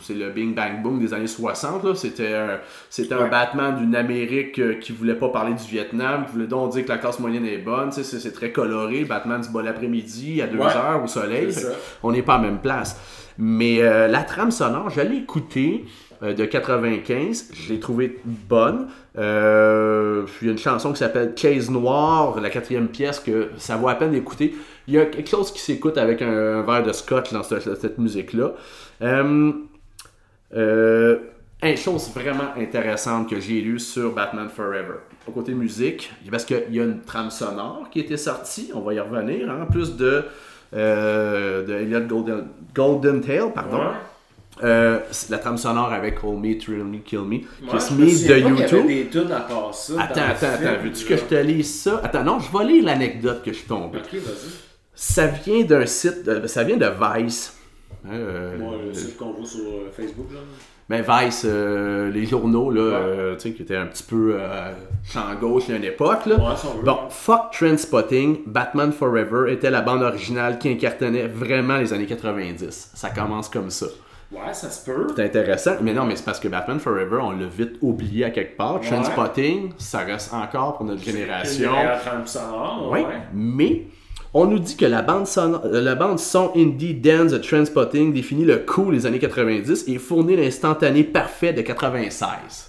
c'est 0.00 0.14
le 0.14 0.30
Bing 0.30 0.54
Bang 0.54 0.82
Boom 0.82 0.98
des 0.98 1.14
années 1.14 1.26
60. 1.26 1.84
là. 1.84 1.94
C'était 1.94 2.34
un, 2.34 2.58
c'était 2.90 3.14
un. 3.14 3.28
Batman 3.28 3.76
d'une 3.76 3.94
Amérique 3.94 4.58
euh, 4.58 4.74
qui 4.74 4.92
voulait 4.92 5.14
pas 5.14 5.28
parler 5.28 5.54
du 5.54 5.64
Vietnam, 5.70 6.24
qui 6.26 6.32
voulait 6.32 6.46
donc 6.46 6.72
dire 6.72 6.84
que 6.84 6.88
la 6.88 6.98
classe 6.98 7.20
moyenne 7.20 7.46
est 7.46 7.58
bonne. 7.58 7.92
C'est, 7.92 8.32
très 8.32 8.50
coloré. 8.52 9.04
Batman 9.04 9.40
du 9.40 9.48
bon 9.50 9.60
l'après-midi 9.64 10.42
à 10.42 10.46
2 10.46 10.58
Ouais. 10.58 10.64
heures 10.66 11.02
au 11.04 11.06
soleil. 11.06 11.54
On 12.02 12.12
n'est 12.12 12.22
pas 12.22 12.34
à 12.34 12.38
la 12.38 12.44
même 12.48 12.58
place. 12.58 12.98
Mais 13.38 13.80
euh, 13.82 14.08
la 14.08 14.24
trame 14.24 14.50
sonore, 14.50 14.90
je 14.90 15.00
l'ai 15.00 15.18
écoutée 15.18 15.84
de 16.22 16.44
95. 16.44 17.50
Je 17.52 17.72
l'ai 17.72 17.80
trouvée 17.80 18.18
bonne. 18.24 18.88
Euh, 19.16 20.26
il 20.40 20.46
y 20.46 20.48
a 20.48 20.52
une 20.52 20.58
chanson 20.58 20.92
qui 20.92 20.98
s'appelle 20.98 21.34
Chase 21.36 21.70
Noir, 21.70 22.40
la 22.40 22.50
quatrième 22.50 22.88
pièce, 22.88 23.20
que 23.20 23.50
ça 23.56 23.76
vaut 23.76 23.88
à 23.88 23.94
peine 23.94 24.12
d'écouter. 24.12 24.54
Il 24.86 24.94
y 24.94 24.98
a 24.98 25.06
quelque 25.06 25.28
chose 25.28 25.52
qui 25.52 25.60
s'écoute 25.60 25.98
avec 25.98 26.22
un, 26.22 26.62
verre 26.62 26.82
de 26.82 26.92
scotch 26.92 27.32
dans 27.32 27.42
cette, 27.42 27.98
musique-là. 27.98 28.52
Euh, 29.02 29.52
euh, 30.54 31.18
une 31.62 31.76
chose 31.76 32.10
vraiment 32.14 32.54
intéressante 32.56 33.28
que 33.28 33.40
j'ai 33.40 33.60
lue 33.60 33.80
sur 33.80 34.14
Batman 34.14 34.48
Forever. 34.48 34.98
Au 35.26 35.32
côté 35.32 35.52
musique, 35.52 36.10
parce 36.30 36.44
qu'il 36.44 36.64
y 36.70 36.80
a 36.80 36.84
une 36.84 37.02
trame 37.02 37.30
sonore 37.30 37.88
qui 37.90 38.00
était 38.00 38.16
sortie, 38.16 38.70
on 38.74 38.80
va 38.80 38.94
y 38.94 39.00
revenir, 39.00 39.50
hein, 39.50 39.62
en 39.62 39.66
plus 39.66 39.96
de, 39.96 40.24
euh, 40.74 41.66
de 41.66 41.74
Elliot 41.74 42.24
Golden, 42.74 43.20
Tail, 43.20 43.52
pardon. 43.54 43.90
Euh, 44.64 44.98
la 45.30 45.38
trame 45.38 45.56
sonore 45.56 45.92
avec 45.92 46.22
Hold 46.24 46.40
Me, 46.40 46.58
Thrill 46.58 46.84
Me, 46.84 46.98
Kill 46.98 47.20
Me, 47.20 47.38
je 47.62 47.94
Me 47.94 48.00
me 48.00 48.06
de 48.06 48.10
y 48.10 48.32
avait 48.32 48.40
YouTube. 48.62 48.86
des 48.86 49.06
tunes 49.06 49.32
à 49.32 49.40
part 49.40 49.72
ça. 49.74 49.92
dans 49.94 50.00
Attends, 50.00 50.20
attends, 50.30 50.46
attends, 50.54 50.82
veux-tu 50.82 51.04
que 51.04 51.16
je 51.16 51.22
te 51.24 51.34
lise 51.36 51.82
ça? 51.82 52.00
Attends, 52.02 52.24
non, 52.24 52.38
je 52.40 52.56
vais 52.56 52.64
lire 52.64 52.84
l'anecdote 52.84 53.42
que 53.44 53.52
je 53.52 53.58
suis 53.58 53.68
tombé. 53.68 53.98
Ok, 53.98 54.14
vas-y. 54.14 54.50
Ça 54.94 55.26
vient 55.28 55.62
d'un 55.64 55.86
site, 55.86 56.24
de- 56.24 56.46
ça 56.46 56.64
vient 56.64 56.76
de 56.76 56.86
Vice. 56.86 57.54
Hein, 58.04 58.10
euh, 58.12 58.58
Moi, 58.58 58.74
le 58.86 58.94
site 58.94 59.16
qu'on 59.16 59.32
voit 59.32 59.46
sur 59.46 59.60
euh, 59.60 59.90
Facebook, 59.96 60.26
là. 60.32 60.40
Ben 60.88 61.02
Vice, 61.06 61.42
euh, 61.44 62.10
les 62.10 62.24
journaux, 62.24 62.70
là, 62.70 62.80
euh, 62.80 63.34
tu 63.36 63.42
sais, 63.42 63.52
qui 63.52 63.60
étaient 63.62 63.76
un 63.76 63.86
petit 63.86 64.02
peu 64.02 64.36
euh, 64.40 64.72
champ 65.04 65.34
gauche 65.38 65.68
à 65.68 65.76
une 65.76 65.84
époque, 65.84 66.24
là. 66.26 66.36
Ouais. 66.36 66.54
Bon, 66.82 66.96
fuck 67.10 67.50
Trendspotting, 67.52 68.38
Batman 68.46 68.90
Forever 68.92 69.52
était 69.52 69.70
la 69.70 69.82
bande 69.82 70.02
originale 70.02 70.58
qui 70.58 70.70
incarnait 70.70 71.26
vraiment 71.26 71.76
les 71.76 71.92
années 71.92 72.06
90. 72.06 72.92
Ça 72.94 73.10
commence 73.10 73.48
comme 73.50 73.68
ça. 73.70 73.86
Ouais, 74.30 74.52
ça 74.52 74.68
se 74.70 74.84
peut. 74.84 75.06
C'est 75.16 75.24
intéressant, 75.24 75.76
mais 75.80 75.94
non, 75.94 76.04
mais 76.04 76.14
c'est 76.14 76.24
parce 76.24 76.38
que 76.38 76.48
Batman 76.48 76.78
Forever, 76.78 77.18
on 77.22 77.30
l'a 77.30 77.46
vite 77.46 77.76
oublié 77.80 78.24
à 78.26 78.30
quelque 78.30 78.56
part. 78.56 78.78
Trendspotting, 78.80 79.70
ça 79.78 80.00
reste 80.00 80.34
encore 80.34 80.76
pour 80.76 80.84
notre 80.86 81.02
génération. 81.02 81.70
Sonore, 82.26 82.90
Oui, 82.92 83.00
ouais. 83.00 83.06
mais 83.32 83.86
on 84.34 84.44
nous 84.44 84.58
dit 84.58 84.76
que 84.76 84.84
la 84.84 85.00
bande, 85.00 85.26
son, 85.26 85.54
euh, 85.64 85.80
la 85.80 85.94
bande 85.94 86.18
son 86.18 86.52
indie 86.54 86.92
dance 86.94 87.30
de 87.32 87.38
Transpotting 87.38 88.12
définit 88.12 88.44
le 88.44 88.58
cool 88.58 88.94
des 88.94 89.06
années 89.06 89.18
90 89.18 89.84
et 89.88 89.96
fournit 89.96 90.36
l'instantané 90.36 91.04
parfait 91.04 91.54
de 91.54 91.62
96. 91.62 92.67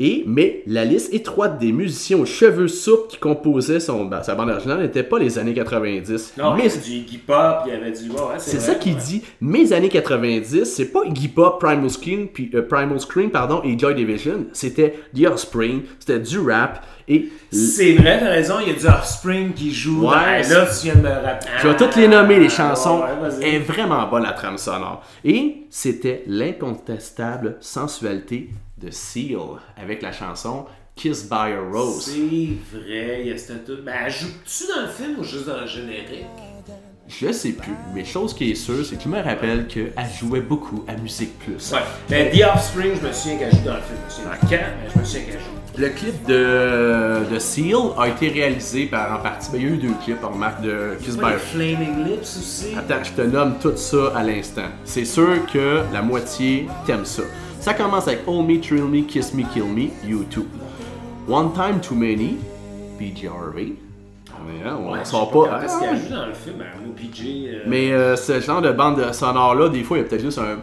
Et, 0.00 0.22
mais 0.26 0.62
la 0.66 0.84
liste 0.84 1.12
étroite 1.12 1.58
des 1.58 1.72
musiciens 1.72 2.18
aux 2.18 2.24
cheveux 2.24 2.68
souples 2.68 3.08
qui 3.08 3.16
composaient 3.18 3.80
son, 3.80 4.04
ben, 4.04 4.22
sa 4.22 4.34
bande 4.36 4.50
originale 4.50 4.80
n'était 4.80 5.02
pas 5.02 5.18
les 5.18 5.38
années 5.38 5.54
90. 5.54 6.34
Non, 6.38 6.54
mais 6.54 6.66
avait 6.66 6.78
du 6.78 6.90
Iggy 6.92 7.18
Pop, 7.18 7.62
il 7.66 7.72
y 7.72 7.76
avait 7.76 7.90
du. 7.90 8.10
Ouais, 8.10 8.18
c'est 8.38 8.60
ça 8.60 8.74
qu'il 8.76 8.94
ouais. 8.94 9.00
dit. 9.04 9.22
Mes 9.40 9.72
années 9.72 9.88
90, 9.88 10.64
c'est 10.64 10.92
pas 10.92 11.00
Iggy 11.04 11.28
Pop, 11.28 11.58
Primal 11.60 11.90
Scream, 11.90 12.28
puis, 12.28 12.50
euh, 12.54 12.62
Primal 12.62 13.00
Scream 13.00 13.30
pardon, 13.30 13.60
et 13.64 13.76
Joy 13.78 13.94
Division. 13.94 14.46
C'était 14.52 14.94
The 15.16 15.26
Offspring, 15.26 15.82
c'était 15.98 16.20
du 16.20 16.38
rap 16.38 16.84
et 17.10 17.30
C'est 17.50 17.94
vrai, 17.94 18.20
t'as 18.20 18.28
raison, 18.28 18.56
il 18.60 18.68
y 18.68 18.76
a 18.76 18.78
du 18.78 18.86
Offspring 18.86 19.52
qui 19.54 19.72
joue. 19.72 20.02
Ouais, 20.08 20.42
dans- 20.42 20.44
c'est- 20.44 20.54
là, 20.54 20.66
tu 20.66 20.84
viens 20.84 20.94
de 20.94 21.00
me 21.00 21.08
rappeler. 21.08 21.50
Je 21.62 21.68
vais 21.68 21.76
toutes 21.76 21.96
les 21.96 22.06
nommer, 22.06 22.38
les 22.38 22.48
chansons. 22.50 23.00
Ouais, 23.00 23.28
ouais, 23.40 23.54
est 23.54 23.58
vraiment 23.60 24.06
bonne 24.08 24.22
la 24.24 24.32
trame 24.32 24.58
sonore. 24.58 25.02
Et 25.24 25.64
c'était 25.70 26.22
l'incontestable 26.26 27.56
sensualité 27.60 28.50
de 28.80 28.90
Seal 28.90 29.38
avec 29.76 30.02
la 30.02 30.12
chanson 30.12 30.66
Kiss 30.94 31.28
by 31.28 31.52
a 31.52 31.60
Rose. 31.72 32.06
C'est 32.06 32.76
vrai, 32.76 33.20
il 33.20 33.28
y 33.28 33.32
a 33.32 33.38
cette 33.38 33.64
tout. 33.64 33.78
Mais 33.84 33.92
elle 34.04 34.12
joue-tu 34.12 34.64
dans 34.74 34.82
le 34.82 34.88
film 34.88 35.18
ou 35.18 35.24
juste 35.24 35.46
dans 35.46 35.60
le 35.60 35.66
générique? 35.66 36.26
Je 37.06 37.32
sais 37.32 37.52
plus, 37.52 37.72
mais 37.94 38.04
chose 38.04 38.34
qui 38.34 38.50
est 38.50 38.54
sûre, 38.54 38.84
c'est 38.84 38.96
que 38.96 39.02
je 39.04 39.08
me 39.08 39.22
rappelle 39.22 39.66
qu'elle 39.66 39.92
jouait 40.20 40.42
beaucoup 40.42 40.84
à 40.86 40.94
Musique 40.96 41.38
Plus. 41.38 41.72
Ouais. 41.72 41.78
Mais 42.10 42.30
The 42.30 42.42
Offspring, 42.54 42.96
je 43.00 43.06
me 43.06 43.12
souviens 43.12 43.38
qu'elle 43.38 43.52
joue 43.52 43.64
dans 43.64 43.76
le 43.76 43.80
film. 43.80 43.98
Je 44.00 44.04
me 44.04 44.10
souviens 44.10 44.38
quand, 44.42 44.48
mais 44.50 44.90
je 44.92 44.98
me 44.98 45.04
souviens 45.04 45.22
qu'elle 45.22 45.40
joue. 45.40 45.78
Le 45.78 45.88
clip 45.90 46.26
de, 46.26 47.32
de 47.32 47.38
Seal 47.38 47.76
a 47.96 48.08
été 48.08 48.28
réalisé 48.28 48.86
par 48.86 49.18
en 49.18 49.22
partie. 49.22 49.50
ben, 49.52 49.58
il 49.60 49.62
y 49.62 49.70
a 49.70 49.74
eu 49.74 49.76
deux 49.78 49.94
clips, 50.04 50.18
on 50.22 50.30
remarque, 50.30 50.60
de 50.60 50.96
Kiss 51.00 51.16
by 51.16 51.24
a 51.24 51.38
Flaming 51.38 52.04
Lips 52.04 52.36
aussi? 52.36 52.74
Attends, 52.76 53.04
je 53.04 53.12
te 53.12 53.22
nomme 53.22 53.54
tout 53.60 53.76
ça 53.76 54.12
à 54.14 54.22
l'instant. 54.22 54.68
C'est 54.84 55.04
sûr 55.04 55.46
que 55.50 55.84
la 55.92 56.02
moitié 56.02 56.66
t'aime 56.84 57.06
ça. 57.06 57.22
Ça 57.60 57.74
commence 57.74 58.06
avec 58.08 58.20
Hold 58.26 58.46
Me, 58.48 58.60
Thrill 58.60 58.84
Me, 58.84 59.02
Kiss 59.02 59.34
Me, 59.34 59.42
Kill 59.52 59.64
Me, 59.64 59.88
YouTube. 60.08 60.46
One 61.28 61.52
Time 61.52 61.80
Too 61.80 61.94
Many, 61.94 62.36
PG 62.98 63.28
Harvey. 63.28 63.72
On 64.30 64.48
est- 64.64 64.66
hein, 64.68 64.78
on 64.80 64.92
Ouais, 64.92 65.04
sort 65.04 65.30
pas. 65.30 65.48
Ah, 65.52 65.66
dans 65.66 66.26
le 66.26 66.32
film? 66.32 66.62
PJ. 66.96 67.22
euh, 67.48 67.62
mais 67.66 67.90
euh, 67.92 68.16
ce 68.16 68.40
genre 68.40 68.62
de 68.62 68.70
bande 68.72 69.12
sonore-là, 69.12 69.68
des 69.68 69.82
fois, 69.82 69.98
il 69.98 70.02
y 70.02 70.04
a 70.04 70.08
peut-être 70.08 70.22
juste 70.22 70.38
un 70.38 70.56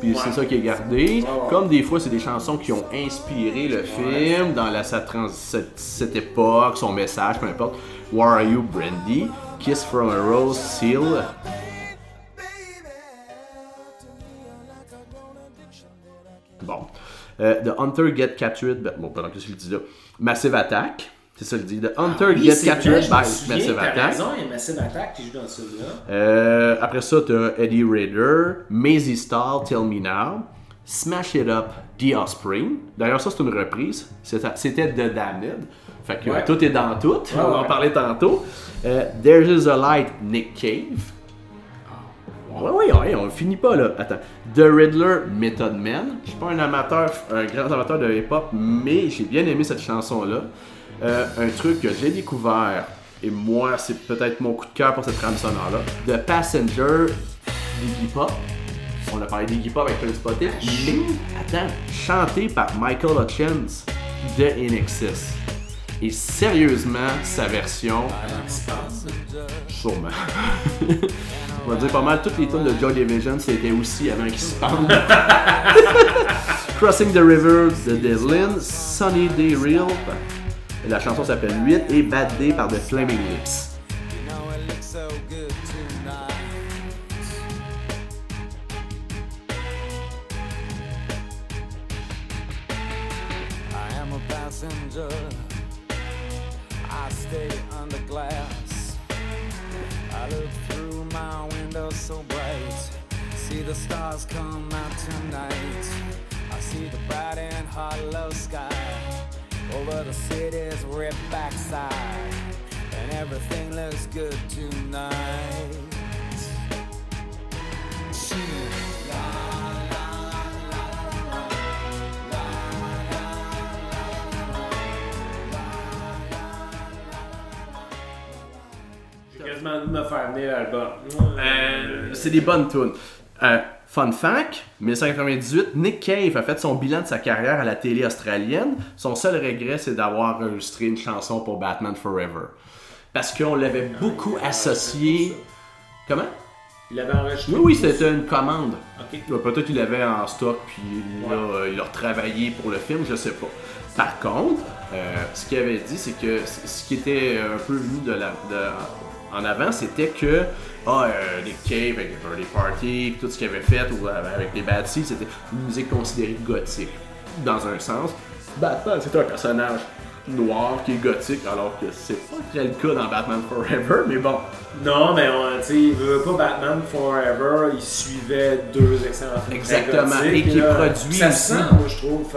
puis 0.00 0.10
Ouais. 0.10 0.16
c'est 0.22 0.32
ça 0.32 0.44
qui 0.44 0.56
est 0.56 0.60
gardé. 0.60 1.24
Comme 1.48 1.68
des 1.68 1.82
fois, 1.82 2.00
c'est 2.00 2.10
des 2.10 2.18
chansons 2.18 2.56
qui 2.58 2.72
ont 2.72 2.84
inspiré 2.92 3.68
le 3.68 3.82
film 3.84 4.52
dans 4.54 4.68
la, 4.70 4.82
sa 4.82 5.00
trans- 5.00 5.28
cette, 5.28 5.78
cette 5.78 6.16
époque, 6.16 6.76
son 6.76 6.92
message, 6.92 7.38
peu 7.40 7.46
importe. 7.46 7.76
Where 8.12 8.28
Are 8.28 8.42
You, 8.42 8.62
Brandy? 8.62 9.28
Kiss 9.60 9.84
from 9.84 10.10
a 10.10 10.20
Rose, 10.20 10.58
Seal. 10.58 11.24
Euh, 17.40 17.54
The 17.64 17.74
Hunter 17.78 18.14
Get 18.16 18.34
Captured. 18.36 18.82
ben, 18.82 18.92
bon, 18.98 19.08
qu'est-ce 19.32 19.46
que 19.46 19.52
je 19.52 19.56
dis 19.56 19.70
là? 19.70 19.78
Massive 20.20 20.54
Attack. 20.54 21.10
C'est 21.36 21.44
ça, 21.44 21.56
je 21.56 21.62
dis. 21.62 21.80
The 21.80 21.90
Hunter 21.96 22.26
Ah 22.28 22.32
Oui, 22.36 22.44
Get 22.44 22.54
vrai, 22.54 22.64
Captured 22.64 23.00
by 23.00 23.24
souviens, 23.24 23.56
Massive 23.56 23.78
Attack. 23.78 24.12
raison, 24.12 24.24
il 24.36 24.44
y 24.44 24.46
a 24.46 24.50
Massive 24.50 24.78
Attack 24.78 25.14
qui 25.14 25.24
joue 25.24 25.38
dans 25.40 25.48
celui-là. 25.48 25.84
Euh, 26.10 26.76
après 26.80 27.00
ça, 27.00 27.16
t'as 27.26 27.56
Eddie 27.58 27.82
Rader, 27.82 28.64
Maisie 28.70 29.16
Star, 29.16 29.64
Tell 29.64 29.80
Me 29.80 29.98
Now, 30.00 30.42
Smash 30.84 31.34
It 31.34 31.48
Up, 31.48 31.70
The 31.98 32.14
Offspring. 32.14 32.76
D'ailleurs, 32.96 33.20
ça, 33.20 33.30
c'est 33.30 33.42
une 33.42 33.52
reprise. 33.56 34.08
C'était 34.22 34.92
The 34.92 35.12
Damned. 35.12 35.66
Fait 36.04 36.20
que 36.22 36.30
Ouais. 36.30 36.44
tout 36.44 36.62
est 36.64 36.70
dans 36.70 36.96
tout. 37.00 37.22
on 37.34 37.36
va 37.50 37.56
en 37.58 37.64
parler 37.64 37.90
tantôt. 37.92 38.44
Euh, 38.84 39.06
There's 39.22 39.66
a 39.66 39.76
Light, 39.76 40.08
Nick 40.22 40.54
Cave. 40.54 41.00
Ouais, 42.54 42.70
ouais, 42.70 42.92
ouais, 42.92 43.14
on 43.14 43.28
finit 43.30 43.56
pas 43.56 43.74
là. 43.74 43.90
Attends. 43.98 44.20
The 44.54 44.62
Riddler, 44.62 45.22
Method 45.30 45.74
Man. 45.76 46.18
Je 46.24 46.30
suis 46.30 46.38
pas 46.38 46.50
un 46.50 46.58
amateur, 46.58 47.10
un 47.32 47.44
grand 47.46 47.70
amateur 47.72 47.98
de 47.98 48.12
hip-hop, 48.12 48.50
mais 48.52 49.10
j'ai 49.10 49.24
bien 49.24 49.44
aimé 49.46 49.64
cette 49.64 49.80
chanson-là. 49.80 50.42
Euh, 51.02 51.26
un 51.38 51.48
truc 51.48 51.80
que 51.80 51.88
j'ai 51.92 52.10
découvert 52.10 52.86
et 53.22 53.30
moi, 53.30 53.78
c'est 53.78 54.06
peut-être 54.06 54.40
mon 54.40 54.52
coup 54.52 54.66
de 54.66 54.72
cœur 54.74 54.94
pour 54.94 55.04
cette 55.04 55.16
trame 55.18 55.36
sonore-là. 55.36 55.78
The 56.06 56.24
Passenger 56.24 57.06
d'Iggy 57.80 58.06
Pop. 58.12 58.30
On 59.12 59.20
a 59.20 59.26
parlé 59.26 59.46
d'Iggy 59.46 59.70
Pop 59.70 59.86
avec 59.88 59.98
Prince 60.00 60.16
Spotted, 60.16 60.50
mais 60.86 61.40
attends, 61.40 61.72
chanté 61.90 62.48
par 62.48 62.68
Michael 62.78 63.16
Hutchins 63.22 63.84
de 64.38 64.44
InXS. 64.44 65.34
Et 66.04 66.10
sérieusement, 66.10 67.08
sa 67.22 67.46
version, 67.46 68.02
sûrement. 69.68 70.08
On 71.66 71.70
va 71.70 71.76
dire 71.76 71.88
pas 71.88 72.02
mal 72.02 72.20
toutes 72.22 72.36
les 72.36 72.46
tunes 72.46 72.64
de 72.64 72.74
Joy 72.78 72.92
Division, 72.92 73.38
c'était 73.38 73.70
aussi 73.70 74.10
avant 74.10 74.26
qu'il 74.26 74.38
se 74.38 74.54
pende. 74.56 74.86
Crossing 76.78 77.10
the 77.10 77.22
River 77.24 77.70
de 77.86 77.96
The 77.96 78.20
Lynn, 78.30 78.60
Sunny 78.60 79.28
Day 79.28 79.54
Real, 79.54 79.86
la 80.86 81.00
chanson 81.00 81.24
s'appelle 81.24 81.54
8 81.64 81.84
et 81.88 82.02
Bad 82.02 82.36
Day 82.38 82.52
par 82.52 82.68
The 82.68 82.80
Flaming 82.86 83.20
Lips. 83.30 83.70
You 94.94 95.33
I 97.04 97.10
stay 97.10 97.50
under 97.80 97.98
glass. 98.06 98.96
I 100.14 100.28
look 100.30 100.48
through 100.68 101.04
my 101.12 101.46
window 101.48 101.90
so 101.90 102.22
bright. 102.28 102.90
See 103.36 103.60
the 103.60 103.74
stars 103.74 104.24
come 104.24 104.72
out 104.72 104.96
tonight. 104.96 105.86
I 106.50 106.58
see 106.60 106.88
the 106.88 106.96
bright 107.06 107.36
and 107.36 107.68
hollow 107.68 108.30
sky 108.30 108.74
over 109.74 110.02
the 110.02 110.14
city's 110.14 110.82
ripped 110.84 111.30
backside, 111.30 112.32
and 112.98 113.12
everything 113.12 113.76
looks 113.76 114.06
good 114.06 114.38
tonight. 114.48 115.14
J'ai 118.12 119.83
quasiment 129.54 129.70
envie 129.76 129.86
de 129.88 129.92
me 129.92 130.04
faire 130.04 130.32
venir 130.32 130.50
l'album. 130.52 130.88
Euh, 131.38 132.08
c'est 132.12 132.30
des 132.30 132.40
bonnes 132.40 132.68
tunes. 132.68 132.92
Euh, 133.42 133.58
fun 133.86 134.12
fact, 134.12 134.64
1998, 134.80 135.74
Nick 135.74 136.00
Cave 136.00 136.36
a 136.36 136.42
fait 136.42 136.58
son 136.60 136.74
bilan 136.74 137.02
de 137.02 137.06
sa 137.06 137.18
carrière 137.18 137.60
à 137.60 137.64
la 137.64 137.74
télé 137.76 138.04
australienne. 138.04 138.76
Son 138.96 139.14
seul 139.14 139.36
regret, 139.44 139.78
c'est 139.78 139.94
d'avoir 139.94 140.36
enregistré 140.40 140.86
une 140.86 140.96
chanson 140.96 141.40
pour 141.40 141.58
Batman 141.58 141.94
Forever. 141.94 142.46
Parce 143.12 143.32
qu'on 143.32 143.54
l'avait 143.54 143.90
beaucoup 144.00 144.36
associé. 144.44 145.34
Comment? 146.08 146.24
Il 146.90 147.00
avait 147.00 147.12
enregistré. 147.14 147.52
Oui, 147.54 147.60
oui, 147.64 147.74
c'était 147.74 148.10
une 148.10 148.24
commande. 148.26 148.74
Peut-être 149.28 149.64
qu'il 149.66 149.76
l'avait 149.76 150.04
en 150.04 150.26
stock, 150.26 150.58
puis 150.66 151.02
là, 151.28 151.34
euh, 151.36 151.68
il 151.70 151.76
l'a 151.76 151.84
retravaillé 151.84 152.50
pour 152.50 152.70
le 152.70 152.78
film, 152.78 153.04
je 153.08 153.14
sais 153.16 153.32
pas. 153.32 153.46
Par 153.96 154.18
contre, 154.18 154.60
euh, 154.92 155.14
ce 155.32 155.46
qu'il 155.46 155.58
avait 155.58 155.78
dit, 155.78 155.96
c'est 155.96 156.18
que 156.20 156.40
ce 156.44 156.86
qui 156.86 156.94
était 156.94 157.38
un 157.38 157.56
peu 157.58 157.74
mis 157.74 158.00
de 158.00 158.12
la, 158.12 158.30
de- 158.50 159.03
en 159.34 159.44
avant, 159.44 159.72
c'était 159.72 160.08
que 160.08 160.42
ah, 160.86 161.06
euh, 161.08 161.42
Nick 161.44 161.62
Cave 161.64 161.98
avec 161.98 162.10
les 162.10 162.16
Birthday 162.22 162.46
Party, 162.52 163.10
puis 163.12 163.16
tout 163.20 163.30
ce 163.30 163.38
qu'il 163.38 163.48
avait 163.48 163.60
fait 163.60 163.90
ou 163.90 164.06
euh, 164.06 164.34
avec 164.34 164.50
les 164.54 164.62
Bad 164.62 164.86
c'était 164.86 165.26
une 165.52 165.66
musique 165.66 165.90
considérée 165.90 166.36
gothique. 166.42 166.90
Dans 167.44 167.66
un 167.66 167.78
sens, 167.78 168.10
Batman, 168.58 168.98
c'est 169.00 169.18
un 169.18 169.22
personnage 169.24 169.80
noir 170.28 170.78
qui 170.84 170.92
est 170.92 171.02
gothique, 171.02 171.40
alors 171.50 171.78
que 171.80 171.86
c'est 171.92 172.14
pas 172.30 172.36
très 172.52 172.64
le 172.64 172.70
cas 172.70 172.94
dans 172.94 173.10
Batman 173.10 173.42
Forever, 173.48 174.02
mais 174.06 174.16
bon. 174.16 174.36
Non, 174.84 175.14
mais 175.14 175.28
on, 175.28 175.60
tu 175.66 175.74
il 175.74 175.94
veut 175.94 176.20
pas 176.22 176.32
Batman 176.32 176.80
Forever, 176.90 177.72
il 177.74 177.82
suivait 177.82 178.60
deux 178.72 178.98
excellents 179.06 179.40
films. 179.48 179.56
Exactement, 179.58 180.22
et 180.24 180.42
qui 180.42 180.60
là. 180.60 180.74
produit 180.74 181.14
Ça 181.14 181.28
aussi. 181.28 181.38
sent, 181.38 181.54
moi, 181.72 181.88
je 181.88 181.96
trouve. 181.96 182.36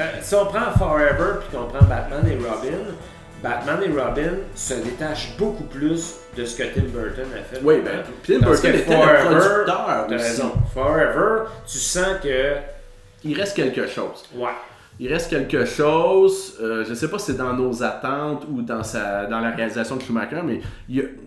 euh, 0.00 0.02
si 0.20 0.34
on 0.34 0.46
prend 0.46 0.72
Forever 0.78 1.38
puis 1.40 1.56
qu'on 1.56 1.66
prend 1.66 1.84
Batman 1.86 2.26
et 2.26 2.34
Robin, 2.36 2.78
Batman 3.42 3.78
et 3.84 3.88
Robin 4.00 4.32
se 4.54 4.74
détachent 4.74 5.36
beaucoup 5.38 5.64
plus 5.64 6.14
de 6.36 6.44
ce 6.44 6.56
que 6.56 6.62
Tim 6.74 6.84
Burton 6.94 7.26
a 7.38 7.42
fait. 7.42 7.60
Oui, 7.62 7.76
ben, 7.84 8.02
Tim 8.26 8.38
Burton 8.38 8.70
était 8.74 8.78
le 8.90 8.96
Forever, 8.96 9.24
producteur 9.24 9.66
T'as 10.08 10.14
aussi. 10.14 10.24
raison. 10.24 10.52
Forever, 10.72 11.42
tu 11.66 11.78
sens 11.78 12.06
que. 12.22 12.54
Il 13.24 13.38
reste 13.38 13.54
quelque 13.56 13.86
chose. 13.86 14.24
Ouais. 14.34 14.50
Il 15.00 15.10
reste 15.12 15.30
quelque 15.30 15.64
chose, 15.64 16.58
euh, 16.62 16.84
je 16.86 16.92
sais 16.94 17.08
pas 17.08 17.18
si 17.18 17.26
c'est 17.32 17.38
dans 17.38 17.54
nos 17.54 17.82
attentes 17.82 18.44
ou 18.50 18.60
dans, 18.62 18.82
sa, 18.82 19.24
dans 19.24 19.40
la 19.40 19.50
réalisation 19.50 19.96
de 19.96 20.02
Schumacher, 20.02 20.42
mais 20.44 20.60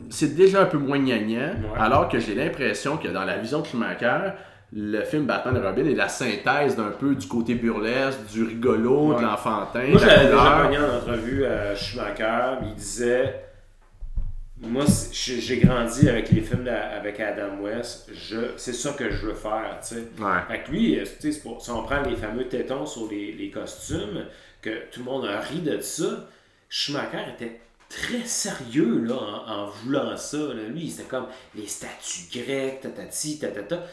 c'est 0.10 0.36
déjà 0.36 0.62
un 0.62 0.66
peu 0.66 0.78
moins 0.78 1.00
Ouais. 1.04 1.50
alors 1.80 2.08
que 2.08 2.20
j'ai 2.20 2.36
l'impression 2.36 2.98
que 2.98 3.08
dans 3.08 3.26
la 3.26 3.38
vision 3.38 3.62
de 3.62 3.66
Schumacher, 3.66 4.34
le 4.74 5.04
film 5.04 5.26
Batman 5.26 5.56
et 5.58 5.66
Robin 5.66 5.86
est 5.86 5.94
la 5.96 6.10
synthèse 6.10 6.76
d'un 6.76 6.92
peu 6.92 7.16
du 7.16 7.28
côté 7.28 7.56
burlesque, 7.56 8.20
du 8.32 8.44
rigolo, 8.44 9.10
Ouais. 9.14 9.18
de 9.18 9.22
l'enfantin. 9.22 9.84
Moi, 9.88 10.00
j'avais 10.00 10.26
déjà 10.26 10.62
pogné 10.64 10.78
en 10.80 10.98
entrevue 10.98 11.46
à 11.46 11.76
Schumacher, 11.76 12.58
il 12.64 12.76
disait 12.76 13.42
Moi, 14.62 14.86
j'ai 15.12 15.58
grandi 15.60 16.08
avec 16.10 16.32
les 16.32 16.40
films 16.42 16.64
de- 16.64 16.70
avec 16.70 17.20
Adam 17.20 17.58
West, 17.62 18.10
c'est 18.56 18.74
ça 18.74 18.94
que 18.94 19.10
je 19.12 19.28
veux 19.28 19.34
faire, 19.34 19.78
tu 19.82 19.96
sais. 19.96 20.04
Ouais. 20.18 20.40
Fait 20.48 20.64
que 20.64 20.72
lui, 20.72 20.98
euh, 20.98 21.04
pour- 21.44 21.62
si 21.62 21.70
on 21.72 21.84
prend 21.84 22.02
les 22.02 22.16
fameux 22.16 22.48
tétons 22.48 22.86
sur 22.86 23.10
les, 23.10 23.34
les 23.34 23.50
costumes, 23.52 24.26
que 24.62 24.90
tout 24.92 25.02
le 25.02 25.06
monde 25.06 25.26
a 25.26 25.42
ri 25.42 25.60
de 25.60 25.80
ça, 25.82 26.30
Schumacher 26.70 27.20
était 27.36 27.60
très 27.90 28.24
sérieux 28.26 29.04
là, 29.06 29.16
en, 29.16 29.52
en 29.52 29.68
voulant 29.68 30.16
ça. 30.16 30.38
là. 30.38 30.64
Lui, 30.70 30.90
c'était 30.90 31.08
comme 31.10 31.28
les 31.54 31.68
statues 31.68 32.30
grecques, 32.34 32.80
tatati, 32.82 33.38
tatata. 33.38 33.84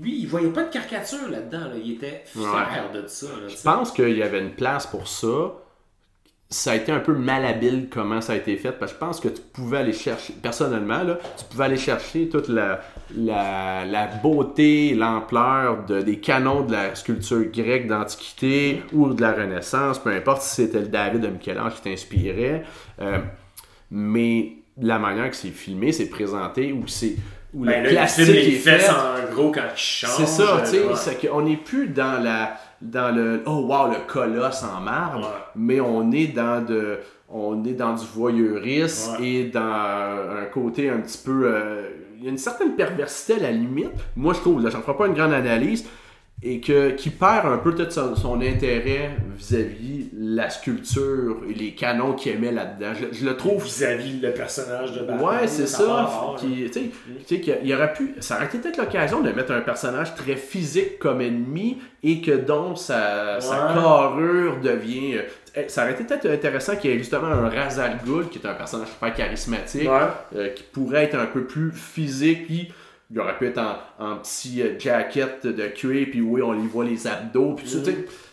Lui, 0.00 0.20
il 0.20 0.26
voyait 0.26 0.50
pas 0.50 0.64
de 0.64 0.70
caricature 0.70 1.28
là-dedans. 1.30 1.60
là. 1.68 1.74
Il 1.82 1.92
était 1.92 2.22
fier 2.26 2.90
de 2.92 3.06
ça. 3.06 3.26
là, 3.26 3.48
Je 3.48 3.56
pense 3.62 3.92
qu'il 3.92 4.16
y 4.16 4.22
avait 4.22 4.40
une 4.40 4.52
place 4.52 4.86
pour 4.86 5.08
ça. 5.08 5.52
Ça 6.48 6.70
a 6.72 6.74
été 6.76 6.92
un 6.92 7.00
peu 7.00 7.12
malhabile 7.12 7.88
comment 7.90 8.20
ça 8.20 8.34
a 8.34 8.36
été 8.36 8.56
fait, 8.56 8.70
parce 8.70 8.92
que 8.92 8.96
je 8.96 9.04
pense 9.04 9.18
que 9.20 9.26
tu 9.26 9.40
pouvais 9.52 9.78
aller 9.78 9.92
chercher, 9.92 10.32
personnellement, 10.40 11.02
là, 11.02 11.18
tu 11.36 11.44
pouvais 11.46 11.64
aller 11.64 11.76
chercher 11.76 12.28
toute 12.28 12.46
la, 12.46 12.82
la, 13.16 13.84
la 13.84 14.06
beauté, 14.06 14.94
l'ampleur 14.94 15.84
de, 15.86 16.02
des 16.02 16.20
canons 16.20 16.62
de 16.62 16.70
la 16.70 16.94
sculpture 16.94 17.44
grecque 17.50 17.88
d'Antiquité 17.88 18.84
ou 18.92 19.12
de 19.12 19.20
la 19.22 19.32
Renaissance, 19.32 19.98
peu 19.98 20.10
importe 20.10 20.42
si 20.42 20.54
c'était 20.54 20.80
le 20.82 20.86
David 20.86 21.22
de 21.22 21.28
Michel-Ange 21.28 21.74
qui 21.76 21.82
t'inspirait. 21.82 22.62
Euh, 23.00 23.18
mais 23.90 24.52
la 24.80 25.00
manière 25.00 25.30
que 25.30 25.36
c'est 25.36 25.48
filmé, 25.50 25.90
c'est 25.90 26.08
présenté, 26.10 26.72
où 26.72 26.86
c'est 26.86 27.16
où 27.54 27.64
Ben, 27.64 27.82
le 27.82 27.90
là, 27.90 28.00
plastique 28.02 28.26
les 28.28 28.48
est 28.48 28.50
fesses 28.52 28.84
fait. 28.84 28.90
en 28.90 29.32
gros 29.34 29.50
quand 29.52 29.60
il 29.74 29.78
change. 29.78 30.10
C'est 30.16 30.26
ça, 30.26 30.60
tu 30.64 30.70
sais, 30.70 30.78
euh, 30.78 30.88
ouais. 30.88 30.94
c'est 30.96 31.26
qu'on 31.28 31.42
n'est 31.42 31.56
plus 31.56 31.88
dans 31.88 32.22
la 32.22 32.56
dans 32.82 33.14
le 33.14 33.42
oh 33.46 33.66
wow 33.68 33.88
le 33.90 33.96
colosse 34.06 34.62
en 34.62 34.80
marbre, 34.82 35.20
Ouais. 35.26 35.32
mais 35.56 35.80
on 35.80 36.12
est 36.12 36.26
dans 36.28 36.64
de 36.64 36.98
on 37.28 37.64
est 37.64 37.72
dans 37.72 37.94
du 37.94 38.04
voyeurisme 38.14 39.16
Ouais. 39.20 39.26
et 39.26 39.44
dans 39.44 39.60
un 39.62 40.44
côté 40.52 40.90
un 40.90 40.98
petit 40.98 41.18
peu 41.24 41.42
euh, 41.46 41.88
il 42.18 42.24
y 42.24 42.28
a 42.28 42.30
une 42.30 42.38
certaine 42.38 42.72
perversité 42.76 43.34
à 43.34 43.38
la 43.44 43.50
limite. 43.52 43.90
Moi 44.16 44.32
je 44.34 44.40
trouve, 44.40 44.62
là, 44.62 44.70
j'en 44.70 44.80
ferai 44.80 44.96
pas 44.96 45.06
une 45.06 45.14
grande 45.14 45.32
analyse 45.34 45.86
et 46.42 46.60
que 46.60 46.90
qui 46.90 47.08
perd 47.10 47.46
un 47.46 47.56
peu 47.56 47.74
peut-être 47.74 47.92
son, 47.92 48.14
son 48.14 48.40
intérêt 48.42 49.16
vis-à-vis 49.38 50.10
la 50.12 50.50
sculpture 50.50 51.38
et 51.48 51.54
les 51.54 51.74
canons 51.74 52.12
qu'il 52.12 52.32
aimait 52.32 52.52
là-dedans. 52.52 52.92
Je, 52.94 53.16
je 53.18 53.24
le 53.24 53.36
trouve 53.38 53.64
Vis-à-vis 53.64 54.20
le 54.20 54.32
personnage 54.32 54.92
de 54.92 55.00
Batman. 55.00 55.20
Ouais, 55.40 55.46
c'est 55.46 55.66
ça 55.66 55.78
fort, 55.78 56.36
qui- 56.38 56.66
Tu 56.66 56.72
sais- 56.72 56.90
tu 57.26 57.36
sais, 57.36 57.40
qu'il 57.40 57.66
y 57.66 57.74
aurait 57.74 57.92
pu. 57.94 58.14
Ça 58.20 58.36
aurait 58.36 58.44
été 58.46 58.58
peut-être 58.58 58.76
l'occasion 58.76 59.22
de 59.22 59.30
mettre 59.32 59.52
un 59.52 59.62
personnage 59.62 60.14
très 60.14 60.36
physique 60.36 60.98
comme 60.98 61.22
ennemi 61.22 61.78
et 62.02 62.20
que 62.20 62.32
donc 62.32 62.76
sa, 62.78 63.38
carrure 63.40 64.60
devient. 64.60 65.16
euh, 65.16 65.22
eh, 65.54 65.68
Ça 65.68 65.82
aurait 65.84 65.92
été 65.92 66.04
peut-être 66.04 66.26
intéressant 66.26 66.76
qu'il 66.76 66.90
y 66.90 66.94
ait 66.94 66.98
justement 66.98 67.28
un 67.28 67.48
Ra's 67.48 67.78
al 67.78 67.98
Ghul 68.04 68.28
qui 68.28 68.38
est 68.38 68.46
un 68.46 68.54
personnage 68.54 68.88
super 68.88 69.14
charismatique, 69.14 69.88
Ouais. 69.88 70.06
euh, 70.36 70.48
qui 70.50 70.62
pourrait 70.64 71.04
être 71.04 71.16
un 71.18 71.26
peu 71.26 71.44
plus 71.44 71.72
physique, 71.72 72.46
puis 72.46 72.72
il 73.10 73.20
aurait 73.20 73.36
pu 73.38 73.46
être 73.46 73.58
en, 73.58 74.04
en 74.04 74.16
petit 74.16 74.62
euh, 74.62 74.78
jacket 74.78 75.46
de 75.46 75.66
cuir, 75.68 76.08
puis 76.10 76.20
oui, 76.20 76.42
on 76.42 76.54
y 76.54 76.66
voit 76.66 76.84
les 76.84 77.06
abdos, 77.06 77.54
puis 77.54 77.66
tout 77.70 77.82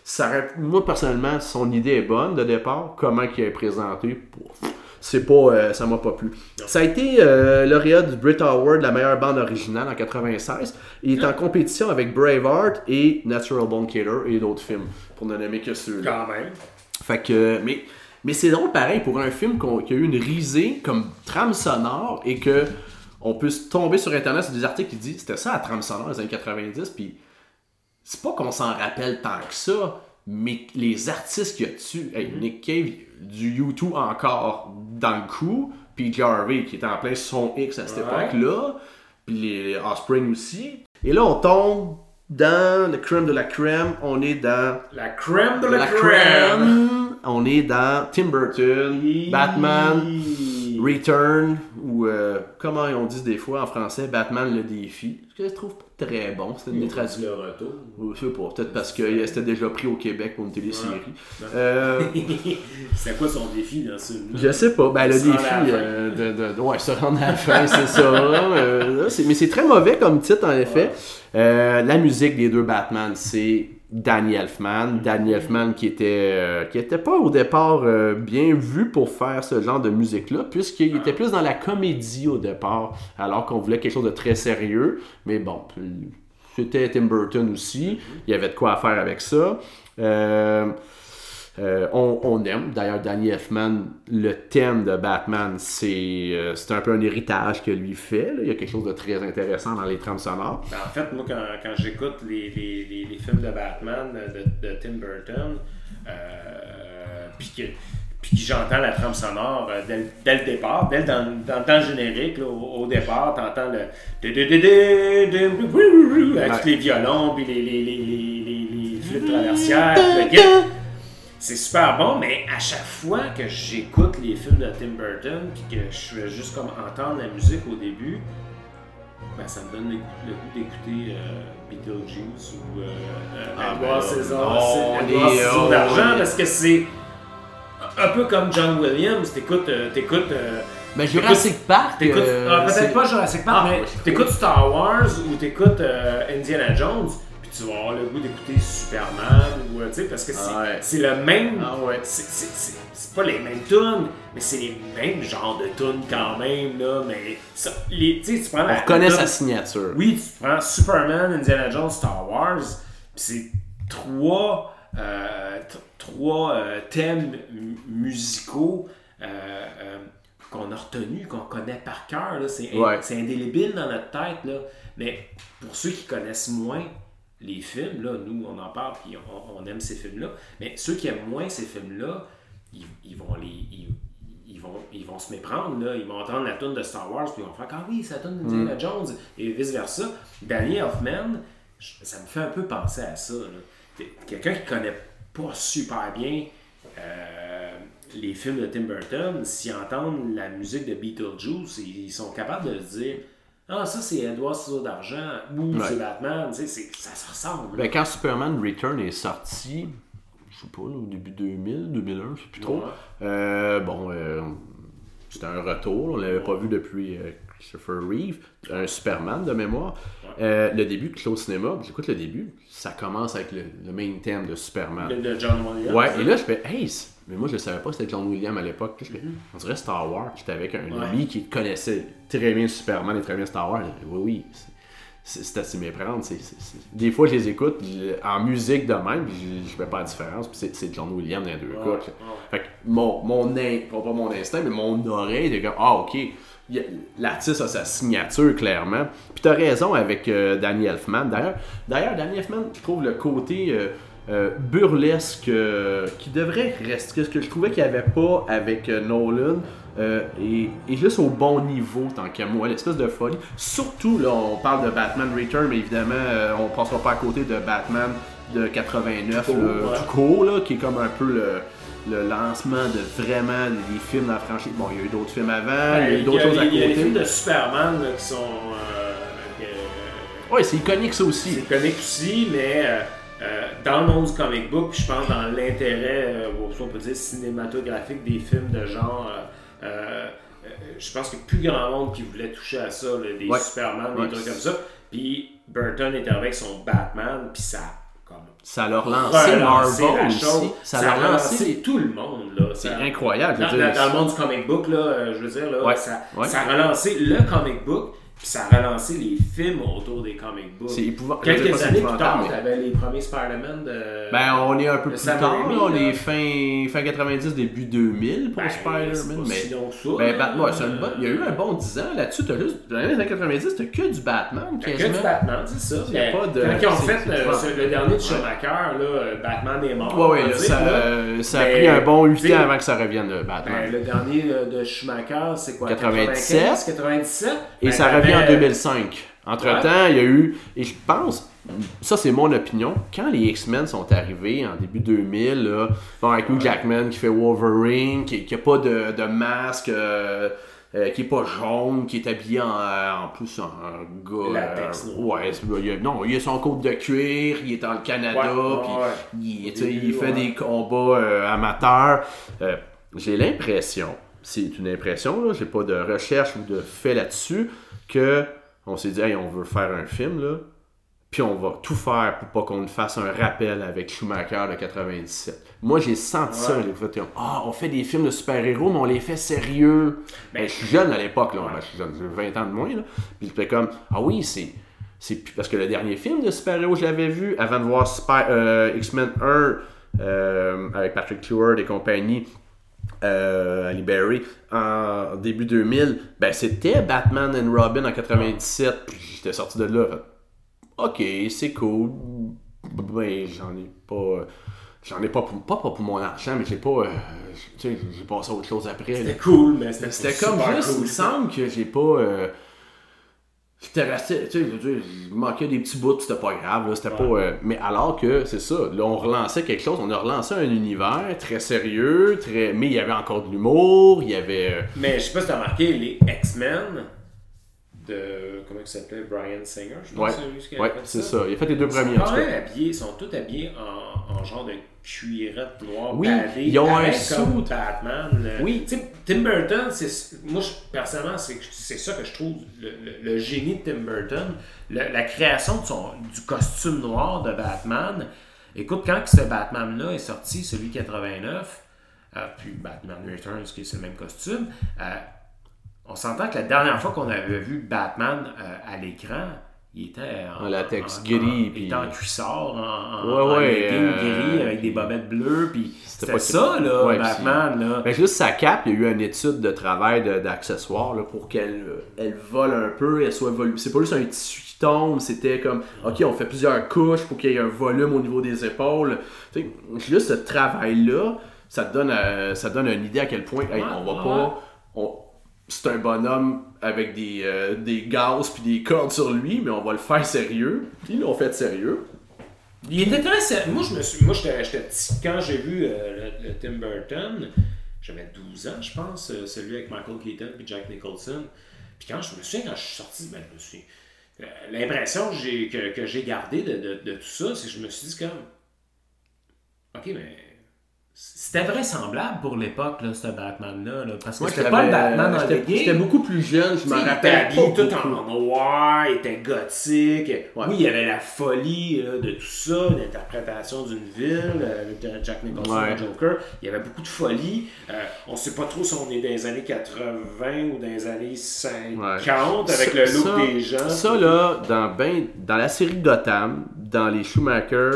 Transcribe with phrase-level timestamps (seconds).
[0.03, 4.19] ça, aurait- moi personnellement, son idée est bonne de départ, comment il est présenté,
[4.99, 6.31] c'est pas, euh, ça m'a pas plu.
[6.65, 10.73] Ça a été euh, lauréat du Brit Award la meilleure bande originale en 96.
[11.03, 14.85] Il est en compétition avec Braveheart et Natural Born Killer et d'autres films,
[15.17, 16.25] pour ne nommer que ceux-là.
[16.25, 16.51] Quand même.
[17.03, 17.83] Fait que, mais,
[18.23, 22.21] mais c'est drôle pareil pour un film qui a eu une risée comme trame sonore
[22.25, 22.63] et que
[23.23, 25.81] on peut se tomber sur internet sur des articles qui disent c'était ça la trame
[25.81, 27.15] sonore des années 90 puis
[28.03, 32.09] c'est pas qu'on s'en rappelle tant que ça mais les artistes qu'il y a dessus,
[32.15, 37.13] hey, Nick Cave, du U2 encore dans le coup, puis Jarvey qui était en plein
[37.13, 38.27] son X à cette Ouais.
[38.27, 38.75] époque-là,
[39.25, 40.83] puis les, les Offspring aussi.
[41.03, 41.97] Et là, on tombe
[42.29, 47.17] dans le crème de la crème, on est dans La crème de la, la, crème.
[47.25, 50.21] On est dans Tim Burton, Batman,
[50.83, 55.21] Return, ou euh, comment on dit des fois en français, Batman le défi.
[55.35, 57.21] Ce que je trouve pas très bon, c'était une traduction.
[57.23, 58.13] Le retour.
[58.15, 60.99] Je sais pas, peut-être parce que c'était déjà pris au Québec pour une télésérie.
[61.55, 62.01] Euh,
[62.95, 65.37] C'est quoi son défi dans ce je sais pas, ben le Se défi
[65.69, 68.11] euh, de, de- ouais, se rendre à la fin, c'est ça.
[68.11, 70.91] Là, mais c'est très mauvais comme titre en effet.
[71.33, 75.01] La musique des deux Batman, c'est Danny Elfman.
[75.03, 79.43] Danny Elfman qui était euh, qui était pas au départ euh, bien vu pour faire
[79.43, 83.79] ce genre de musique-là, puisqu'il était plus dans la comédie au départ, alors qu'on voulait
[83.79, 84.99] quelque chose de très sérieux.
[85.27, 85.61] Mais bon,
[86.55, 87.99] c'était Tim Burton aussi.
[88.27, 89.59] Il y avait de quoi à faire avec ça.
[89.99, 90.71] Euh,
[91.59, 92.71] euh, on, on aime.
[92.73, 97.69] D'ailleurs, Danny Elfman, le thème de Batman, c'est euh, c'est un peu un héritage que
[97.71, 98.33] lui fait.
[98.33, 98.41] là.
[98.41, 100.65] Il y a quelque chose de très intéressant dans les trames sonores.
[100.71, 104.67] Ben, en fait, moi, quand, quand j'écoute les, les, les, les films de Batman de,
[104.67, 105.57] de Tim Burton,
[106.07, 107.63] euh, puis que,
[108.21, 111.59] puis j'entends la trame sonore euh, dès, le- dès le départ, dès le, dans, dans
[111.59, 113.79] le temps générique, là, au, au départ, t'entends le...
[116.41, 120.82] avec les violons, puis les, les, les, flûtes traversières, le.
[121.45, 125.77] C'est super bon, mais à chaque fois que j'écoute les films de Tim Burton, puis
[125.77, 128.19] que je fais juste comme entendre la musique au début,
[129.37, 132.85] ben, ça me donne le, goût- le goût d'écouter euh, Beetlejuice ou euh,
[133.35, 134.53] euh, Ah, ben, César,
[135.69, 136.83] d'argent, parce que c'est
[137.97, 140.61] un peu comme John Williams, t'écoutes, euh, t'écoutes, euh,
[140.95, 144.73] Mais Jurassic Park, t'écoutes- euh, ah, peut-être c'est- pas Jurassic Park, Ah, mais t'écoutes Star
[144.73, 147.09] Wars ou t'écoutes euh, Indiana Jones,
[147.55, 150.61] tu vas avoir le goût d'écouter Superman ou euh, tu sais parce que c'est Ah
[150.63, 151.17] ouais.
[151.17, 151.99] le même Ah ouais.
[152.03, 157.03] c'est- pas les mêmes tunes, mais c'est les mêmes genres de tunes quand même, là.
[157.07, 159.93] Mais ça, les, tu sais, tu prends On reconnaît sa signature.
[159.95, 162.61] Oui, tu prends Superman, Indiana Jones, Star Wars,
[163.15, 163.51] c'est
[163.87, 165.59] trois, euh,
[165.99, 168.89] trois euh, thèmes mu- musicaux
[169.21, 169.97] euh,
[170.49, 172.39] qu'on a retenus, qu'on connaît par cœur.
[172.39, 172.47] là.
[172.47, 172.97] C'est in- Ouais.
[173.01, 174.43] c'est indélébile dans notre tête.
[174.43, 174.59] Là.
[174.97, 175.27] Mais
[175.61, 176.83] pour ceux qui connaissent moins
[177.43, 180.31] les films, là, nous, on en parle, puis on, on aime ces films-là.
[180.59, 182.27] Mais ceux qui aiment moins ces films-là,
[182.73, 183.47] ils, ils vont les...
[183.47, 183.87] Ils,
[184.45, 185.95] ils vont, ils vont se méprendre, là.
[185.95, 188.19] ils vont entendre la tune de Star Wars, puis ils vont faire Ah oui, ça
[188.19, 190.11] donne Indiana Jones, et vice-versa.
[190.41, 190.77] Danny
[191.79, 193.33] je- ça me fait un peu penser à ça.
[194.27, 194.93] Quelqu'un qui connaît
[195.33, 196.45] pas super bien
[196.97, 197.71] euh,
[198.15, 202.71] les films de Tim Burton, s'ils entendent la musique de Beetlejuice, ils ils sont capables
[202.73, 203.15] de se dire
[203.69, 205.79] Ah, ça c'est Edouard Ciseaux d'Argent, ou Ouais.
[205.87, 207.77] c'est Batman, tu sais, c'est- ça se ressemble.
[207.77, 209.87] Ben, quand Superman Return est sorti,
[210.49, 212.77] je sais pas, là, au début 2000, 2001, je sais plus trop.
[212.79, 212.83] Ouais.
[213.21, 214.41] Euh, bon, euh,
[215.29, 217.31] c'était un retour, on l'avait pas vu depuis euh,
[217.63, 218.39] Christopher Reeve,
[218.71, 219.93] un Superman de mémoire.
[220.41, 224.47] Euh, le début, au cinéma, j'écoute le début, ça commence avec le, le main thème
[224.47, 225.07] de Superman.
[225.09, 225.95] Le de John Williams.
[225.95, 226.91] Ouais, et là, je fais, hey,
[227.27, 229.01] mais moi, je savais pas c'était John Williams à l'époque.
[229.03, 229.21] Fais,
[229.53, 230.31] on dirait Star Wars.
[230.35, 230.99] J'étais avec un Mm-hmm.
[230.99, 231.05] Ouais.
[231.05, 233.83] ami qui connaissait très bien Superman et très bien Star Wars.
[234.07, 234.45] Oui, oui,
[235.23, 236.21] c'est- assez méprendre.
[236.91, 237.81] Des fois, je les écoute
[238.25, 240.49] en musique de même, puis je, je fais pas la différence.
[240.51, 241.91] C'est- John Williams dans les deux Ouais, cas.
[241.91, 241.99] ouais.
[242.51, 246.17] Fait que mon, mon in- pas mon instinct, mais mon oreille, était comme, ah, ok.
[247.19, 249.07] L'artiste a sa signature, clairement.
[249.35, 251.25] Puis t'as raison avec euh, Danny Elfman.
[251.25, 251.55] D'ailleurs,
[251.87, 253.87] d'ailleurs, Danny Elfman, je trouve le côté euh,
[254.29, 257.25] euh, burlesque euh, qui devrait rester.
[257.25, 259.57] Ce que je trouvais qu'il n'y avait pas avec Nolan.
[259.99, 263.37] et, et juste au bon niveau, tant qu'à moi, l'espèce de folie.
[263.57, 266.15] Surtout, là, on parle de Batman Return, mais évidemment,
[266.59, 268.09] on passera pas à côté de Batman
[268.55, 269.97] de 89, Tout court, là, ouais.
[269.97, 271.61] tout court, là, qui est comme un peu le,
[272.09, 274.73] le lancement de vraiment des films dans la franchise.
[274.75, 276.65] Bon, il y a eu d'autres films avant, il y a eu d'autres choses à
[276.65, 277.19] Il y a les films côté.
[277.19, 278.35] de Superman là, qui sont.
[278.73, 279.13] euh,
[279.59, 281.53] que- Ouais, c'est iconique ça aussi.
[281.53, 282.99] C'est comique aussi, mais euh,
[283.41, 286.49] euh, dans le monde du comic book, je pense dans l'intérêt, euh,
[286.79, 290.27] on peut dire cinématographique des films de genre, euh, euh,
[290.65, 293.47] euh, je pense qu'il a plus grand monde qui voulait toucher à ça, là, des
[293.47, 293.59] Ouais.
[293.59, 294.27] Superman, Ouais.
[294.27, 294.77] des trucs comme ça.
[295.11, 297.79] Puis Burton arrivé avec son Batman, puis ça
[298.65, 300.39] Ça leur lancé Marvel la aussi.
[300.39, 300.69] chose.
[300.83, 301.81] Ça, Ça, leur a lancé.
[301.81, 302.51] tout le monde.
[302.57, 302.67] là.
[302.73, 303.59] C'est Ça- incroyable.
[303.59, 305.95] dans, dans- dans le monde du comic book, là, euh, je veux dire, là, Ouais,
[305.97, 306.47] ça, ouais.
[306.47, 308.13] ça a relancé le comic book,
[308.43, 310.89] Puis ça a relancé les films autour des comic books.
[310.89, 311.45] C'est épouvantable.
[311.55, 314.31] Quelques années plus tard, mais- t'avais les premiers Spider-Man de.
[314.33, 315.39] Ben, on est un peu de plus tard,
[315.69, 319.45] là, on est fin, fin 90, début 2000 pour Ben, Spider-Man.
[319.47, 320.37] Mais, si long que ça, ben.
[320.37, 320.73] Batman,
[321.19, 322.43] il y a eu un bon 10 ans là-dessus.
[322.45, 325.95] T'as juste, dans les années 90, t'as que du Batman, Fait que du Batman, c'est
[325.95, 326.03] ça.
[326.09, 327.31] Il y a pas de- Quand ils ont c'est- fait c'est
[327.67, 330.19] euh, le dernier de Schumacher, là, euh, Batman est mort.
[330.19, 332.83] Ouais, ouais, là, ça, euh, ça a pris un bon 8 t'sais, ans avant que
[332.83, 333.83] ça revienne, le Batman.
[333.85, 336.59] Ben, le dernier euh, de Schumacher, c'est quoi 97.
[336.59, 337.49] 95, 97
[337.81, 339.23] Et Ben, ça revient en t'avais- 2005.
[339.45, 341.51] Entre-temps, il y a eu, et je pense,
[342.01, 345.89] ça c'est mon opinion, quand les X-Men sont arrivés en début 2000, là,
[346.21, 350.47] bon, avec Hugh Jackman qui fait Wolverine, qui n'a pas de, de masque, euh,
[350.95, 353.69] euh, qui est pas jaune, qui est habillé en, euh, en plus en
[354.23, 354.53] gars.
[354.53, 357.77] Latex, euh, ouais, c'est- il a- non, il a son côte de cuir, il est
[357.77, 358.39] dans le Canada,
[359.33, 359.73] puis ouais.
[360.05, 362.23] il, fait des combats amateurs.
[363.15, 367.69] J'ai l'impression, c'est une impression, là, j'ai pas de recherche ou de fait là-dessus,
[368.13, 368.45] que
[368.85, 370.57] on s'est dit, hey, on veut faire un film, là,
[371.31, 375.65] puis on va tout faire pour pas qu'on fasse un rappel avec Schumacher de 97.
[375.81, 376.75] Moi, j'ai senti ça.
[376.81, 380.19] J'ai ah, on fait des films de super-héros, mais on les fait sérieux.
[380.53, 381.61] Ben, je suis jeune à l'époque, là.
[381.73, 383.01] Ben, je suis jeune, j'ai 20 ans de moins, là.
[383.39, 384.73] Puis j'étais comme, ah oui, c'est.
[385.17, 388.45] C'est parce que le dernier film de super-héros, je l'avais vu avant de voir Spy-
[388.49, 389.77] euh, X-Men 1
[390.19, 392.45] euh, avec Patrick Stewart et compagnie
[393.23, 399.05] euh, Berry en début 2000, ben c'était Batman and Robin en 97.
[399.07, 400.07] Puis j'étais sorti de là.
[400.09, 400.19] fait,
[400.97, 402.11] Ok, c'est cool.
[402.95, 404.45] Ben j'en ai pas.
[405.03, 406.89] J'en ai pas pour, pas, pas pour mon argent, mais j'ai pas.
[406.89, 407.05] euh,
[407.77, 409.15] tu sais, j'ai passé à autre chose après.
[409.15, 411.99] C'était cool, mais c'était C'était comme juste, il me semble que j'ai pas.
[411.99, 412.47] euh,
[413.83, 416.87] J'étais resté, tu sais, je veux dire, il manquait des petits bouts, c'était pas grave,
[416.89, 417.23] là, c'était pas.
[417.23, 420.63] euh, mais alors que, c'est ça, là, on relançait quelque chose, on a relancé un
[420.63, 422.71] univers très sérieux, très.
[422.73, 424.71] Mais il y avait encore de l'humour, il y avait.
[424.71, 427.03] euh, Mais je sais pas si t'as remarqué, les X-Men
[428.07, 428.63] de.
[428.67, 431.43] Comment il s'appelait Brian Singer, je pense Ouais, c'est ouais, c'est ça.
[431.47, 432.45] Il a fait les deux premiers, sont en tout quand cas.
[432.45, 434.73] même habillés, ils sont tous habillés en, en genre de
[435.03, 438.29] cuirette noire Oui, badée, ils ont un comme Batman.
[438.43, 438.51] là.
[438.61, 438.85] Oui.
[438.87, 442.89] Tu sais, Tim Burton, c'est moi je- personnellement c'est c'est ça que je trouve le,
[443.03, 444.55] le- le génie de Tim Burton,
[444.89, 448.27] le- la création de son du costume noir de Batman.
[448.75, 451.83] Écoute, quand ce Batman-là est sorti, celui 89,
[452.37, 454.67] euh, puis Batman Returns, qui est ce même costume,
[454.99, 455.03] euh,
[456.07, 459.47] on s'entend que la dernière fois qu'on avait vu Batman euh, à l'écran,
[459.95, 460.21] il était
[460.59, 464.11] en, En latex en- gris, en- il puis- était en cuissard, en, en, Ouais, euh,
[464.51, 468.01] gris avec des bobettes bleues, puis c'était pas- ça, là, Ouais, Batman, là.
[468.03, 471.21] Ben, juste sa cape, il y a eu une étude de travail de- d'accessoires là,
[471.23, 474.61] pour qu'elle euh, elle vole un peu, elle soit volu- C'est pas juste un tissu
[474.61, 478.13] qui tombe, c'était comme, ok, on fait plusieurs couches pour qu'il y ait un volume
[478.15, 479.19] au niveau des épaules.
[479.53, 479.69] Tu sais,
[480.11, 481.35] juste ce travail-là,
[481.69, 484.23] ça te donne, euh, ça te donne une idée à quel point, hey, on va
[484.23, 484.59] pas.
[484.95, 485.19] on-
[485.81, 489.83] c'est un bonhomme avec des, euh, des gaz puis des cordes sur lui, mais on
[489.83, 490.87] va le faire sérieux.
[491.09, 492.05] Ils l'ont fait sérieux.
[492.89, 494.25] Il était très sé- Moi, je me suis.
[494.25, 495.13] Moi, j'étais petit.
[495.23, 497.49] Quand j'ai vu euh, le, Tim Burton,
[498.01, 501.43] j'avais 12 ans, je pense, euh, celui avec Michael Keaton et Jack Nicholson.
[501.99, 503.83] Puis quand je me souviens, quand je suis sorti, ben, je me suis.
[504.71, 507.79] L'impression que j'ai, que, que j'ai gardée de, de, de tout ça, c'est que je
[507.79, 508.39] me suis dit comme.
[509.95, 510.37] Ok, mais.
[511.55, 514.05] C'était vraisemblable pour l'époque, là, ce Batman-là.
[514.05, 515.77] là, parce que c'était pas le Batman en j'étais- legging.
[515.77, 519.35] J'étais beaucoup plus jeune, je m'en sais, il était rappelle tout en noir, il était
[519.35, 520.27] gothique.
[520.55, 520.65] Ouais.
[520.67, 525.05] Oui, il y avait la folie là, de tout ça, l'interprétation d'une ville euh, avec
[525.05, 525.91] euh, Jack Nicholson, Ouais.
[525.91, 526.37] le Joker.
[526.63, 527.67] Il y avait beaucoup de folie.
[527.91, 531.05] Euh, on sait pas trop si on est dans les années 80 ou dans les
[531.05, 533.89] années 50 avec Ça- le look ça- des gens.
[533.89, 537.91] Ça, là, dans, ben, dans la série Gotham, dans les Schumacher,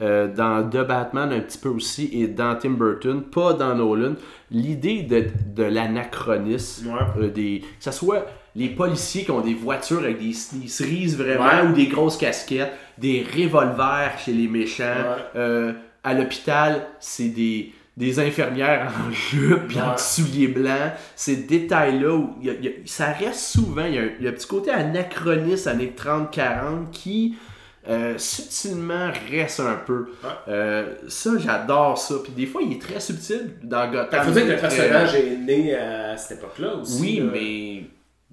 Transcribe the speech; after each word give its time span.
euh, 0.00 0.28
dans 0.32 0.68
The 0.68 0.86
Batman 0.86 1.32
un 1.32 1.40
petit 1.40 1.58
peu 1.58 1.68
aussi, 1.68 2.08
et 2.12 2.26
dans 2.28 2.54
Tim 2.56 2.70
Burton, 2.70 3.22
pas 3.22 3.52
dans 3.52 3.74
Nolan, 3.74 4.14
l'idée 4.50 5.02
de, 5.02 5.26
de 5.54 5.62
l'anachronisme, 5.64 6.88
Ouais. 6.92 7.24
euh, 7.24 7.28
des, 7.30 7.60
que 7.60 7.84
ce 7.84 7.90
soit 7.90 8.26
les 8.56 8.68
policiers 8.68 9.24
qui 9.24 9.30
ont 9.30 9.40
des 9.40 9.54
voitures 9.54 9.98
avec 10.00 10.18
des, 10.18 10.34
des 10.54 10.68
cerises 10.68 11.16
vraiment, 11.16 11.44
Ouais. 11.62 11.68
ou 11.70 11.72
des 11.72 11.86
grosses 11.86 12.16
casquettes, 12.16 12.72
des 12.96 13.24
revolvers 13.36 14.18
chez 14.24 14.32
les 14.32 14.48
méchants, 14.48 14.84
Ouais. 14.84 15.22
euh, 15.36 15.72
à 16.04 16.14
l'hôpital, 16.14 16.86
c'est 17.00 17.28
des, 17.28 17.72
des 17.96 18.20
infirmières 18.20 18.92
en 19.06 19.10
jupe 19.30 19.68
puis 19.68 19.80
en 19.80 19.96
souliers 19.96 20.48
blancs. 20.48 20.92
Ces 21.16 21.36
détails-là, 21.36 22.14
où 22.14 22.34
il 22.40 22.46
y 22.46 22.50
a- 22.50 22.54
il 22.54 22.64
y 22.64 22.68
a- 22.68 22.72
ça 22.86 23.06
reste 23.12 23.40
souvent, 23.40 23.84
il 23.84 23.92
y, 23.94 23.96
y 23.96 24.26
a 24.26 24.30
un 24.30 24.32
petit 24.32 24.46
côté 24.46 24.70
anachroniste 24.70 25.66
années 25.66 25.92
30-40 25.96 26.90
qui 26.92 27.34
euh, 27.88 28.14
subtilement 28.18 29.10
reste 29.30 29.60
un 29.60 29.76
peu. 29.86 30.06
Ouais. 30.22 30.28
Euh, 30.48 30.94
ça, 31.08 31.30
j'adore 31.38 31.96
ça. 31.98 32.14
Puis 32.22 32.32
des 32.32 32.46
fois, 32.46 32.60
il 32.62 32.72
est 32.72 32.80
très 32.82 33.00
subtil 33.00 33.52
dans 33.62 33.90
Gotham. 33.90 34.20
Il 34.22 34.26
faut 34.26 34.30
dire 34.32 34.46
que 34.46 34.50
le 34.52 34.56
très- 34.58 34.68
personnage 34.68 35.14
est 35.14 35.36
né 35.36 35.74
à 35.74 36.16
cette 36.16 36.38
époque-là 36.38 36.74
aussi. 36.76 37.00
Oui, 37.00 37.16
là. 37.20 37.24
mais 37.32 37.82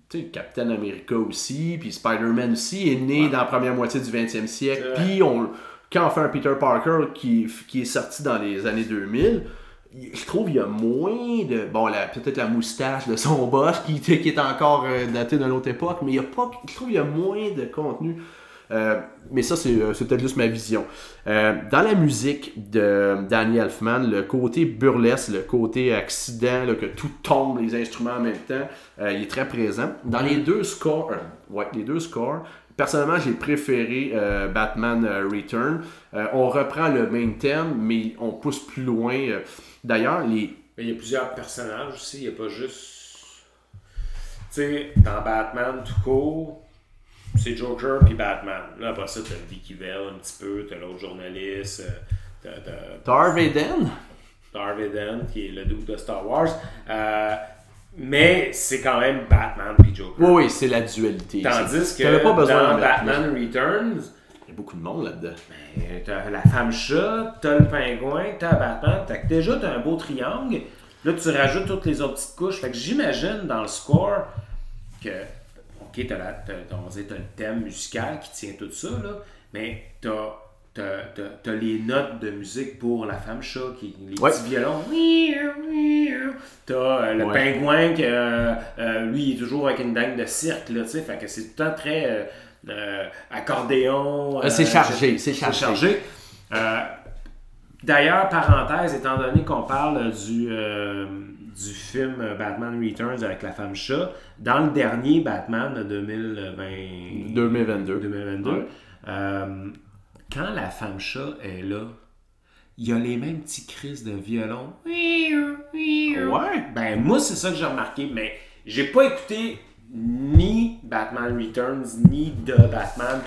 tu 0.09 0.19
sais, 0.19 0.23
Captain 0.25 0.69
America 0.69 1.15
aussi, 1.15 1.77
puis 1.79 1.91
Spider-Man 1.91 2.51
aussi 2.53 2.91
est 2.91 2.95
né 2.97 3.23
Ouais. 3.23 3.29
dans 3.29 3.39
la 3.39 3.45
première 3.45 3.73
moitié 3.73 3.99
du 3.99 4.11
20e 4.11 4.47
siècle. 4.47 4.93
Puis 4.95 5.23
on, 5.23 5.49
quand 5.91 6.05
on 6.07 6.09
fait 6.09 6.21
un 6.21 6.29
Peter 6.29 6.53
Parker 6.59 7.07
qui, 7.13 7.47
qui 7.67 7.81
est 7.81 7.85
sorti 7.85 8.23
dans 8.23 8.37
les 8.37 8.67
années 8.67 8.83
2000, 8.83 9.43
il- 9.95 10.15
je 10.15 10.25
trouve 10.25 10.47
qu'il 10.47 10.55
y 10.57 10.59
a 10.59 10.65
moins 10.65 11.43
de. 11.45 11.65
Bon, 11.71 11.87
peut-être 12.13 12.37
la 12.37 12.47
moustache 12.47 13.07
de 13.07 13.15
son 13.15 13.47
boss 13.47 13.79
qui, 13.85 13.99
qui 14.01 14.29
est 14.29 14.39
encore 14.39 14.85
euh, 14.85 15.05
daté 15.07 15.37
d'une 15.37 15.51
autre 15.51 15.69
époque, 15.69 15.99
mais 16.03 16.11
il 16.11 16.15
y 16.15 16.19
a 16.19 16.23
pas, 16.23 16.51
je 16.69 16.75
trouve 16.75 16.87
qu'il 16.89 16.97
y 16.97 16.99
a 16.99 17.03
moins 17.05 17.49
de 17.55 17.63
contenu. 17.65 18.17
Euh, 18.71 18.99
mais 19.31 19.41
ça, 19.41 19.55
c'est 19.55 19.69
euh, 19.69 19.93
c'est 19.93 20.07
peut-être 20.07 20.21
juste 20.21 20.37
ma 20.37 20.47
vision. 20.47 20.85
Euh, 21.27 21.55
dans 21.71 21.81
la 21.81 21.95
musique 21.95 22.69
de 22.69 23.17
Danny 23.29 23.57
Elfman, 23.57 23.99
le 23.99 24.23
côté 24.23 24.65
burlesque, 24.65 25.29
le 25.29 25.41
côté 25.41 25.93
accident, 25.93 26.65
que 26.79 26.85
tout 26.85 27.11
tombe, 27.23 27.59
les 27.61 27.75
instruments 27.79 28.15
en 28.17 28.21
même 28.21 28.37
temps, 28.47 28.67
il 28.99 29.23
est 29.23 29.29
très 29.29 29.47
présent. 29.47 29.91
Dans 30.03 30.21
les 30.21 30.37
deux 30.37 30.63
scores, 30.63 31.11
ouais, 31.49 31.67
les 31.73 31.83
deux 31.83 31.99
scores, 31.99 32.45
personnellement, 32.77 33.17
j'ai 33.17 33.31
préféré 33.31 34.13
Batman 34.53 35.07
Return. 35.31 35.81
On 36.33 36.49
reprend 36.49 36.89
le 36.89 37.09
même 37.09 37.37
thème, 37.37 37.75
mais 37.79 38.15
on 38.19 38.31
pousse 38.31 38.59
plus 38.59 38.83
loin. 38.83 39.17
D'ailleurs, 39.83 40.25
les, 40.27 40.55
il 40.77 40.89
y 40.89 40.91
a 40.91 40.95
plusieurs 40.95 41.33
personnages 41.33 41.93
aussi, 41.93 42.17
il 42.17 42.29
n'y 42.29 42.35
a 42.35 42.37
pas 42.37 42.49
juste. 42.49 42.91
Tu 44.53 44.61
sais, 44.61 44.93
dans 44.97 45.21
Batman 45.21 45.83
tout 45.85 46.01
court, 46.03 46.64
c'est 47.37 47.55
Joker 47.55 47.99
puis 48.05 48.13
Batman. 48.15 48.61
Là, 48.79 48.89
après 48.89 49.07
ça, 49.07 49.19
t'as 49.27 49.35
Vicky 49.49 49.73
Vale 49.73 50.09
un 50.15 50.17
petit 50.19 50.35
peu, 50.39 50.65
t'as 50.69 50.77
l'autre 50.77 50.99
journaliste, 50.99 51.83
euh, 52.45 52.49
t'as- 53.03 53.11
Harvey 54.57 54.89
Dent 54.89 55.25
qui 55.33 55.47
est 55.47 55.51
le 55.51 55.65
dude 55.65 55.85
de 55.85 55.97
Star 55.97 56.25
Wars. 56.27 56.47
Euh, 56.89 57.35
mais 57.97 58.49
c'est 58.53 58.81
quand 58.81 58.99
même 58.99 59.21
Batman 59.29 59.75
puis 59.81 59.93
Joker. 59.95 60.15
Oui, 60.29 60.43
oui, 60.45 60.49
c'est 60.49 60.67
la 60.67 60.81
dualité. 60.81 61.41
Tandis 61.41 61.95
que 61.97 62.03
t'avais 62.03 62.23
pas 62.23 62.33
besoin 62.33 62.73
dans. 62.73 62.79
Batman 62.79 63.33
Returns, 63.33 64.01
Il 64.47 64.51
y 64.51 64.51
a 64.51 64.55
beaucoup 64.55 64.75
de 64.77 64.81
monde 64.81 65.05
là-dedans. 65.05 65.35
ben, 65.75 66.01
t'as 66.05 66.29
la 66.29 66.41
femme 66.41 66.71
chat, 66.71 67.35
t'as 67.41 67.57
le 67.59 67.65
pingouin, 67.65 68.25
t'as 68.39 68.53
Batman, 68.55 69.01
t'as 69.07 69.17
déjà 69.23 69.55
t'as 69.57 69.75
un 69.75 69.79
beau 69.79 69.95
triangle. 69.95 70.61
Là, 71.03 71.13
tu 71.13 71.29
rajoutes 71.29 71.67
toutes 71.67 71.85
les 71.85 72.01
autres 72.01 72.13
petites 72.15 72.35
couches. 72.35 72.61
Fait 72.61 72.69
que 72.71 72.75
j'imagine 72.77 73.41
dans 73.45 73.61
le 73.61 73.67
score 73.67 74.25
que, 75.03 75.09
ok, 75.97 76.07
t'as, 76.07 76.17
la, 76.17 76.25
t'as, 76.33 76.53
t'as- 76.69 77.15
le 77.15 77.21
thème 77.35 77.61
musical 77.61 78.19
qui 78.21 78.31
tient 78.31 78.53
tout 78.57 78.71
ça, 78.71 78.89
là, 79.03 79.11
mais 79.53 79.83
t'as, 80.01 80.09
t'as, 80.73 80.83
t'as, 81.15 81.23
t'as 81.43 81.53
les 81.53 81.79
notes 81.79 82.19
de 82.19 82.31
musique 82.31 82.79
pour 82.79 83.05
la 83.05 83.15
femme 83.15 83.41
chat, 83.41 83.59
qui, 83.79 83.95
les 84.07 84.19
Ouais. 84.19 84.31
petits 84.31 84.43
violons. 84.49 84.83
T'as 86.65 86.73
euh, 86.75 87.13
le 87.13 87.25
Ouais. 87.25 87.33
pingouin 87.53 87.93
que 87.93 88.01
euh, 88.01 88.53
euh, 88.79 89.05
lui, 89.11 89.23
il 89.23 89.35
est 89.35 89.39
toujours 89.39 89.67
avec 89.67 89.79
une 89.79 89.93
dingue 89.93 90.17
de 90.17 90.25
cirque, 90.25 90.69
là, 90.69 90.83
tu 90.83 90.89
sais. 90.89 91.01
Fait 91.01 91.17
que 91.17 91.27
c'est 91.27 91.43
tout 91.55 91.63
le 91.63 91.69
temps 91.69 91.75
très 91.75 92.29
euh, 92.69 93.07
accordéon. 93.31 94.43
Euh, 94.43 94.49
c'est 94.49 94.65
chargé, 94.65 95.17
c'est 95.17 95.33
chargé. 95.33 96.01
D'ailleurs, 97.83 98.29
parenthèse, 98.29 98.95
étant 98.95 99.17
donné 99.17 99.43
qu'on 99.43 99.61
parle 99.63 100.11
du, 100.11 100.47
du 101.55 101.73
film 101.73 102.15
Batman 102.37 102.83
Returns 102.83 103.23
avec 103.23 103.41
la 103.41 103.51
femme 103.51 103.75
chat, 103.75 104.11
dans 104.39 104.65
le 104.65 104.71
dernier 104.71 105.21
Batman 105.21 105.73
de 105.73 105.83
2020, 105.83 107.33
2022. 107.33 107.99
2022, 107.99 108.49
Ouais. 108.51 108.65
euh, 109.07 109.69
quand 110.33 110.49
la 110.53 110.69
femme 110.69 110.99
chat 110.99 111.35
est 111.43 111.61
là, 111.61 111.83
il 112.77 112.89
y 112.89 112.91
a 112.91 112.99
les 112.99 113.15
mêmes 113.15 113.39
petits 113.39 113.65
crises 113.65 114.03
de 114.03 114.11
violon. 114.11 114.73
Ouais. 114.85 116.63
Ben, 116.73 117.01
moi, 117.01 117.19
c'est 117.19 117.35
ça 117.35 117.49
que 117.51 117.55
j'ai 117.55 117.65
remarqué, 117.65 118.09
mais 118.13 118.33
j'ai 118.65 118.85
pas 118.85 119.05
écouté 119.05 119.59
ni 119.93 120.79
Batman 120.83 121.37
Returns, 121.39 121.85
ni 122.09 122.31
de 122.31 122.55
Batman 122.55 123.21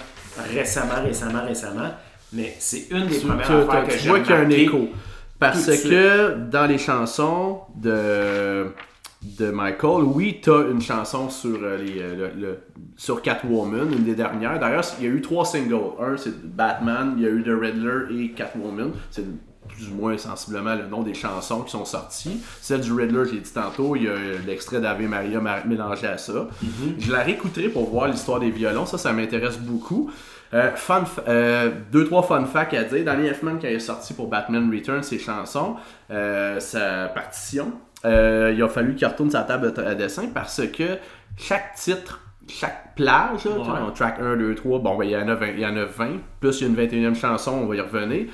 récemment, 0.53 1.03
récemment, 1.03 1.45
récemment, 1.45 1.91
mais 2.33 2.55
c'est 2.59 2.91
une 2.91 3.07
des 3.07 3.19
Tu, 3.21 3.27
premières 3.27 3.47
tu- 3.47 3.53
affaires 3.53 3.85
tu 3.85 3.91
que 3.91 3.99
j'ai 3.99 4.09
vois 4.09 4.21
qu'il 4.21 4.31
y 4.31 4.35
a 4.35 4.41
un 4.41 4.51
écho. 4.51 4.89
Parce 5.39 5.65
que 5.89 6.35
dans 6.51 6.67
les 6.67 6.79
chansons 6.79 7.61
de, 7.77 8.67
de 9.39 9.51
Michael, 9.51 10.03
oui, 10.05 10.41
tu 10.43 10.51
as 10.51 10.67
une 10.71 10.81
chanson 10.81 11.31
sur, 11.31 11.59
euh, 11.63 11.77
les, 11.79 12.01
euh, 12.01 12.31
le, 12.35 12.41
le- 12.41 12.59
sur 12.97 13.23
Catwoman, 13.23 13.93
une 13.93 14.05
des 14.05 14.15
dernières. 14.17 14.59
D'ailleurs, 14.59 14.85
il 14.99 15.05
y 15.07 15.09
a 15.09 15.13
eu 15.13 15.21
trois 15.21 15.45
singles. 15.45 15.75
Un, 16.01 16.17
c'est 16.17 16.37
Batman, 16.45 17.15
il 17.17 17.23
y 17.23 17.27
a 17.27 17.31
eu 17.31 17.43
The 17.45 17.51
Riddler 17.61 18.07
et 18.23 18.31
Catwoman. 18.33 18.91
C'est 19.11 19.25
plus 19.69 19.91
ou 19.91 19.97
moins 19.97 20.17
sensiblement 20.17 20.75
le 20.75 20.87
nom 20.89 21.03
des 21.03 21.13
chansons 21.15 21.61
qui 21.63 21.71
sont 21.71 21.85
sorties. 21.85 22.41
Celle 22.61 22.81
du 22.81 22.93
Riddler, 22.93 23.25
j'ai 23.31 23.39
dit 23.39 23.53
tantôt, 23.53 23.95
il 23.97 24.05
y 24.05 24.09
a 24.09 24.15
l'extrait 24.47 24.81
d'Ave 24.81 25.03
Maria 25.03 25.41
ma- 25.41 25.63
mélangé 25.65 26.07
à 26.07 26.17
ça. 26.19 26.49
Je 26.99 27.13
la 27.13 27.19
réécouterai 27.23 27.69
pour 27.69 27.89
voir 27.91 28.09
l'histoire 28.09 28.41
des 28.41 28.51
violons. 28.51 28.87
Ça, 28.87 28.97
ça 28.99 29.13
m'intéresse 29.13 29.59
beaucoup. 29.59 30.11
Euh, 30.55 30.71
fun 30.77 31.05
euh, 31.29 31.71
deux, 31.93 32.05
trois 32.07 32.23
fun 32.23 32.45
facts 32.47 32.75
à 32.75 32.85
dire. 32.85 33.05
Danny 33.05 33.27
Elfman, 33.27 33.59
qui 33.59 33.67
est 33.67 33.79
sorti 33.79 34.15
pour 34.15 34.29
Batman 34.29 34.71
Return, 34.73 35.03
ses 35.03 35.19
chansons, 35.19 35.77
euh, 36.11 36.59
sa 36.61 37.09
partition, 37.09 37.73
euh, 38.05 38.53
il 38.55 38.63
a 38.63 38.69
fallu 38.69 38.95
qu'il 38.95 39.07
retourne 39.07 39.31
sa 39.31 39.43
table 39.43 39.73
à 39.85 39.95
dessin 39.95 40.29
parce 40.33 40.63
que 40.69 40.99
chaque 41.37 41.75
titre, 41.75 42.21
chaque 42.49 42.95
plage, 42.95 43.45
Ouais. 43.47 43.53
on 43.87 43.91
track 43.91 44.21
1, 44.21 44.37
2, 44.37 44.55
3, 44.55 44.79
bon, 44.79 44.97
ben, 44.97 45.05
il, 45.05 45.11
y 45.11 45.17
en 45.17 45.29
a 45.29 45.35
20, 45.35 45.47
il 45.49 45.61
y 45.61 45.67
en 45.67 45.77
a 45.77 45.85
20, 45.85 46.09
plus 46.41 46.61
il 46.61 46.63
y 46.63 46.65
a 46.65 46.69
une 46.69 46.77
21e 47.13 47.15
chanson, 47.15 47.53
on 47.53 47.67
va 47.67 47.77
y 47.77 47.81
revenir. 47.81 48.27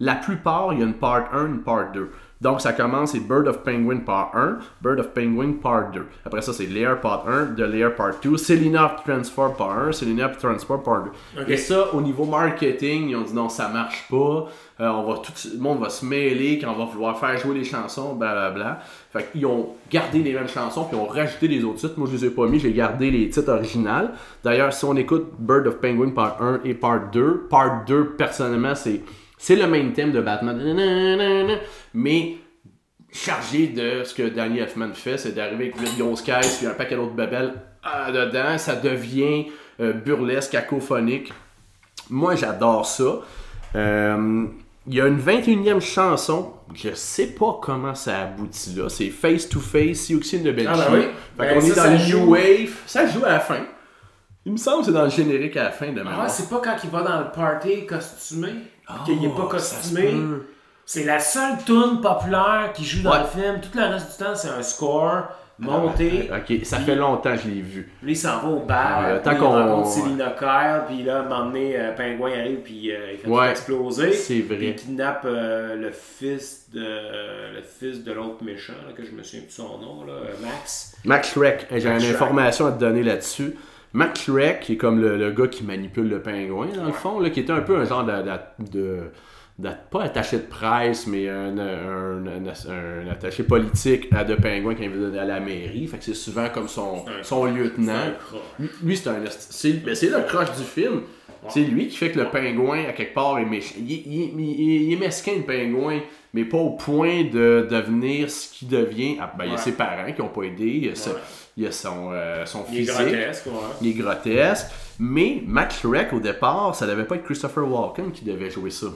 La 0.00 0.14
plupart, 0.14 0.72
il 0.72 0.80
y 0.80 0.82
a 0.82 0.86
une 0.86 0.94
part 0.94 1.28
1, 1.32 1.46
une 1.46 1.60
part 1.60 1.92
2. 1.92 2.10
Donc, 2.40 2.62
ça 2.62 2.72
commence, 2.72 3.12
c'est 3.12 3.20
Bird 3.20 3.46
of 3.48 3.62
Penguin 3.64 3.98
part 3.98 4.30
1, 4.34 4.60
Bird 4.80 4.98
of 4.98 5.12
Penguin 5.12 5.52
part 5.62 5.90
2. 5.92 6.06
Après 6.24 6.40
ça, 6.40 6.54
c'est 6.54 6.64
Lair 6.64 6.98
part 6.98 7.26
1, 7.28 7.54
The 7.54 7.60
Lair 7.60 7.94
part 7.94 8.14
2, 8.22 8.38
Selena 8.38 8.96
Transform 9.04 9.54
part 9.56 9.78
1, 9.88 9.92
Selena 9.92 10.30
Transform 10.30 10.82
part 10.82 11.04
2. 11.04 11.42
Ok. 11.42 11.48
Et 11.50 11.58
ça, 11.58 11.92
au 11.92 12.00
niveau 12.00 12.24
marketing, 12.24 13.10
ils 13.10 13.16
ont 13.16 13.24
dit 13.24 13.34
non, 13.34 13.50
ça 13.50 13.68
marche 13.68 14.06
pas. 14.08 14.48
Euh, 14.80 14.88
on 14.88 15.02
va 15.02 15.18
tout, 15.18 15.32
le 15.52 15.60
monde 15.60 15.80
va 15.80 15.90
se 15.90 16.02
mêler 16.06 16.58
quand 16.58 16.72
on 16.72 16.78
va 16.78 16.86
vouloir 16.86 17.18
faire 17.18 17.36
jouer 17.36 17.56
les 17.56 17.64
chansons, 17.64 18.14
blablabla. 18.14 18.80
Fait 19.12 19.30
qu'ils 19.30 19.44
ont 19.44 19.74
gardé 19.90 20.20
les 20.20 20.32
mêmes 20.32 20.48
chansons, 20.48 20.84
puis 20.84 20.96
ont 20.96 21.08
rajouté 21.08 21.46
les 21.46 21.62
autres 21.62 21.80
titres. 21.80 21.98
Moi, 21.98 22.08
je 22.10 22.16
les 22.16 22.24
ai 22.24 22.30
pas 22.30 22.46
mis, 22.46 22.58
j'ai 22.58 22.72
gardé 22.72 23.10
les 23.10 23.28
titres 23.28 23.52
originaux. 23.52 24.08
D'ailleurs, 24.42 24.72
si 24.72 24.86
on 24.86 24.96
écoute 24.96 25.26
Bird 25.38 25.66
of 25.66 25.76
Penguin 25.76 26.12
part 26.12 26.40
1 26.40 26.60
et 26.64 26.72
part 26.72 27.10
2, 27.12 27.48
part 27.50 27.84
2, 27.84 28.14
personnellement, 28.16 28.74
c'est, 28.74 29.02
c'est 29.42 29.56
le 29.56 29.66
même 29.66 29.92
thème 29.94 30.12
de 30.12 30.20
Batman. 30.20 31.58
Mais 31.94 32.36
chargé 33.10 33.68
de 33.68 34.04
ce 34.04 34.14
que 34.14 34.28
Danny 34.28 34.58
Elfman 34.58 34.92
fait, 34.92 35.16
c'est 35.16 35.32
d'arriver 35.32 35.72
avec 35.76 35.90
une 35.98 36.04
grosse 36.04 36.20
caisse 36.22 36.58
puis 36.58 36.66
un 36.66 36.74
paquet 36.74 36.94
d'autres 36.94 37.14
babelles 37.14 37.54
ah, 37.82 38.12
dedans. 38.12 38.58
Ça 38.58 38.76
devient 38.76 39.46
euh, 39.80 39.94
burlesque, 39.94 40.52
cacophonique. 40.52 41.32
Moi, 42.10 42.36
j'adore 42.36 42.84
ça. 42.84 43.20
Euh, 43.76 44.44
Il 44.86 44.94
y 44.94 45.00
a 45.00 45.06
une 45.06 45.18
21e 45.18 45.80
chanson. 45.80 46.52
Je 46.74 46.90
sais 46.94 47.28
pas 47.28 47.58
comment 47.62 47.94
ça 47.94 48.20
aboutit 48.22 48.74
là. 48.74 48.88
C'est 48.90 49.08
Face 49.08 49.48
to 49.48 49.58
Face, 49.58 50.10
You 50.10 50.18
de 50.20 50.50
Belgique. 50.52 50.68
Ah, 50.70 50.88
ben 50.90 50.94
oui. 50.98 51.02
Fait 51.02 51.10
Ben, 51.38 51.54
qu'on 51.60 51.66
est 51.66 51.74
dans 51.76 51.84
le. 51.84 52.06
New 52.14 52.30
Wave. 52.30 52.76
Ça 52.86 53.06
joue 53.06 53.24
à 53.24 53.30
la 53.30 53.40
fin. 53.40 53.64
Il 54.44 54.52
me 54.52 54.56
semble 54.56 54.80
que 54.80 54.86
c'est 54.86 54.92
dans 54.92 55.04
le 55.04 55.10
générique 55.10 55.56
à 55.56 55.64
la 55.64 55.70
fin 55.70 55.92
de 55.92 56.00
Ah, 56.00 56.04
mémoire. 56.04 56.30
c'est 56.30 56.48
pas 56.48 56.60
quand 56.62 56.76
il 56.82 56.90
va 56.90 57.02
dans 57.02 57.18
le 57.20 57.30
party 57.30 57.86
costumé, 57.86 58.48
qu'il 59.04 59.24
est 59.24 59.28
pas 59.28 59.42
Oh, 59.44 59.48
costumé. 59.48 60.14
C'est 60.86 61.04
la 61.04 61.20
seule 61.20 61.58
tune 61.64 62.00
populaire 62.02 62.70
qui 62.74 62.84
joue 62.84 63.02
dans 63.02 63.12
Ouais. 63.12 63.18
le 63.20 63.40
film. 63.40 63.60
Tout 63.60 63.78
le 63.78 63.84
reste 63.84 64.10
du 64.18 64.24
temps, 64.24 64.34
c'est 64.34 64.48
un 64.48 64.62
score 64.62 65.28
monté. 65.58 66.28
Ok, 66.34 66.64
ça 66.64 66.78
fait 66.78 66.96
longtemps 66.96 67.32
que 67.36 67.42
je 67.42 67.48
l'ai 67.48 67.60
vu. 67.60 67.92
Lui, 68.02 68.12
il 68.12 68.16
s'en 68.16 68.40
va 68.40 68.48
au 68.48 68.60
bar. 68.60 69.04
Puis 69.14 69.22
tant 69.22 69.32
il 69.32 69.38
qu'on- 69.38 69.50
rencontre 69.50 69.88
Selina 69.88 70.30
Kyle. 70.36 70.82
Puis 70.88 71.02
là, 71.04 71.18
à 71.18 71.20
un 71.20 71.22
moment 71.28 71.44
donné, 71.44 71.78
euh, 71.78 71.92
Pingouin 71.94 72.32
arrive. 72.32 72.58
Puis 72.64 72.90
euh, 72.90 73.12
il 73.12 73.18
fait 73.18 73.28
Ouais, 73.28 73.44
tout 73.46 73.50
exploser. 73.52 74.12
c'est 74.14 74.40
vrai. 74.40 74.56
Puis 74.56 74.66
il 74.68 74.74
kidnappe 74.74 75.22
euh, 75.26 75.76
le 75.76 75.92
fils 75.92 76.68
de 76.72 76.80
le 76.80 77.62
fils 77.62 78.02
de 78.02 78.12
l'autre 78.12 78.42
méchant, 78.42 78.72
là, 78.86 78.92
que 78.96 79.04
je 79.04 79.10
me 79.12 79.22
souviens 79.22 79.40
plus 79.42 79.48
de 79.48 79.52
son 79.52 79.78
nom, 79.78 80.04
là, 80.06 80.12
euh, 80.12 80.24
Max. 80.42 80.96
Max 81.04 81.32
Shrek, 81.34 81.66
j'ai 81.70 81.88
une 81.88 82.00
Shrek. 82.00 82.14
information 82.14 82.66
à 82.66 82.72
te 82.72 82.80
donner 82.80 83.02
là-dessus. 83.02 83.54
Max 83.92 84.22
Shrek, 84.24 84.60
qui 84.60 84.72
est 84.74 84.76
comme 84.76 85.00
le, 85.00 85.16
le 85.16 85.30
gars 85.32 85.48
qui 85.48 85.64
manipule 85.64 86.08
le 86.08 86.20
pingouin, 86.22 86.68
dans 86.76 86.84
le 86.84 86.92
fond, 86.92 87.18
là, 87.20 87.30
qui 87.30 87.40
était 87.40 87.52
un 87.52 87.60
peu 87.62 87.76
un 87.76 87.84
genre 87.84 88.04
de. 88.04 88.12
de- 88.70 89.00
de- 89.58 89.68
pas 89.90 90.04
attaché 90.04 90.38
de 90.38 90.42
presse, 90.44 91.06
mais 91.06 91.28
un, 91.28 91.58
un- 91.58 92.26
un- 92.26 92.70
un 93.04 93.10
attaché 93.10 93.42
politique 93.42 94.08
à 94.12 94.24
de 94.24 94.34
pingouin 94.34 94.74
quand 94.74 94.84
il 94.84 94.88
veut 94.88 95.18
à 95.18 95.24
la 95.26 95.38
mairie. 95.38 95.86
Fait 95.86 95.98
que 95.98 96.04
c'est 96.04 96.14
souvent 96.14 96.48
comme 96.48 96.66
son, 96.68 97.04
son 97.22 97.44
lieutenant. 97.44 98.06
Lui- 98.82 98.96
c'est 98.96 99.10
un. 99.10 99.16
C'est 99.28 99.72
ben, 99.84 99.94
c'est 99.94 100.08
le 100.08 100.20
croche 100.26 100.52
du 100.56 100.62
film. 100.64 101.02
C'est 101.48 101.60
lui 101.60 101.88
qui 101.88 101.96
fait 101.96 102.10
que 102.10 102.18
le 102.20 102.26
pingouin, 102.26 102.84
à 102.88 102.92
quelque 102.92 103.12
part, 103.14 103.38
est 103.38 103.44
méchant. 103.44 103.74
Il, 103.78 103.90
il- 103.90 104.40
il- 104.40 104.82
il 104.88 104.92
est 104.92 104.96
mesquin, 104.96 105.32
le 105.36 105.42
pingouin, 105.42 106.00
mais 106.32 106.44
pas 106.44 106.58
au 106.58 106.70
point 106.70 107.24
de 107.24 107.66
devenir 107.70 108.30
ce 108.30 108.52
qu'il 108.52 108.68
devient. 108.68 109.16
Ah, 109.20 109.32
ben, 109.36 109.44
Il 109.46 109.50
y 109.50 109.54
a 109.54 109.58
ses 109.58 109.72
parents 109.72 110.10
qui 110.14 110.20
n'ont 110.22 110.28
pas 110.28 110.42
aidé. 110.42 110.64
Il 110.66 110.86
y 110.86 110.88
a, 110.90 110.94
sa- 110.94 111.10
Ouais. 111.10 111.16
Il 111.56 111.64
y 111.64 111.66
a 111.66 111.72
son, 111.72 112.10
euh, 112.12 112.46
son 112.46 112.64
Il 112.70 112.76
est 112.76 112.78
physique. 112.80 112.94
grotesque, 112.96 113.46
ouais. 113.46 113.52
Il 113.82 113.88
est 113.88 113.92
grotesque. 113.94 114.66
Mais 114.98 115.42
Max 115.46 115.80
Shrek, 115.80 116.12
au 116.12 116.20
départ, 116.20 116.74
ça 116.74 116.86
devait 116.86 117.04
pas 117.04 117.16
être 117.16 117.24
Christopher 117.24 117.66
Walken 117.70 118.12
qui 118.12 118.24
devait 118.24 118.50
jouer 118.50 118.70
ça. 118.70 118.86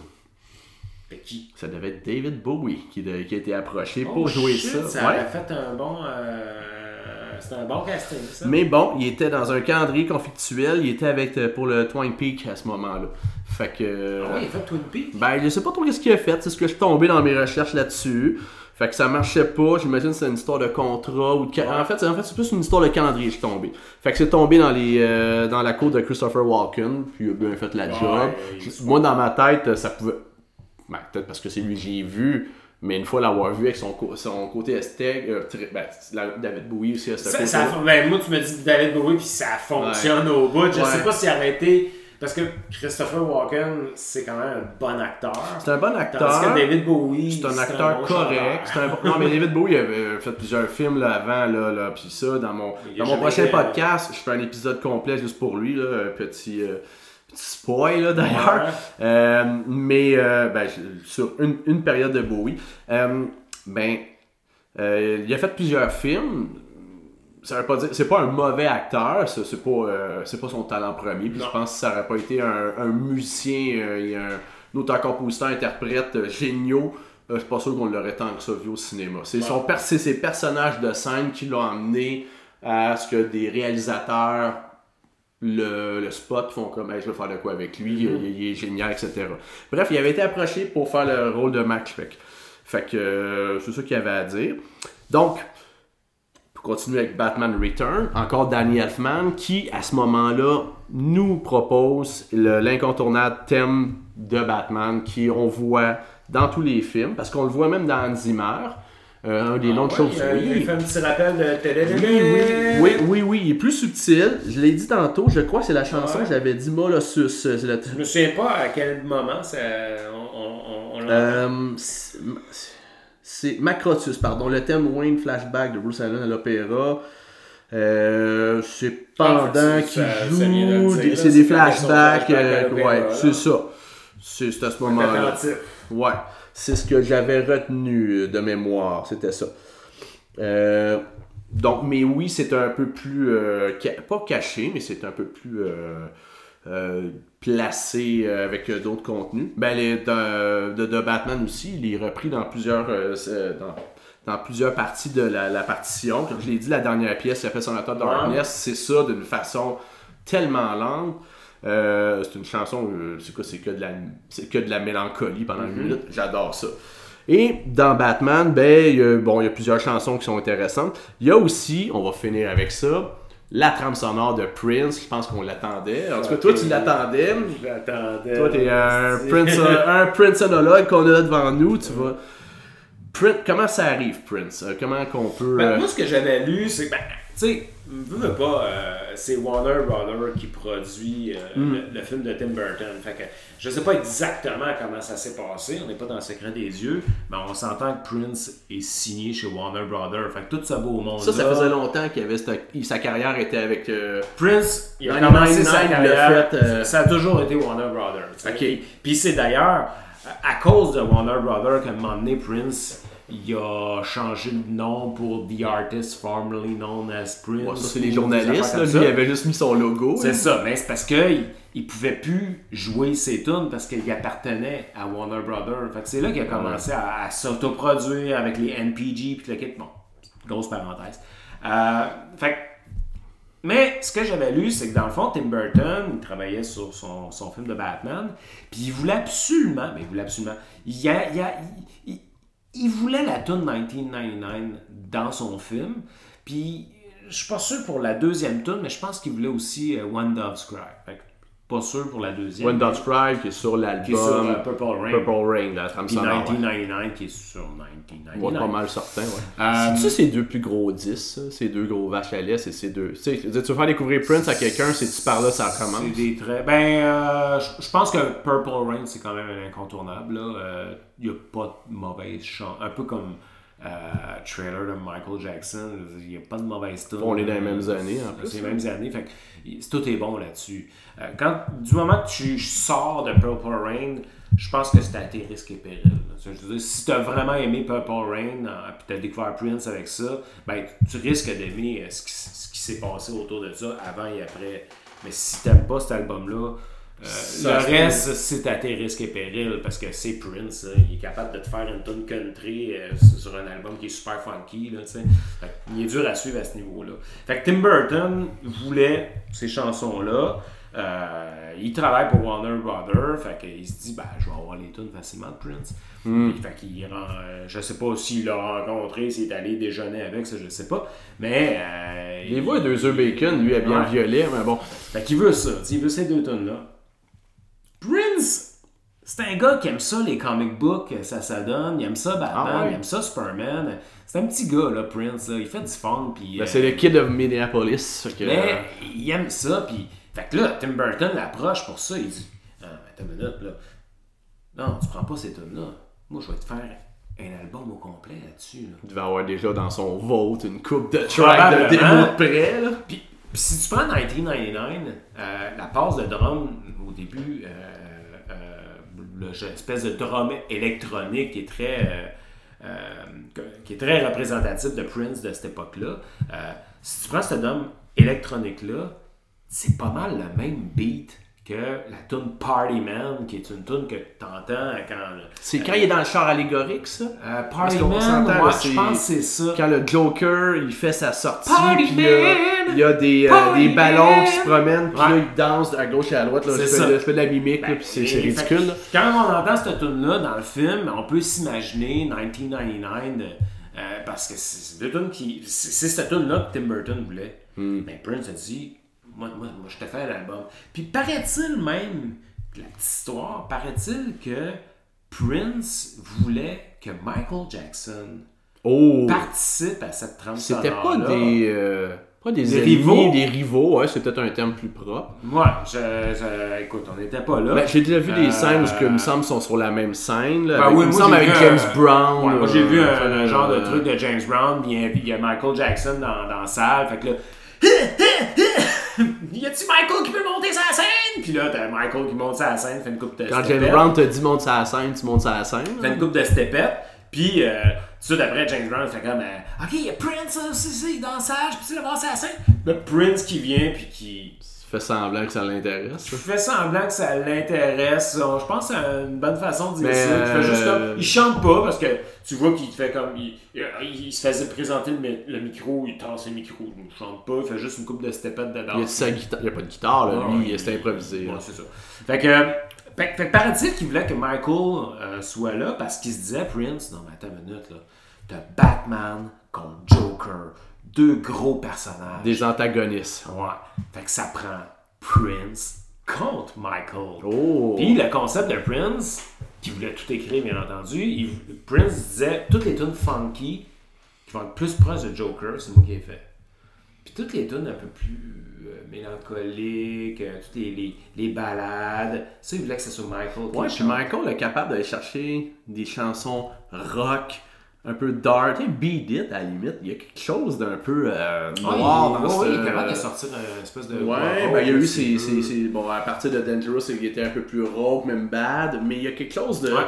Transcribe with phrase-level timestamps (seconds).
[1.11, 1.51] Mais qui?
[1.57, 4.71] Ça devait être David Bowie qui, de- qui a été approché Oh, pour jouer shit,
[4.71, 4.89] ça.
[4.89, 5.15] Ça Ouais.
[5.17, 5.99] aurait fait un bon.
[6.05, 6.61] euh,
[7.41, 8.47] C'était un bon casting, ça.
[8.47, 10.81] Mais bon, il était dans un calendrier conflictuel.
[10.83, 13.09] Il était avec euh, pour le Twin Peak à ce moment-là.
[13.45, 14.23] Fait que.
[14.25, 15.17] Ah ouais, il a fait Twin Peaks.
[15.19, 16.43] Ben, je sais pas trop qu'est-ce qu'il a fait.
[16.43, 18.39] C'est ce que je suis tombé dans mes recherches là-dessus.
[18.77, 21.85] Fait que ça marchait pas, j'imagine que c'est une histoire de contrat ou de en
[21.85, 23.73] fait, c'est- en fait c'est plus une histoire de calendrier je suis tombé.
[24.03, 27.31] Fait que c'est tombé dans les euh, dans la cour de Christopher Walken, puis il
[27.31, 28.31] a bien fait la job.
[28.85, 30.15] Moi dans ma tête, ça pouvait
[30.89, 32.51] ben, peut-être parce que c'est lui que j'ai vu,
[32.83, 35.85] mais une fois l'avoir vu avec son, son côté esthétique, euh, ben,
[36.43, 39.25] David Bowie aussi à ce Ça, ça- ben, moi, tu me dis David Bowie, puis
[39.25, 40.71] ça fonctionne au bout.
[40.73, 40.85] Je Ouais.
[40.85, 41.91] sais pas s'il a arrêté.
[42.21, 45.33] Parce que Christopher Walken, c'est quand même un bon acteur.
[45.59, 46.41] C'est un bon acteur.
[46.41, 48.73] que David Bowie, C'est un acteur bon correct.
[48.77, 52.07] un bon- Non, mais David Bowie avait fait plusieurs films là, avant, là, là, puis
[52.09, 55.57] ça, dans mon, dans mon prochain été- podcast, je fais un épisode complet juste pour
[55.57, 56.77] lui, là, un petit, euh,
[57.29, 58.65] petit spoil là, d'ailleurs.
[58.65, 59.05] Ouais.
[59.05, 60.69] Euh, mais euh, ben,
[61.05, 62.57] sur une, une période de Bowie,
[62.91, 63.25] euh,
[63.67, 63.97] ben,
[64.79, 66.49] euh, il a fait plusieurs films.
[67.45, 70.63] Ça veut pas dire, c'est pas un mauvais acteur, c'est pas, euh, c'est pas son
[70.63, 71.29] talent premier.
[71.29, 74.41] Puis je pense que ça aurait pas été un, un musicien, euh, et un,
[74.75, 76.95] auteur-compositeur, interprète euh, géniaux.
[77.31, 79.21] euh, je suis pas sûr qu'on l'aurait tant que ça vu au cinéma.
[79.25, 82.27] C'est son c'est ses personnages de scène qui l'ont amené
[82.63, 84.55] à ce que des réalisateurs
[85.41, 88.51] le, le spot font comme Hey, je vais faire de quoi avec lui, il, il
[88.53, 89.27] est génial, etc.
[89.71, 92.17] Bref, il avait été approché pour faire le rôle de Mac Schreck.
[92.65, 94.55] Fait que euh, c'est ça qu'il avait à dire.
[95.11, 95.39] Donc,
[96.65, 102.61] pour continuer avec Batman Return, encore Danny Elfman qui, à ce moment-là, nous propose le-
[102.61, 105.99] l'incontournable thème de Batman qui on voit
[106.31, 108.71] dans tous les films, parce qu'on le voit même dans Hans Zimmer,
[109.27, 110.13] euh, un des noms de Ouais, choses.
[110.17, 111.45] il, a- il Oui, fait un petit rappel de.
[112.07, 114.39] oui, oui, oui, oui, oui, il est plus subtil.
[114.49, 116.25] Je l'ai dit tantôt, je crois que c'est la chanson, Ouais.
[116.27, 117.29] j'avais dit Molossus.
[117.45, 117.59] Le...
[117.59, 119.59] Je me souviens pas à quel moment ça,
[120.15, 121.09] on, on, on.
[121.11, 121.49] Euh,
[123.25, 127.03] c'est- Macrotus, pardon, le thème Wayne Flashback de Bruce Allen à l'opéra.
[127.73, 133.61] Euh, c'est pendant Ah, qu'il joue, c'est des flashbacks, flashback euh, ouais, c'est ça.
[134.23, 135.35] C'est à ce moment-là.
[135.91, 136.13] Ouais,
[136.53, 139.47] c'est ce que j'avais retenu euh, de mémoire, c'était ça.
[140.39, 140.99] Euh,
[141.53, 145.25] donc, mais oui, c'est un peu plus, euh, ca- pas caché, mais c'est un peu
[145.25, 145.63] plus
[146.67, 147.11] euh,
[147.41, 149.49] placé euh, avec euh, d'autres contenus.
[149.57, 152.87] Ben, les, de, de, de Batman aussi, il est repris dans plusieurs,
[154.27, 154.39] dans,
[154.71, 156.25] parties de la, la partition.
[156.25, 159.23] Comme je l'ai dit, la dernière pièce, il a fait son Darkness, c'est ça d'une
[159.23, 159.77] façon
[160.25, 161.17] tellement lente.
[161.67, 163.89] Euh, c'est une chanson, euh, c'est quoi, c'est que de la,
[164.29, 166.03] c'est que de la mélancolie pendant une minute.
[166.11, 166.67] J'adore ça.
[167.27, 170.37] Et dans Batman, ben, il y a, bon, il y a plusieurs chansons qui sont
[170.37, 171.01] intéressantes.
[171.21, 173.17] Il y a aussi, on va finir avec ça,
[173.51, 175.01] la trame sonore de Prince.
[175.03, 176.13] Je pense qu'on l'attendait.
[176.13, 177.37] En tout cas, toi, tu l'attendais.
[177.63, 178.37] J'attendais.
[178.37, 181.79] Toi, t'es un, Prince, un Princeonologue qu'on a devant nous.
[181.79, 182.17] Tu vas.
[183.13, 184.65] Prince, comment ça arrive, Prince?
[184.67, 185.57] Euh, Comment qu'on peut.
[185.57, 186.99] Ben, euh, moi, ce que j'avais lu, c'est ben,
[187.39, 191.73] tu sais, veux, veux pas, euh, c'est Warner Brother qui produit euh, Mm.
[191.75, 192.87] le, le film de Tim Burton.
[193.03, 193.23] Fait que
[193.59, 196.61] je sais pas exactement comment ça s'est passé, on n'est pas dans le secret des
[196.85, 200.31] yeux, mais on s'entend que Prince est signé chez Warner Brother.
[200.33, 203.39] Fait que tout ce beau monde ça, ça faisait longtemps qu'il avait cette- sa carrière
[203.39, 203.89] était avec.
[203.89, 207.41] euh, Prince, il a commencé sa 99, il l'a carrière, fait, euh, ça a toujours
[207.43, 208.23] été Warner Brother.
[208.37, 208.51] tu sais.
[208.51, 208.79] Ok.
[209.03, 209.89] Puis- c'est d'ailleurs
[210.43, 214.71] à à cause de Warner Brother qu'à un moment donné, Prince, il a changé de
[214.71, 217.67] nom pour The Artist formerly known as Prince.
[217.69, 218.75] ouais, ça, c'est les journalistes.
[218.77, 220.17] Là, lui, il avait juste mis son logo.
[220.19, 220.35] C'est là.
[220.35, 221.47] ça, mais c'est parce qu'il
[221.77, 225.91] il pouvait plus jouer ses tunes parce qu'il appartenait à Warner Brother.
[225.93, 229.55] Fait que c'est là qu'il a commencé à, à s'autoproduire avec les NPG puis le
[229.57, 229.73] kit.
[229.79, 229.87] Bon,
[230.47, 231.19] grosse parenthèse.
[231.67, 232.07] Euh,
[232.37, 232.57] fait
[233.67, 236.93] mais ce que j'avais lu, c'est que dans le fond, Tim Burton, il travaillait sur
[236.93, 238.29] son, son film de Batman,
[238.71, 241.55] puis il voulait absolument, mais il voulait absolument, il, a- il a-
[242.07, 242.21] il-
[242.75, 244.81] il- voulait la tune 1999
[245.11, 246.03] dans son film,
[246.45, 246.89] puis
[247.29, 250.05] je suis pas sûr pour la deuxième tune, mais je pense qu'il voulait aussi euh,
[250.07, 250.79] One Dove's Cry.
[251.75, 252.69] Pas sûr pour la deuxième.
[252.69, 253.73] One Dot Cry qui est sur
[254.05, 255.11] qui est sur l'album euh, Purple Rain.
[255.11, 256.49] Purple Rain, la trame Puis sonore.
[256.49, 256.53] ouais.
[256.53, 258.43] 1999 qui est sur 1999.
[258.43, 259.29] Ouais, pas mal certain, ouais.
[259.61, 262.91] Euh, C'est-tu ces deux plus gros disques, ces deux gros vaches à lait, c'est ces
[262.91, 263.13] deux.
[263.13, 266.03] Tu veux faire découvrir Prince à quelqu'un, c'est tu par là, ça commence.
[266.03, 266.65] C'est des traits.
[266.65, 270.41] Ben, euh, je pense que Purple Rain, c'est quand même un incontournable.
[271.19, 272.77] Il n'y a pas de mauvaise chant.
[272.81, 273.54] Un peu comme euh,
[274.45, 275.91] trailer de Michael Jackson.
[276.21, 277.19] Il n'y a pas de mauvaise tune.
[277.23, 278.49] On est dans les mêmes années, en plus.
[278.49, 279.11] C'est les mêmes années.
[279.11, 279.31] Fait que,
[279.91, 280.91] tout est bon là-dessus.
[281.21, 284.17] Euh, quand, du moment que tu sors de Purple Rain,
[284.57, 286.03] je pense que c'est à tes risques et périls.
[286.43, 289.55] Je veux dire, si tu as vraiment aimé Purple Rain, euh, puis tu as découvert
[289.57, 293.63] Prince avec ça, ben, tu risques d'aimer euh, ce qui, ce qui s'est passé autour
[293.63, 294.87] de ça avant et après.
[295.25, 296.75] Mais si tu n'aimes pas cet album-là,
[297.25, 300.85] euh, Ça, le reste, c'est à tes risques et périls parce que c'est Prince.
[300.85, 300.91] là.
[301.11, 304.11] il est capable de te faire une tune country euh, sur un album qui est
[304.11, 304.91] super funky.
[304.91, 305.25] Là, tu sais.
[305.61, 307.13] Fait que il est dur à suivre à ce niveau-là.
[307.47, 308.49] Fait que Tim Burton
[308.85, 310.57] voulait ces chansons-là.
[310.97, 314.93] Euh, il travaille pour Warner Brothers, fait qu'il se dit, ben, je vais avoir les
[314.93, 315.93] tunes facilement de Prince.
[316.23, 320.23] Puis, fait qu'il rend, euh, je sais pas s'il l'a rencontré, s'il est allé déjeuner
[320.23, 321.11] avec, ça, je sais pas.
[321.41, 321.79] Mais.
[321.81, 324.09] euh, Il voit deux œufs bacon, lui, habillé en Ouais.
[324.11, 324.77] violet, mais bon.
[324.77, 326.87] fait qu'il veut ça, il veut ces deux tonnes-là.
[328.07, 328.83] Prince,
[329.23, 332.01] c'est un gars qui aime ça, les comic books, ça, ça donne.
[332.01, 332.91] Il aime ça, Batman, Ah ouais?
[332.91, 333.99] il aime ça, Superman.
[334.27, 335.57] C'est un petit gars, là, Prince, là.
[335.59, 336.59] Il fait du fun, puis...
[336.59, 338.27] Ben, euh, c'est le kid of Minneapolis.
[338.39, 340.09] que, mais il aime ça, puis...
[340.35, 342.47] Fait que là, Tim Burton l'approche pour ça, il dit...
[342.83, 343.71] Ah, attends une minute, là.
[344.77, 345.87] Non, tu prends pas ces tonnes-là.
[346.31, 346.99] Moi, je vais te faire
[347.39, 348.97] un album au complet là-dessus, là.
[349.03, 352.81] il devait avoir déjà dans son vault une coupe de tracks de démo de près,
[352.81, 352.91] là.
[353.07, 353.23] Puis,
[353.53, 356.71] puis si tu prends 1999, euh, la passe de drum
[357.07, 357.94] au début, euh, euh,
[359.39, 362.27] le espèce de drum électronique qui est très, euh,
[362.85, 363.25] euh,
[363.85, 366.21] qui est très représentatif de Prince de cette époque-là.
[366.53, 369.19] euh, si tu prends ce drum électronique-là,
[369.69, 374.07] c'est pas mal le même beat que la tune Party Man, qui est une tune
[374.07, 375.15] que tu entends quand.
[375.63, 377.25] C'est quand il est dans le char allégorique, ça?
[377.43, 379.73] Euh, Party Man, là, je pense que c'est ça.
[379.75, 382.57] Quand le Joker, il fait sa sortie, puis il y a, man!
[382.91, 384.45] il y a des, euh, des ballons man!
[384.45, 385.29] qui se promènent, puis Ouais.
[385.31, 386.67] là, il danse à gauche et à droite.
[386.67, 386.85] Là, je,
[387.19, 388.79] fais, de la mimique, là, Ben, puis c'est ridicule.
[388.81, 388.95] fait là.
[389.13, 394.49] Quand on entend cette tune-là dans le film, on peut s'imaginer 1999 de- euh, parce
[394.49, 395.63] que c'est deux tunes qui.
[395.67, 397.59] C'est c'est cette tune-là que Tim Burton voulait.
[397.77, 398.01] Hmm.
[398.07, 398.97] Mais Prince a dit
[399.37, 400.65] moi, moi, moi je te fais l'album.
[400.93, 402.37] Puis paraît-il même,
[402.77, 404.73] la petite histoire, paraît-il que
[405.31, 408.39] Prince voulait que Michael Jackson
[408.85, 409.27] Oh!
[409.27, 411.67] participe à cette trame C'était pas des.
[411.75, 413.31] euh, pas des, Des ennemis, rivaux?
[413.33, 415.31] des rivaux, ouais, c'est peut-être un terme plus propre.
[415.51, 415.99] Ouais, je,
[416.39, 417.75] je- écoute, on n'était pas là.
[417.75, 419.91] Ben, j'ai déjà vu des Euh, scènes où, que, il me semble, sont sur la
[419.91, 420.67] même scène.
[420.69, 422.45] Là, Ben avec, oui, il me semble avec vu James un- Brown.
[422.47, 424.83] Ouais, moi là, j'ai vu un, euh, un genre de euh, truc de James Brown,
[424.83, 427.27] puis il y a- il y a Michael Jackson dans, dans la salle, fait que
[427.29, 427.33] là.
[429.53, 431.43] y a-tu Michael qui peut monter sa scène?
[431.43, 433.91] Puis là, t'as Michael qui monte sa scène, fait une coupe de Quand James.
[433.91, 435.87] Brown te dit monte sa scène, tu montes sa scène.
[436.01, 436.99] fait une coupe de stepettes,
[437.31, 440.15] puis euh, tout de suite après, James Brown fait comme euh, Ok, il y a
[440.15, 442.57] Prince, euh, c'est c'est dans la salle, je peux-tu le voir sa scène?
[442.87, 444.59] Là, Prince qui vient, puis qui.
[444.95, 446.27] Tu fais semblant que ça l'intéresse.
[446.31, 448.37] Je fais semblant que ça l'intéresse.
[448.39, 450.57] Je pense que c'est une bonne façon de dire Mais, ça.
[450.59, 452.07] Il, juste euh, comme- il chante pas parce que
[452.47, 453.37] tu vois qu'il fait comme.
[453.37, 456.85] Il, il- il se faisait présenter le, mi- le micro, il tasse le micro.
[456.97, 458.93] Il chante pas, il fait juste une coupe de steppette dedans.
[458.97, 461.47] Il y a, sa guitare, il y a pas de guitare, là, lui, c'est improvisé.
[461.47, 461.83] Ouais, c'est ça.
[462.27, 462.65] Fait que.
[463.17, 467.13] Fait, fait paraît-il qu'il voulait que Michael euh, soit là parce qu'il se disait, Prince,
[467.13, 467.97] non mais attends une minute là,
[468.49, 470.73] t'as Batman contre Joker,
[471.15, 472.43] deux gros personnages.
[472.43, 473.47] Des antagonistes.
[473.47, 473.69] Ouais.
[474.13, 474.81] Fait que ça prend
[475.21, 477.41] Prince contre Michael.
[477.45, 477.95] Oh!
[477.97, 479.47] Puis le concept de Prince,
[479.81, 483.87] qui voulait tout écrire bien entendu, il- Prince disait toutes les tunes funky
[484.47, 486.41] qui vont être plus proches de Joker, c'est moi qui ai fait.
[487.25, 488.39] Puis toutes les tunes un peu plus
[488.87, 491.55] euh, mélancoliques, euh, toutes les, les,
[492.61, 493.65] ça il voulait que ça soit Michael.
[493.75, 494.05] Ouais, puis.
[494.05, 497.61] Michael est capable d'aller chercher des chansons rock,
[498.07, 499.95] un peu dark, tu sais, Beat It à la limite.
[500.03, 502.73] Il y a quelque chose d'un peu euh, Ouais, noir dans ouais, ce...
[502.75, 504.17] il est capable de sortir un espèce de.
[504.23, 507.01] Ouais, ben, il y a eu c'est- ses, ses- ses- Bon, à partir de Dangerous,
[507.11, 509.89] il était un peu plus rock, même bad, mais il y a quelque chose de.
[509.93, 510.03] Ouais.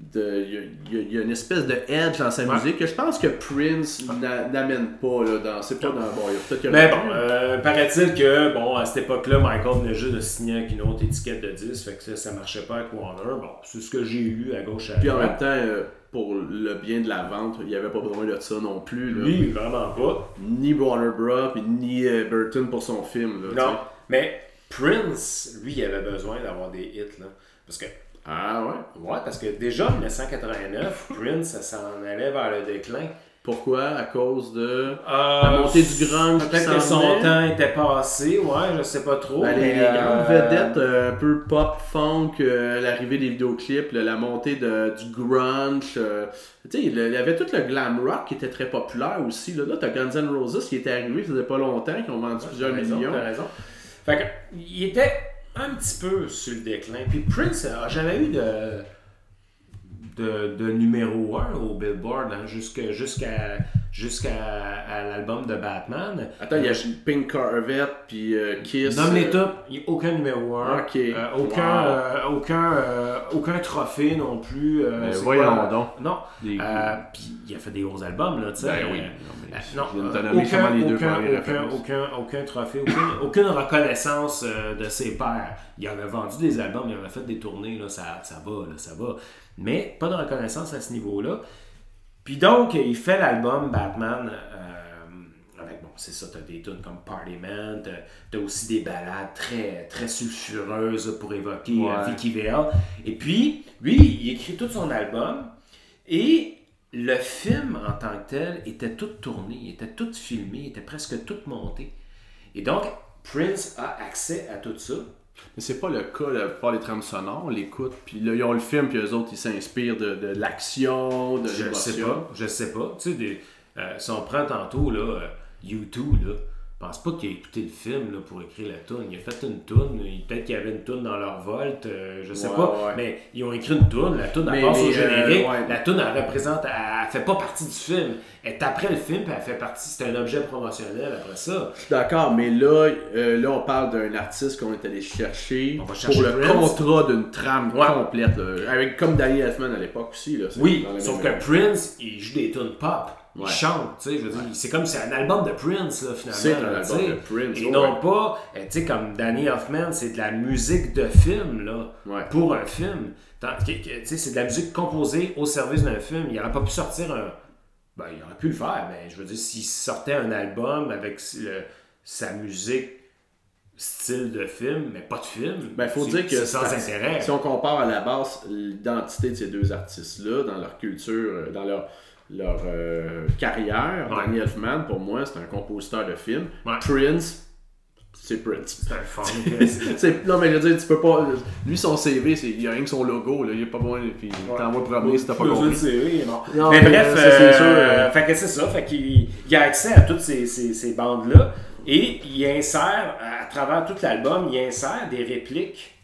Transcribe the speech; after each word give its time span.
de 0.00 0.44
il, 0.46 0.54
y 0.54 0.96
a, 0.96 1.00
il 1.02 1.12
y 1.12 1.20
une 1.20 1.30
espèce 1.32 1.66
de 1.66 1.74
edge 1.88 2.18
dans 2.18 2.30
sa 2.30 2.44
Ouais. 2.44 2.54
musique 2.54 2.78
que 2.78 2.86
je 2.86 2.94
pense 2.94 3.18
que 3.18 3.26
Prince 3.26 4.04
n'a- 4.20 4.46
n'amène 4.48 4.90
pas. 5.00 5.24
Là, 5.24 5.38
dans, 5.38 5.62
c'est 5.62 5.80
pas 5.80 5.88
dans. 5.88 5.94
Bon, 5.94 6.22
il 6.28 6.34
y 6.34 6.36
a 6.36 6.40
peut-être 6.48 6.66
a- 6.66 6.70
Mais 6.70 6.88
bon, 6.88 7.12
euh, 7.12 7.58
paraît-il 7.58 8.14
que, 8.14 8.52
bon, 8.54 8.76
à 8.76 8.84
cette 8.84 9.04
époque-là, 9.04 9.38
Michael 9.40 9.82
venait 9.82 9.94
juste 9.94 10.14
de 10.14 10.20
signer 10.20 10.58
avec 10.58 10.70
une 10.72 10.82
autre 10.82 11.02
étiquette 11.02 11.40
de 11.40 11.50
10, 11.50 11.84
fait 11.84 11.96
que 11.96 12.02
ça, 12.04 12.14
ça 12.16 12.32
marchait 12.32 12.62
pas 12.62 12.76
avec 12.76 12.92
Warner. 12.92 13.40
Bon, 13.40 13.48
c'est 13.64 13.80
ce 13.80 13.90
que 13.90 14.04
j'ai 14.04 14.20
lu 14.20 14.52
à 14.56 14.62
gauche 14.62 14.90
à 14.90 15.00
Puis 15.00 15.10
en 15.10 15.18
même 15.18 15.36
temps, 15.36 15.46
euh, 15.46 15.82
pour 16.12 16.34
le 16.34 16.74
bien 16.74 17.00
de 17.00 17.08
la 17.08 17.24
vente, 17.24 17.56
il 17.60 17.66
n'y 17.66 17.76
avait 17.76 17.90
pas 17.90 18.00
besoin 18.00 18.24
de 18.24 18.38
ça 18.40 18.54
non 18.62 18.80
plus. 18.80 19.12
Là. 19.14 19.24
Lui, 19.26 19.50
vraiment 19.50 19.90
pas. 19.92 20.34
Ni 20.40 20.72
Warner 20.74 21.10
Bros. 21.16 21.60
ni 21.66 22.06
euh, 22.06 22.24
Burton 22.24 22.68
pour 22.70 22.82
son 22.82 23.02
film. 23.02 23.54
Là, 23.54 23.64
Non. 23.66 23.78
Mais 24.08 24.40
Prince, 24.70 25.58
lui, 25.62 25.74
il 25.76 25.84
avait 25.84 26.02
besoin 26.10 26.40
d'avoir 26.42 26.70
des 26.70 26.82
hits, 26.82 27.18
là. 27.20 27.26
Parce 27.66 27.78
que, 27.78 27.86
Ah 28.24 28.64
ouais? 28.66 29.10
ouais, 29.10 29.18
parce 29.24 29.38
que 29.38 29.46
déjà 29.58 29.88
en 29.88 29.92
1989, 29.92 31.12
Prince, 31.14 31.48
ça 31.48 31.62
s'en 31.62 32.02
allait 32.02 32.30
vers 32.30 32.50
le 32.50 32.62
déclin. 32.64 33.08
Pourquoi? 33.48 33.82
À 33.82 34.02
cause 34.02 34.52
de. 34.52 34.92
La 35.06 35.60
montée 35.62 35.82
du 35.82 36.04
grunge 36.04 36.46
Peut-être 36.50 36.74
que 36.74 36.80
son 36.80 37.00
venait. 37.00 37.22
temps 37.22 37.46
était 37.46 37.72
passé, 37.72 38.38
ouais, 38.38 38.76
je 38.76 38.82
sais 38.82 39.02
pas 39.02 39.16
trop. 39.16 39.40
Ben, 39.40 39.54
les, 39.54 39.72
mais, 39.72 39.74
les 39.74 39.98
grandes 39.98 40.26
euh, 40.28 40.48
vedettes 40.48 40.76
euh, 40.76 41.12
un 41.12 41.16
peu 41.16 41.44
pop, 41.48 41.78
funk, 41.90 42.32
euh, 42.40 42.78
l'arrivée 42.82 43.16
des 43.16 43.30
vidéoclips, 43.30 43.92
là, 43.92 44.02
la 44.02 44.16
montée 44.16 44.56
de, 44.56 44.92
du 44.98 45.10
grunge. 45.10 45.94
euh, 45.96 46.26
il 46.74 46.94
y 46.94 47.16
avait 47.16 47.36
tout 47.36 47.46
le 47.50 47.60
glam 47.60 48.06
rock 48.06 48.26
qui 48.28 48.34
était 48.34 48.50
très 48.50 48.68
populaire 48.68 49.20
aussi. 49.26 49.54
Là, 49.54 49.64
là 49.66 49.76
t'as 49.80 49.88
Guns 49.88 50.10
N' 50.10 50.28
Roses 50.28 50.68
qui 50.68 50.76
était 50.76 50.92
arrivé, 50.92 51.22
ça 51.22 51.30
faisait 51.30 51.42
pas 51.44 51.56
longtemps, 51.56 52.02
qui 52.04 52.10
ont 52.10 52.20
vendu 52.20 52.44
plusieurs 52.48 52.74
raison, 52.74 52.96
millions. 52.96 53.12
t'as 53.14 53.24
raison. 53.24 53.44
Fait 54.04 54.18
que, 54.18 54.22
il 54.58 54.84
était 54.84 55.10
un 55.56 55.70
petit 55.74 55.98
peu 55.98 56.28
sur 56.28 56.52
le 56.52 56.60
déclin. 56.60 56.98
Puis 57.08 57.20
Prince 57.20 57.64
a 57.64 57.88
jamais 57.88 58.18
eu 58.18 58.28
de, 58.28 58.82
de, 60.18 60.56
de 60.56 60.72
numéro 60.72 61.38
1 61.38 61.54
au 61.54 61.74
Billboard 61.74 62.32
hein, 62.32 62.46
jusqu'à 62.46 62.92
jusqu'à 62.92 63.58
jusqu'à 63.92 64.30
à 64.88 65.02
l'album 65.04 65.46
de 65.46 65.54
Batman. 65.56 66.28
Attends, 66.40 66.56
il 66.56 66.64
y 66.64 66.68
a 66.68 66.72
Pink 67.04 67.30
Corvette, 67.32 67.94
puis 68.06 68.34
euh, 68.34 68.56
Kiss. 68.62 68.96
Nomme 68.96 69.14
les 69.14 69.26
euh, 69.26 69.30
tops, 69.32 69.54
il 69.70 69.78
n'y 69.78 69.84
a 69.84 69.88
aucun 69.88 70.12
numéro 70.12 70.56
1. 70.56 70.78
Ok. 70.80 70.98
aucun, 71.38 71.82
Wow. 71.82 71.86
euh, 71.88 72.24
aucun, 72.30 72.72
euh, 72.74 73.18
aucun 73.32 73.58
trophée 73.58 74.14
non 74.16 74.38
plus. 74.38 74.84
euh, 74.84 75.10
voyons 75.22 75.54
quoi? 75.56 75.66
donc. 75.66 75.88
Non. 76.00 76.18
Des- 76.42 76.58
Euh, 76.60 76.94
Puis 77.12 77.32
il 77.48 77.54
a 77.56 77.58
fait 77.58 77.70
des 77.70 77.82
gros 77.82 78.02
albums, 78.02 78.42
là, 78.42 78.52
tu 78.52 78.60
sais. 78.62 78.66
Ben 78.68 78.86
oui. 78.92 79.00
Euh, 79.00 79.56
Non, 79.76 79.84
euh, 79.96 80.12
euh, 80.14 80.32
aucun, 80.34 80.44
comment 80.58 80.74
les 80.76 80.84
deux 80.84 80.96
aucun, 80.96 81.14
premières 81.14 81.30
aucun, 81.30 81.38
références. 81.52 81.74
aucun, 81.74 82.04
aucun 82.18 82.44
trophée, 82.44 82.80
aucune, 82.82 82.94
aucune 83.22 83.46
reconnaissance 83.46 84.44
euh, 84.46 84.74
de 84.74 84.84
ses 84.84 85.16
pairs. 85.16 85.56
Il 85.78 85.88
en 85.88 85.98
a 85.98 86.06
vendu 86.06 86.36
des 86.38 86.60
albums, 86.60 86.84
il 86.88 86.96
en 86.96 87.04
a 87.04 87.08
fait 87.08 87.24
des 87.24 87.38
tournées, 87.38 87.78
là, 87.78 87.88
ça, 87.88 88.20
ça 88.22 88.36
va, 88.44 88.66
là, 88.66 88.74
ça 88.76 88.92
va. 88.98 89.16
Mais 89.56 89.96
pas 89.98 90.08
de 90.08 90.14
reconnaissance 90.14 90.74
à 90.74 90.80
ce 90.80 90.92
niveau-là. 90.92 91.40
Puis 92.28 92.36
donc, 92.36 92.74
il 92.74 92.94
fait 92.94 93.18
l'album 93.18 93.70
Batman 93.70 94.30
euh, 94.30 95.56
que 95.56 95.82
bon, 95.82 95.88
c'est 95.96 96.12
ça, 96.12 96.26
t'as 96.30 96.40
des 96.40 96.60
tunes 96.60 96.82
comme 96.84 96.98
Party 97.02 97.38
Man, 97.38 97.80
t'as, 97.82 97.90
t'as 98.30 98.44
aussi 98.44 98.66
des 98.68 98.80
ballades 98.80 99.32
très, 99.34 99.86
très 99.88 100.06
sulfureuses 100.08 101.16
pour 101.18 101.32
évoquer 101.32 101.88
euh. 101.88 102.04
Vicky 102.04 102.30
Vale. 102.32 102.68
Et 103.06 103.12
puis, 103.12 103.64
lui, 103.80 103.96
il 103.96 104.28
écrit 104.28 104.56
tout 104.56 104.68
son 104.68 104.90
album 104.90 105.46
et 106.06 106.58
le 106.92 107.14
film 107.14 107.78
en 107.88 107.92
tant 107.92 108.18
que 108.18 108.28
tel 108.28 108.62
était 108.66 108.94
tout 108.94 109.14
tourné, 109.22 109.58
il 109.62 109.70
était 109.70 109.94
tout 109.94 110.12
filmé, 110.12 110.58
il 110.58 110.66
était 110.66 110.82
presque 110.82 111.24
tout 111.24 111.38
monté. 111.46 111.94
Et 112.54 112.60
donc, 112.60 112.82
Prince 113.22 113.74
a 113.78 114.04
accès 114.04 114.50
à 114.50 114.58
tout 114.58 114.76
ça. 114.76 114.96
Mais 115.56 115.62
c'est 115.62 115.80
pas 115.80 115.88
le 115.88 116.02
cas 116.02 116.48
par 116.60 116.72
les 116.72 116.78
trames 116.80 117.02
sonores, 117.02 117.42
on 117.46 117.48
l'écoute, 117.48 117.92
puis 118.06 118.20
là, 118.20 118.34
ils 118.34 118.42
ont 118.44 118.52
le 118.52 118.58
film, 118.60 118.88
puis 118.88 118.98
eux 118.98 119.12
autres, 119.14 119.28
ils 119.32 119.36
s'inspirent 119.38 119.96
de, 119.96 120.14
de 120.14 120.28
l'action, 120.28 121.38
de 121.38 121.48
Je 121.48 121.72
sais 121.74 122.00
pas, 122.02 122.30
je 122.34 122.46
sais 122.46 122.72
pas. 122.72 122.96
Tu 123.00 123.10
sais, 123.10 123.16
des- 123.16 123.40
euh, 123.76 123.94
si 123.98 124.10
on 124.10 124.22
prend 124.22 124.44
tantôt, 124.46 124.90
là, 124.90 125.00
euh, 125.00 125.28
U2, 125.64 125.98
là, 126.26 126.34
pense 126.78 127.02
pas 127.02 127.10
qu'il 127.18 127.30
a 127.30 127.32
écouté 127.32 127.62
le 127.62 127.68
film 127.68 128.12
là, 128.12 128.18
pour 128.24 128.40
écrire 128.40 128.68
la 128.68 128.78
tune. 128.78 129.08
Il 129.10 129.18
a 129.18 129.20
fait 129.20 129.44
une 129.46 129.64
tune, 129.64 130.00
peut-être 130.28 130.44
qu'il 130.44 130.54
y 130.54 130.58
avait 130.58 130.70
une 130.70 130.84
tune 130.84 131.02
dans 131.02 131.16
leur 131.16 131.40
volt, 131.40 131.84
euh, 131.86 132.22
je 132.24 132.32
sais 132.34 132.46
Ouais, 132.46 132.54
pas, 132.56 132.62
ouais. 132.86 132.92
mais 132.96 133.18
ils 133.34 133.42
ont 133.42 133.52
écrit 133.52 133.74
une 133.74 133.88
tune, 133.88 134.16
la 134.16 134.28
tune 134.28 134.48
Mais- 134.50 134.58
elle 134.60 134.64
passe 134.66 134.76
mais, 134.78 134.84
au 134.84 134.88
euh, 134.88 134.92
générique, 134.92 135.48
ouais. 135.48 135.68
la 135.68 135.78
tune 135.78 136.00
elle 136.14 136.22
représente, 136.22 136.60
elle, 136.64 136.70
elle 137.04 137.10
fait 137.10 137.24
pas 137.24 137.34
partie 137.34 137.64
du 137.64 137.70
film, 137.72 138.10
elle 138.44 138.52
est 138.52 138.62
après 138.62 138.88
le 138.90 138.96
film, 138.96 139.24
puis 139.24 139.32
elle 139.36 139.42
fait 139.42 139.58
partie, 139.58 139.88
c'est 139.88 140.04
un 140.04 140.14
objet 140.14 140.40
promotionnel 140.42 141.14
après 141.20 141.36
ça. 141.36 141.72
Je 141.74 141.80
suis 141.80 141.90
D'accord, 141.90 142.32
mais 142.34 142.50
là, 142.50 142.90
euh, 143.16 143.40
là, 143.40 143.50
on 143.50 143.60
parle 143.62 143.90
d'un 143.90 144.14
artiste 144.16 144.60
qu'on 144.60 144.72
est 144.72 144.84
allé 144.84 145.00
chercher 145.00 145.80
pour 145.84 146.22
le 146.22 146.40
Prince. 146.40 146.74
contrat 146.76 147.02
d'une 147.12 147.30
trame 147.32 147.72
complète, 147.72 148.36
là. 148.36 148.70
avec 148.70 148.96
comme 148.96 149.16
Danny 149.16 149.40
Elfman 149.40 149.74
à 149.74 149.78
l'époque 149.78 150.10
aussi. 150.12 150.36
Là, 150.36 150.46
Oui, 150.60 150.86
sauf 151.00 151.20
que 151.20 151.44
Prince, 151.44 151.96
il 152.00 152.20
joue 152.20 152.34
des 152.34 152.50
tunes 152.52 152.70
pop. 152.78 153.10
Il 153.38 153.44
Ouais. 153.44 153.50
chante, 153.50 153.98
tu 154.02 154.10
sais, 154.10 154.18
je 154.18 154.24
veux 154.24 154.30
dire, 154.30 154.40
c'est 154.52 154.68
comme 154.68 154.84
c'est 154.84 154.98
un 154.98 155.12
album 155.12 155.44
de 155.44 155.52
Prince, 155.52 156.02
là, 156.02 156.10
finalement. 156.14 156.40
C'est 156.42 156.54
un 156.54 156.64
album 156.74 156.98
de 157.06 157.14
Prince, 157.14 157.58
Et 157.58 157.64
ouais. 157.66 157.70
non 157.70 158.00
pas, 158.00 158.38
euh, 158.56 158.60
tu 158.64 158.80
sais, 158.80 158.84
comme 158.84 159.14
Danny 159.16 159.48
Hoffman, 159.48 159.92
c'est 159.92 160.10
de 160.10 160.18
la 160.18 160.32
musique 160.32 160.92
de 160.92 161.06
film, 161.06 161.64
là, 161.64 161.92
pour 162.30 162.54
un 162.54 162.64
film. 162.66 163.12
Tu 163.64 163.82
sais, 164.04 164.16
c'est 164.18 164.30
de 164.32 164.36
la 164.36 164.44
musique 164.44 164.72
composée 164.72 165.34
au 165.36 165.46
service 165.46 165.84
d'un 165.84 166.00
film. 166.00 166.26
Il 166.30 166.36
n'aurait 166.36 166.50
pas 166.50 166.60
pu 166.62 166.70
sortir 166.72 167.12
un... 167.12 167.32
Ben, 167.96 168.06
il 168.16 168.22
aurait 168.24 168.34
pu 168.38 168.48
le 168.48 168.54
faire, 168.54 168.88
mais 168.90 169.08
je 169.10 169.16
veux 169.16 169.24
dire, 169.24 169.36
s'il 169.38 169.62
sortait 169.64 170.14
un 170.14 170.30
album 170.32 170.90
avec 170.90 171.20
le- 171.36 171.62
sa 172.04 172.32
musique 172.32 172.90
style 173.76 174.32
de 174.32 174.46
film, 174.46 174.90
mais 174.92 175.00
pas 175.00 175.18
de 175.18 175.24
film, 175.24 175.70
Ben, 175.76 175.88
faut 175.88 176.04
dire 176.06 176.26
que 176.26 176.44
sans 176.44 176.64
intérêt. 176.64 177.20
Si 177.20 177.30
on 177.30 177.38
compare 177.38 177.80
à 177.80 177.86
la 177.86 178.00
base 178.00 178.40
l'identité 178.48 179.30
de 179.30 179.34
ces 179.36 179.46
deux 179.48 179.70
artistes-là, 179.72 180.42
dans 180.42 180.58
leur 180.58 180.78
culture, 180.78 181.14
euh, 181.32 181.50
dans 181.52 181.64
leur, 181.64 181.88
leur 182.30 182.60
euh, 182.66 183.26
carrière, 183.38 184.08
Ouais. 184.10 184.26
Danny 184.26 184.38
Elfman, 184.38 184.84
pour 184.86 185.00
moi, 185.00 185.24
c'est 185.26 185.38
un 185.38 185.44
compositeur 185.44 186.06
de 186.06 186.14
films. 186.14 186.46
Ouais. 186.66 186.74
Prince, 186.80 187.46
c'est 188.20 188.42
Prince. 188.44 188.82
C'est 188.86 188.92
un 188.92 189.02
funk, 189.02 189.22
non, 190.26 190.38
mais 190.38 190.48
je 190.52 190.56
veux 190.58 190.70
dire, 190.70 190.78
tu 190.78 190.86
peux 190.86 191.00
pas. 191.00 191.26
Lui, 191.66 191.78
son 191.78 191.96
CV, 191.96 192.36
c'est- 192.36 192.50
il 192.50 192.60
y 192.62 192.68
a 192.68 192.72
rien 192.72 192.82
que 192.82 192.88
son 192.90 193.04
logo, 193.04 193.44
là, 193.44 193.52
il 193.54 193.62
est 193.62 193.66
pas 193.66 193.78
bon, 193.78 193.98
puis 194.18 194.28
il 194.30 194.56
t'envoie 194.56 194.84
promener 194.84 195.16
si 195.16 195.26
t'as 195.26 195.34
pas 195.34 195.44
compris. 195.46 195.74
série, 195.76 196.22
non. 196.26 196.42
Non, 196.54 196.70
mais 196.70 196.82
mais 196.82 196.90
bref, 196.90 197.12
c'est 197.16 197.22
euh, 197.24 197.52
sûr, 197.52 197.64
euh. 197.66 198.10
fait 198.10 198.26
que 198.26 198.34
c'est 198.34 198.46
ça. 198.48 198.66
Fait 198.68 198.84
qu'il 198.84 199.28
il 199.48 199.56
a 199.56 199.62
accès 199.62 199.94
à 199.94 200.02
toutes 200.02 200.20
ces, 200.20 200.46
ces, 200.46 200.74
ces 200.74 200.94
bandes-là 200.94 201.54
et 201.86 202.20
il 202.26 202.44
insère, 202.44 203.16
à 203.20 203.46
travers 203.46 203.86
tout 203.86 203.94
l'album, 204.02 204.48
il 204.52 204.58
insère 204.58 205.08
des 205.10 205.22
répliques 205.24 205.94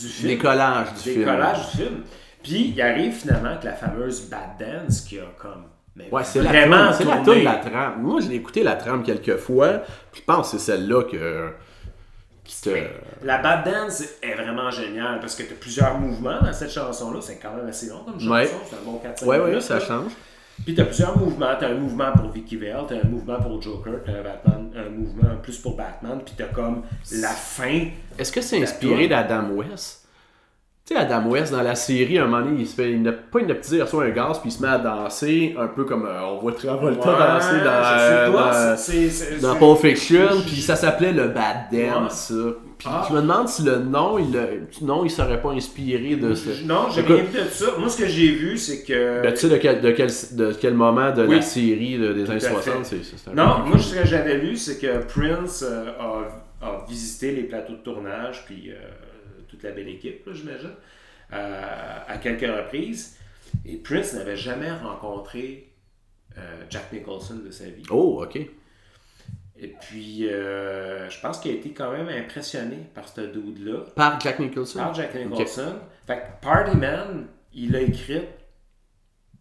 du 0.00 0.06
film. 0.06 0.28
Des 0.30 0.38
collages 0.38 0.88
du 0.94 1.04
Des 1.04 1.10
film. 1.12 1.24
collages 1.24 1.70
du 1.70 1.76
film. 1.76 2.02
Puis 2.42 2.72
il 2.74 2.80
arrive 2.82 3.12
finalement 3.12 3.50
avec 3.50 3.64
la 3.64 3.72
fameuse 3.72 4.28
Bad 4.28 4.58
Dance 4.58 5.02
qui 5.02 5.18
a 5.18 5.24
comme. 5.38 5.64
mais 5.96 6.08
Ouais, 6.10 6.24
c'est 6.24 6.40
vraiment 6.40 6.92
c'est 6.92 7.04
la 7.04 7.22
la 7.42 7.56
trame. 7.56 8.02
Moi, 8.02 8.20
je 8.20 8.28
l'ai 8.28 8.36
écouté 8.36 8.62
la 8.62 8.76
trame 8.76 9.02
quelques 9.02 9.36
fois, 9.36 9.82
puis 10.12 10.22
je 10.22 10.24
pense 10.24 10.50
que 10.50 10.58
c'est 10.58 10.64
celle-là 10.72 11.04
que. 11.04 11.50
te. 12.62 12.70
La 13.22 13.38
Bad 13.38 13.64
Dance 13.64 14.02
est 14.22 14.34
vraiment 14.34 14.70
géniale 14.70 15.20
parce 15.20 15.34
que 15.36 15.42
tu 15.42 15.52
as 15.52 15.56
plusieurs 15.56 15.98
mouvements 15.98 16.40
dans 16.40 16.52
cette 16.52 16.70
chanson-là. 16.70 17.20
C'est 17.20 17.36
quand 17.38 17.54
même 17.54 17.68
assez 17.68 17.88
long 17.88 18.04
comme 18.04 18.18
chanson. 18.18 18.32
Ouais. 18.32 18.50
C'est 18.68 18.76
un 18.76 18.82
bon 18.84 18.98
4 18.98 19.26
Ouais, 19.26 19.60
ça 19.60 19.74
là. 19.74 19.80
change. 19.80 20.12
Puis 20.64 20.74
t'as 20.74 20.84
plusieurs 20.84 21.16
mouvements. 21.16 21.54
T'as 21.58 21.68
un 21.68 21.74
mouvement 21.74 22.12
pour 22.12 22.30
Vicky 22.30 22.56
Vale, 22.56 22.84
t'as 22.88 22.96
un 22.96 23.08
mouvement 23.08 23.40
pour 23.40 23.60
Joker, 23.62 23.94
t'as 24.04 24.12
un, 24.12 24.22
Batman, 24.22 24.70
un 24.76 24.90
mouvement 24.90 25.36
plus 25.42 25.58
pour 25.58 25.76
Batman, 25.76 26.20
puis 26.24 26.34
t'as 26.36 26.46
comme 26.46 26.82
la 27.12 27.28
fin. 27.28 27.86
Est-ce 28.18 28.32
que 28.32 28.40
c'est 28.40 28.62
inspiré 28.62 29.08
d'Adam 29.08 29.50
West? 29.50 29.99
Tu 30.90 30.96
sais, 30.96 31.02
Adam 31.02 31.24
West, 31.30 31.52
dans 31.52 31.62
la 31.62 31.76
série, 31.76 32.18
un 32.18 32.26
moment 32.26 32.44
donné, 32.44 32.62
il 32.62 32.66
se 32.66 32.74
fait 32.74 32.90
une, 32.90 33.12
pas 33.30 33.38
une 33.38 33.46
petite, 33.46 33.74
il 33.74 33.82
reçoit 33.82 34.06
un 34.06 34.10
gaz, 34.10 34.40
puis 34.40 34.50
il 34.50 34.52
se 34.52 34.60
met 34.60 34.66
à 34.66 34.78
danser, 34.78 35.54
un 35.56 35.68
peu 35.68 35.84
comme 35.84 36.04
euh, 36.04 36.20
on 36.24 36.38
voit 36.38 36.50
Travolta 36.50 37.12
danser 37.12 37.58
dans, 37.58 38.32
pas, 38.32 38.74
dans, 38.74 39.48
dans 39.54 39.74
Pulp 39.76 39.86
Fiction, 39.86 40.26
puis 40.44 40.56
ça 40.60 40.74
s'appelait 40.74 41.12
le 41.12 41.28
Bad 41.28 41.68
Dance, 41.70 42.32
ça. 42.32 42.34
Puis 42.76 42.88
Ah. 42.90 43.06
je 43.08 43.14
me 43.14 43.20
demande 43.20 43.46
si 43.48 43.62
le 43.62 43.76
nom, 43.78 44.18
il, 44.18 44.32
le- 44.32 44.62
non, 44.82 45.04
il 45.04 45.10
serait 45.10 45.40
pas 45.40 45.50
inspiré 45.52 46.16
de 46.16 46.34
ce... 46.34 46.64
Non, 46.66 46.86
j'ai 46.92 47.02
rien 47.02 47.18
vu 47.18 47.38
de 47.38 47.44
ça. 47.48 47.66
Moi, 47.78 47.88
ce 47.88 47.98
que 48.02 48.08
j'ai 48.08 48.32
vu, 48.32 48.56
c'est 48.58 48.82
que. 48.82 49.22
ben, 49.22 49.30
tu 49.32 49.38
sais 49.38 49.48
de 49.48 49.58
quel, 49.58 49.80
de, 49.82 49.90
quel, 49.92 50.08
de 50.32 50.52
quel 50.60 50.74
moment 50.74 51.12
de 51.12 51.24
Oui. 51.24 51.36
la 51.36 51.42
série 51.42 51.98
de- 51.98 52.14
des 52.14 52.22
années 52.24 52.34
à 52.44 52.48
fait. 52.48 52.62
60, 52.72 52.84
c'est 52.86 53.32
Non, 53.36 53.58
moi, 53.64 53.78
ce 53.78 53.94
que 53.94 54.04
j'avais 54.04 54.38
lu, 54.38 54.56
c'est 54.56 54.78
que 54.80 55.04
Prince 55.04 55.62
euh, 55.64 55.84
a, 56.00 56.66
a 56.66 56.84
visité 56.88 57.30
les 57.30 57.42
plateaux 57.44 57.74
de 57.74 57.78
tournage, 57.84 58.44
puis 58.46 58.70
euh, 58.70 58.74
toute 59.60 59.68
la 59.68 59.74
belle 59.74 59.88
équipe, 59.88 60.26
là, 60.26 60.32
j'imagine, 60.34 60.72
euh, 61.32 61.98
à 62.06 62.18
quelques 62.18 62.40
reprises. 62.50 63.18
Et 63.64 63.76
Prince 63.76 64.14
n'avait 64.14 64.36
jamais 64.36 64.70
rencontré 64.70 65.68
euh, 66.38 66.62
Jack 66.70 66.92
Nicholson 66.92 67.36
de 67.44 67.50
sa 67.50 67.64
vie. 67.64 67.82
Oh, 67.90 68.22
ok. 68.24 68.36
Et 69.62 69.68
puis, 69.68 70.26
euh, 70.28 71.10
je 71.10 71.20
pense 71.20 71.38
qu'il 71.38 71.50
a 71.50 71.54
été 71.54 71.72
quand 71.72 71.92
même 71.92 72.08
impressionné 72.08 72.78
par 72.94 73.06
ce 73.08 73.20
dude-là, 73.20 73.84
Par 73.94 74.18
Jack 74.18 74.38
Nicholson? 74.38 74.78
par 74.78 74.94
Jack 74.94 75.14
Nicholson. 75.14 75.74
Fait 76.06 76.16
que 76.16 76.44
Party 76.46 76.76
Man, 76.76 77.26
il 77.52 77.72
l'a 77.72 77.80
écrit 77.82 78.22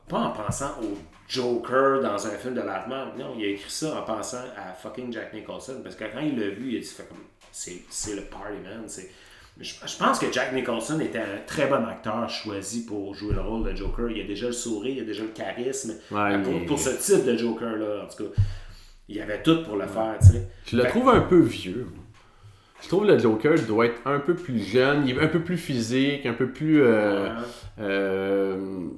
pas 0.09 0.19
en 0.19 0.31
pensant 0.31 0.71
au 0.81 0.97
Joker 1.29 2.01
dans 2.01 2.25
un 2.27 2.31
film 2.31 2.55
de 2.55 2.61
Batman. 2.61 3.09
Non, 3.17 3.35
il 3.37 3.45
a 3.45 3.47
écrit 3.49 3.69
ça 3.71 4.01
en 4.01 4.03
pensant 4.03 4.43
à 4.57 4.73
fucking 4.73 5.13
Jack 5.13 5.33
Nicholson. 5.33 5.79
Parce 5.83 5.95
que 5.95 6.03
quand 6.05 6.19
il 6.19 6.37
l'a 6.37 6.49
vu, 6.49 6.71
il 6.71 6.77
a 6.77 6.79
dit 6.79 6.85
fait 6.85 7.07
comme 7.07 7.23
c'est, 7.51 7.81
c'est 7.89 8.15
le 8.15 8.23
Party 8.23 8.57
Man. 8.63 8.83
C'est... 8.87 9.09
Je, 9.59 9.73
je 9.85 9.97
pense 9.97 10.19
que 10.19 10.31
Jack 10.31 10.53
Nicholson 10.53 10.99
était 11.01 11.17
un 11.19 11.37
très 11.45 11.67
bon 11.67 11.85
acteur 11.85 12.29
choisi 12.29 12.85
pour 12.85 13.13
jouer 13.13 13.33
le 13.33 13.41
rôle 13.41 13.69
de 13.69 13.75
Joker. 13.75 14.09
Il 14.09 14.21
a 14.21 14.23
déjà 14.25 14.47
le 14.47 14.53
sourire, 14.53 14.93
il 14.97 15.01
a 15.01 15.05
déjà 15.05 15.23
le 15.23 15.29
charisme. 15.29 15.95
Ouais, 16.11 16.41
pour, 16.41 16.53
mais- 16.53 16.65
pour 16.65 16.79
ce 16.79 16.89
type 16.91 17.25
de 17.25 17.35
Joker-là, 17.35 18.03
en 18.05 18.07
tout 18.07 18.23
cas. 18.23 18.41
Il 19.09 19.15
y 19.17 19.21
avait 19.21 19.41
tout 19.43 19.63
pour 19.63 19.75
le 19.75 19.87
faire, 19.87 20.15
tu 20.21 20.27
sais. 20.27 20.47
Je 20.67 20.77
le 20.77 20.83
Fait- 20.83 20.89
trouve 20.89 21.09
un 21.09 21.21
peu 21.21 21.39
vieux. 21.39 21.87
Je 22.81 22.87
trouve 22.87 23.05
le 23.05 23.17
Joker 23.19 23.55
doit 23.67 23.87
être 23.87 23.99
un 24.05 24.19
peu 24.19 24.35
plus 24.35 24.59
jeune, 24.63 25.05
il 25.05 25.17
est 25.17 25.21
un 25.21 25.27
peu 25.27 25.41
plus 25.41 25.57
physique, 25.57 26.25
un 26.25 26.33
peu 26.33 26.47
plus. 26.47 26.81
euh, 26.81 27.25
Ouais. 27.27 27.41
Euh, 27.81 28.57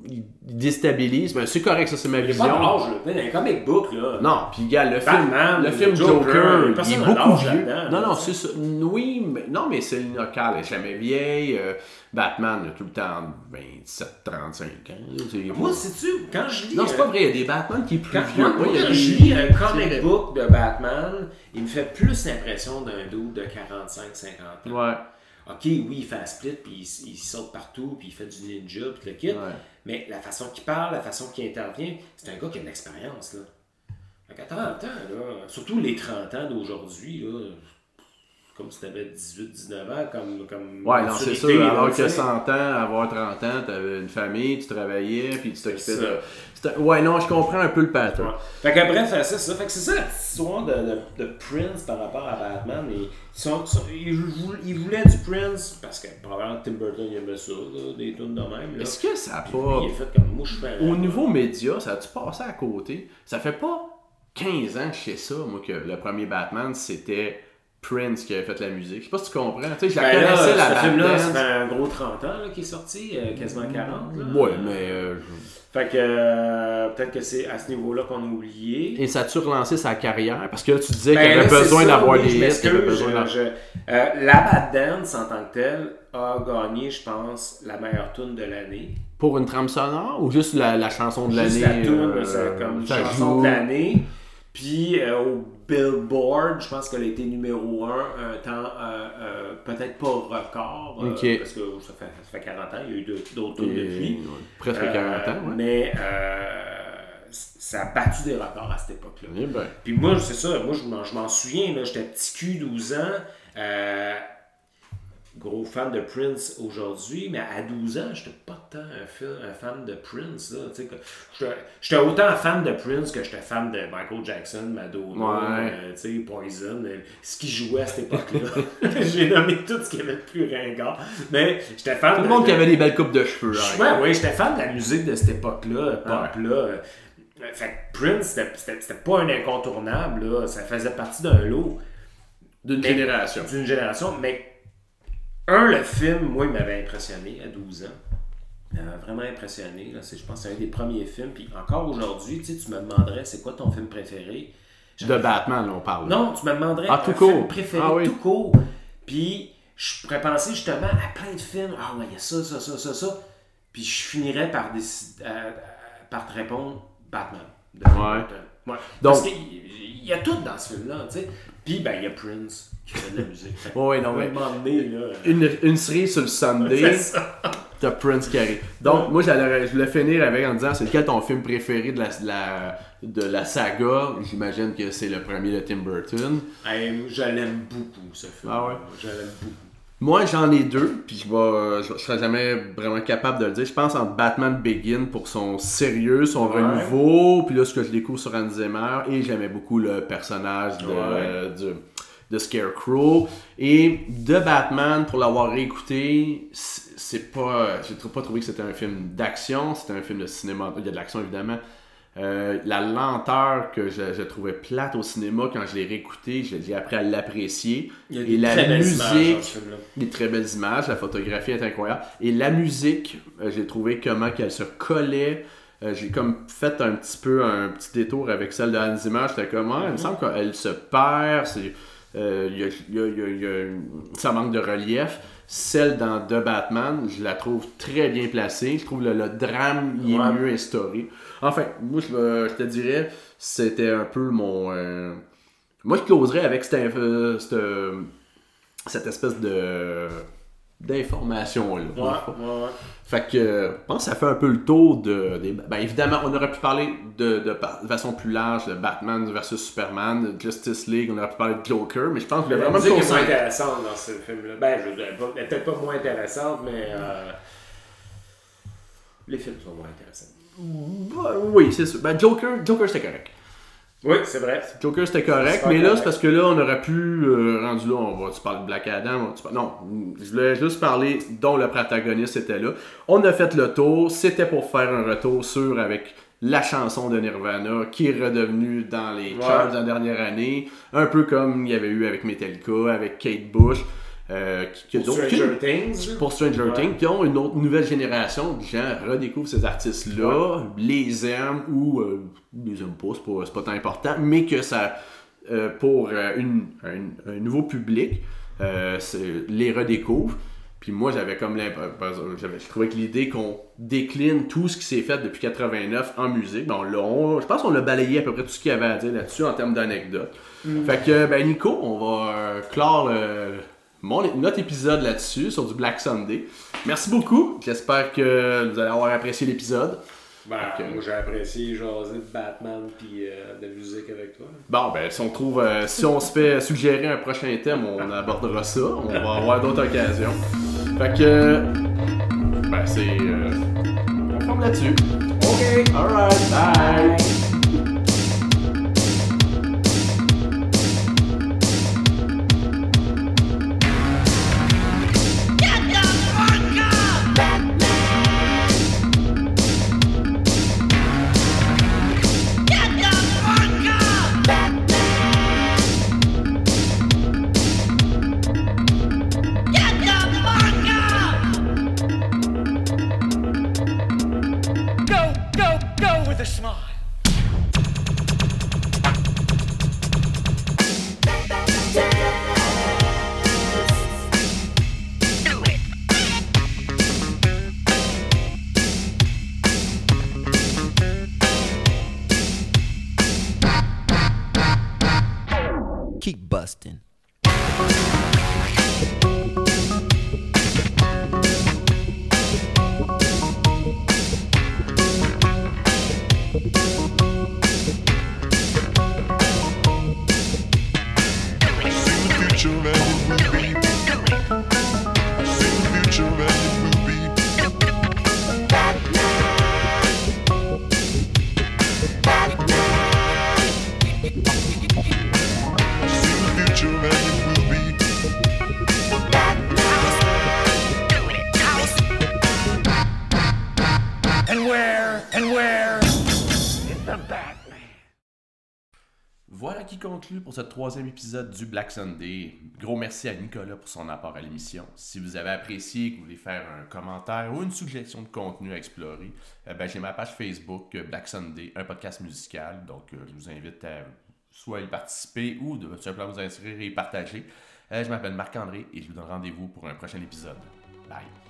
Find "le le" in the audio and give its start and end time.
239.03-239.27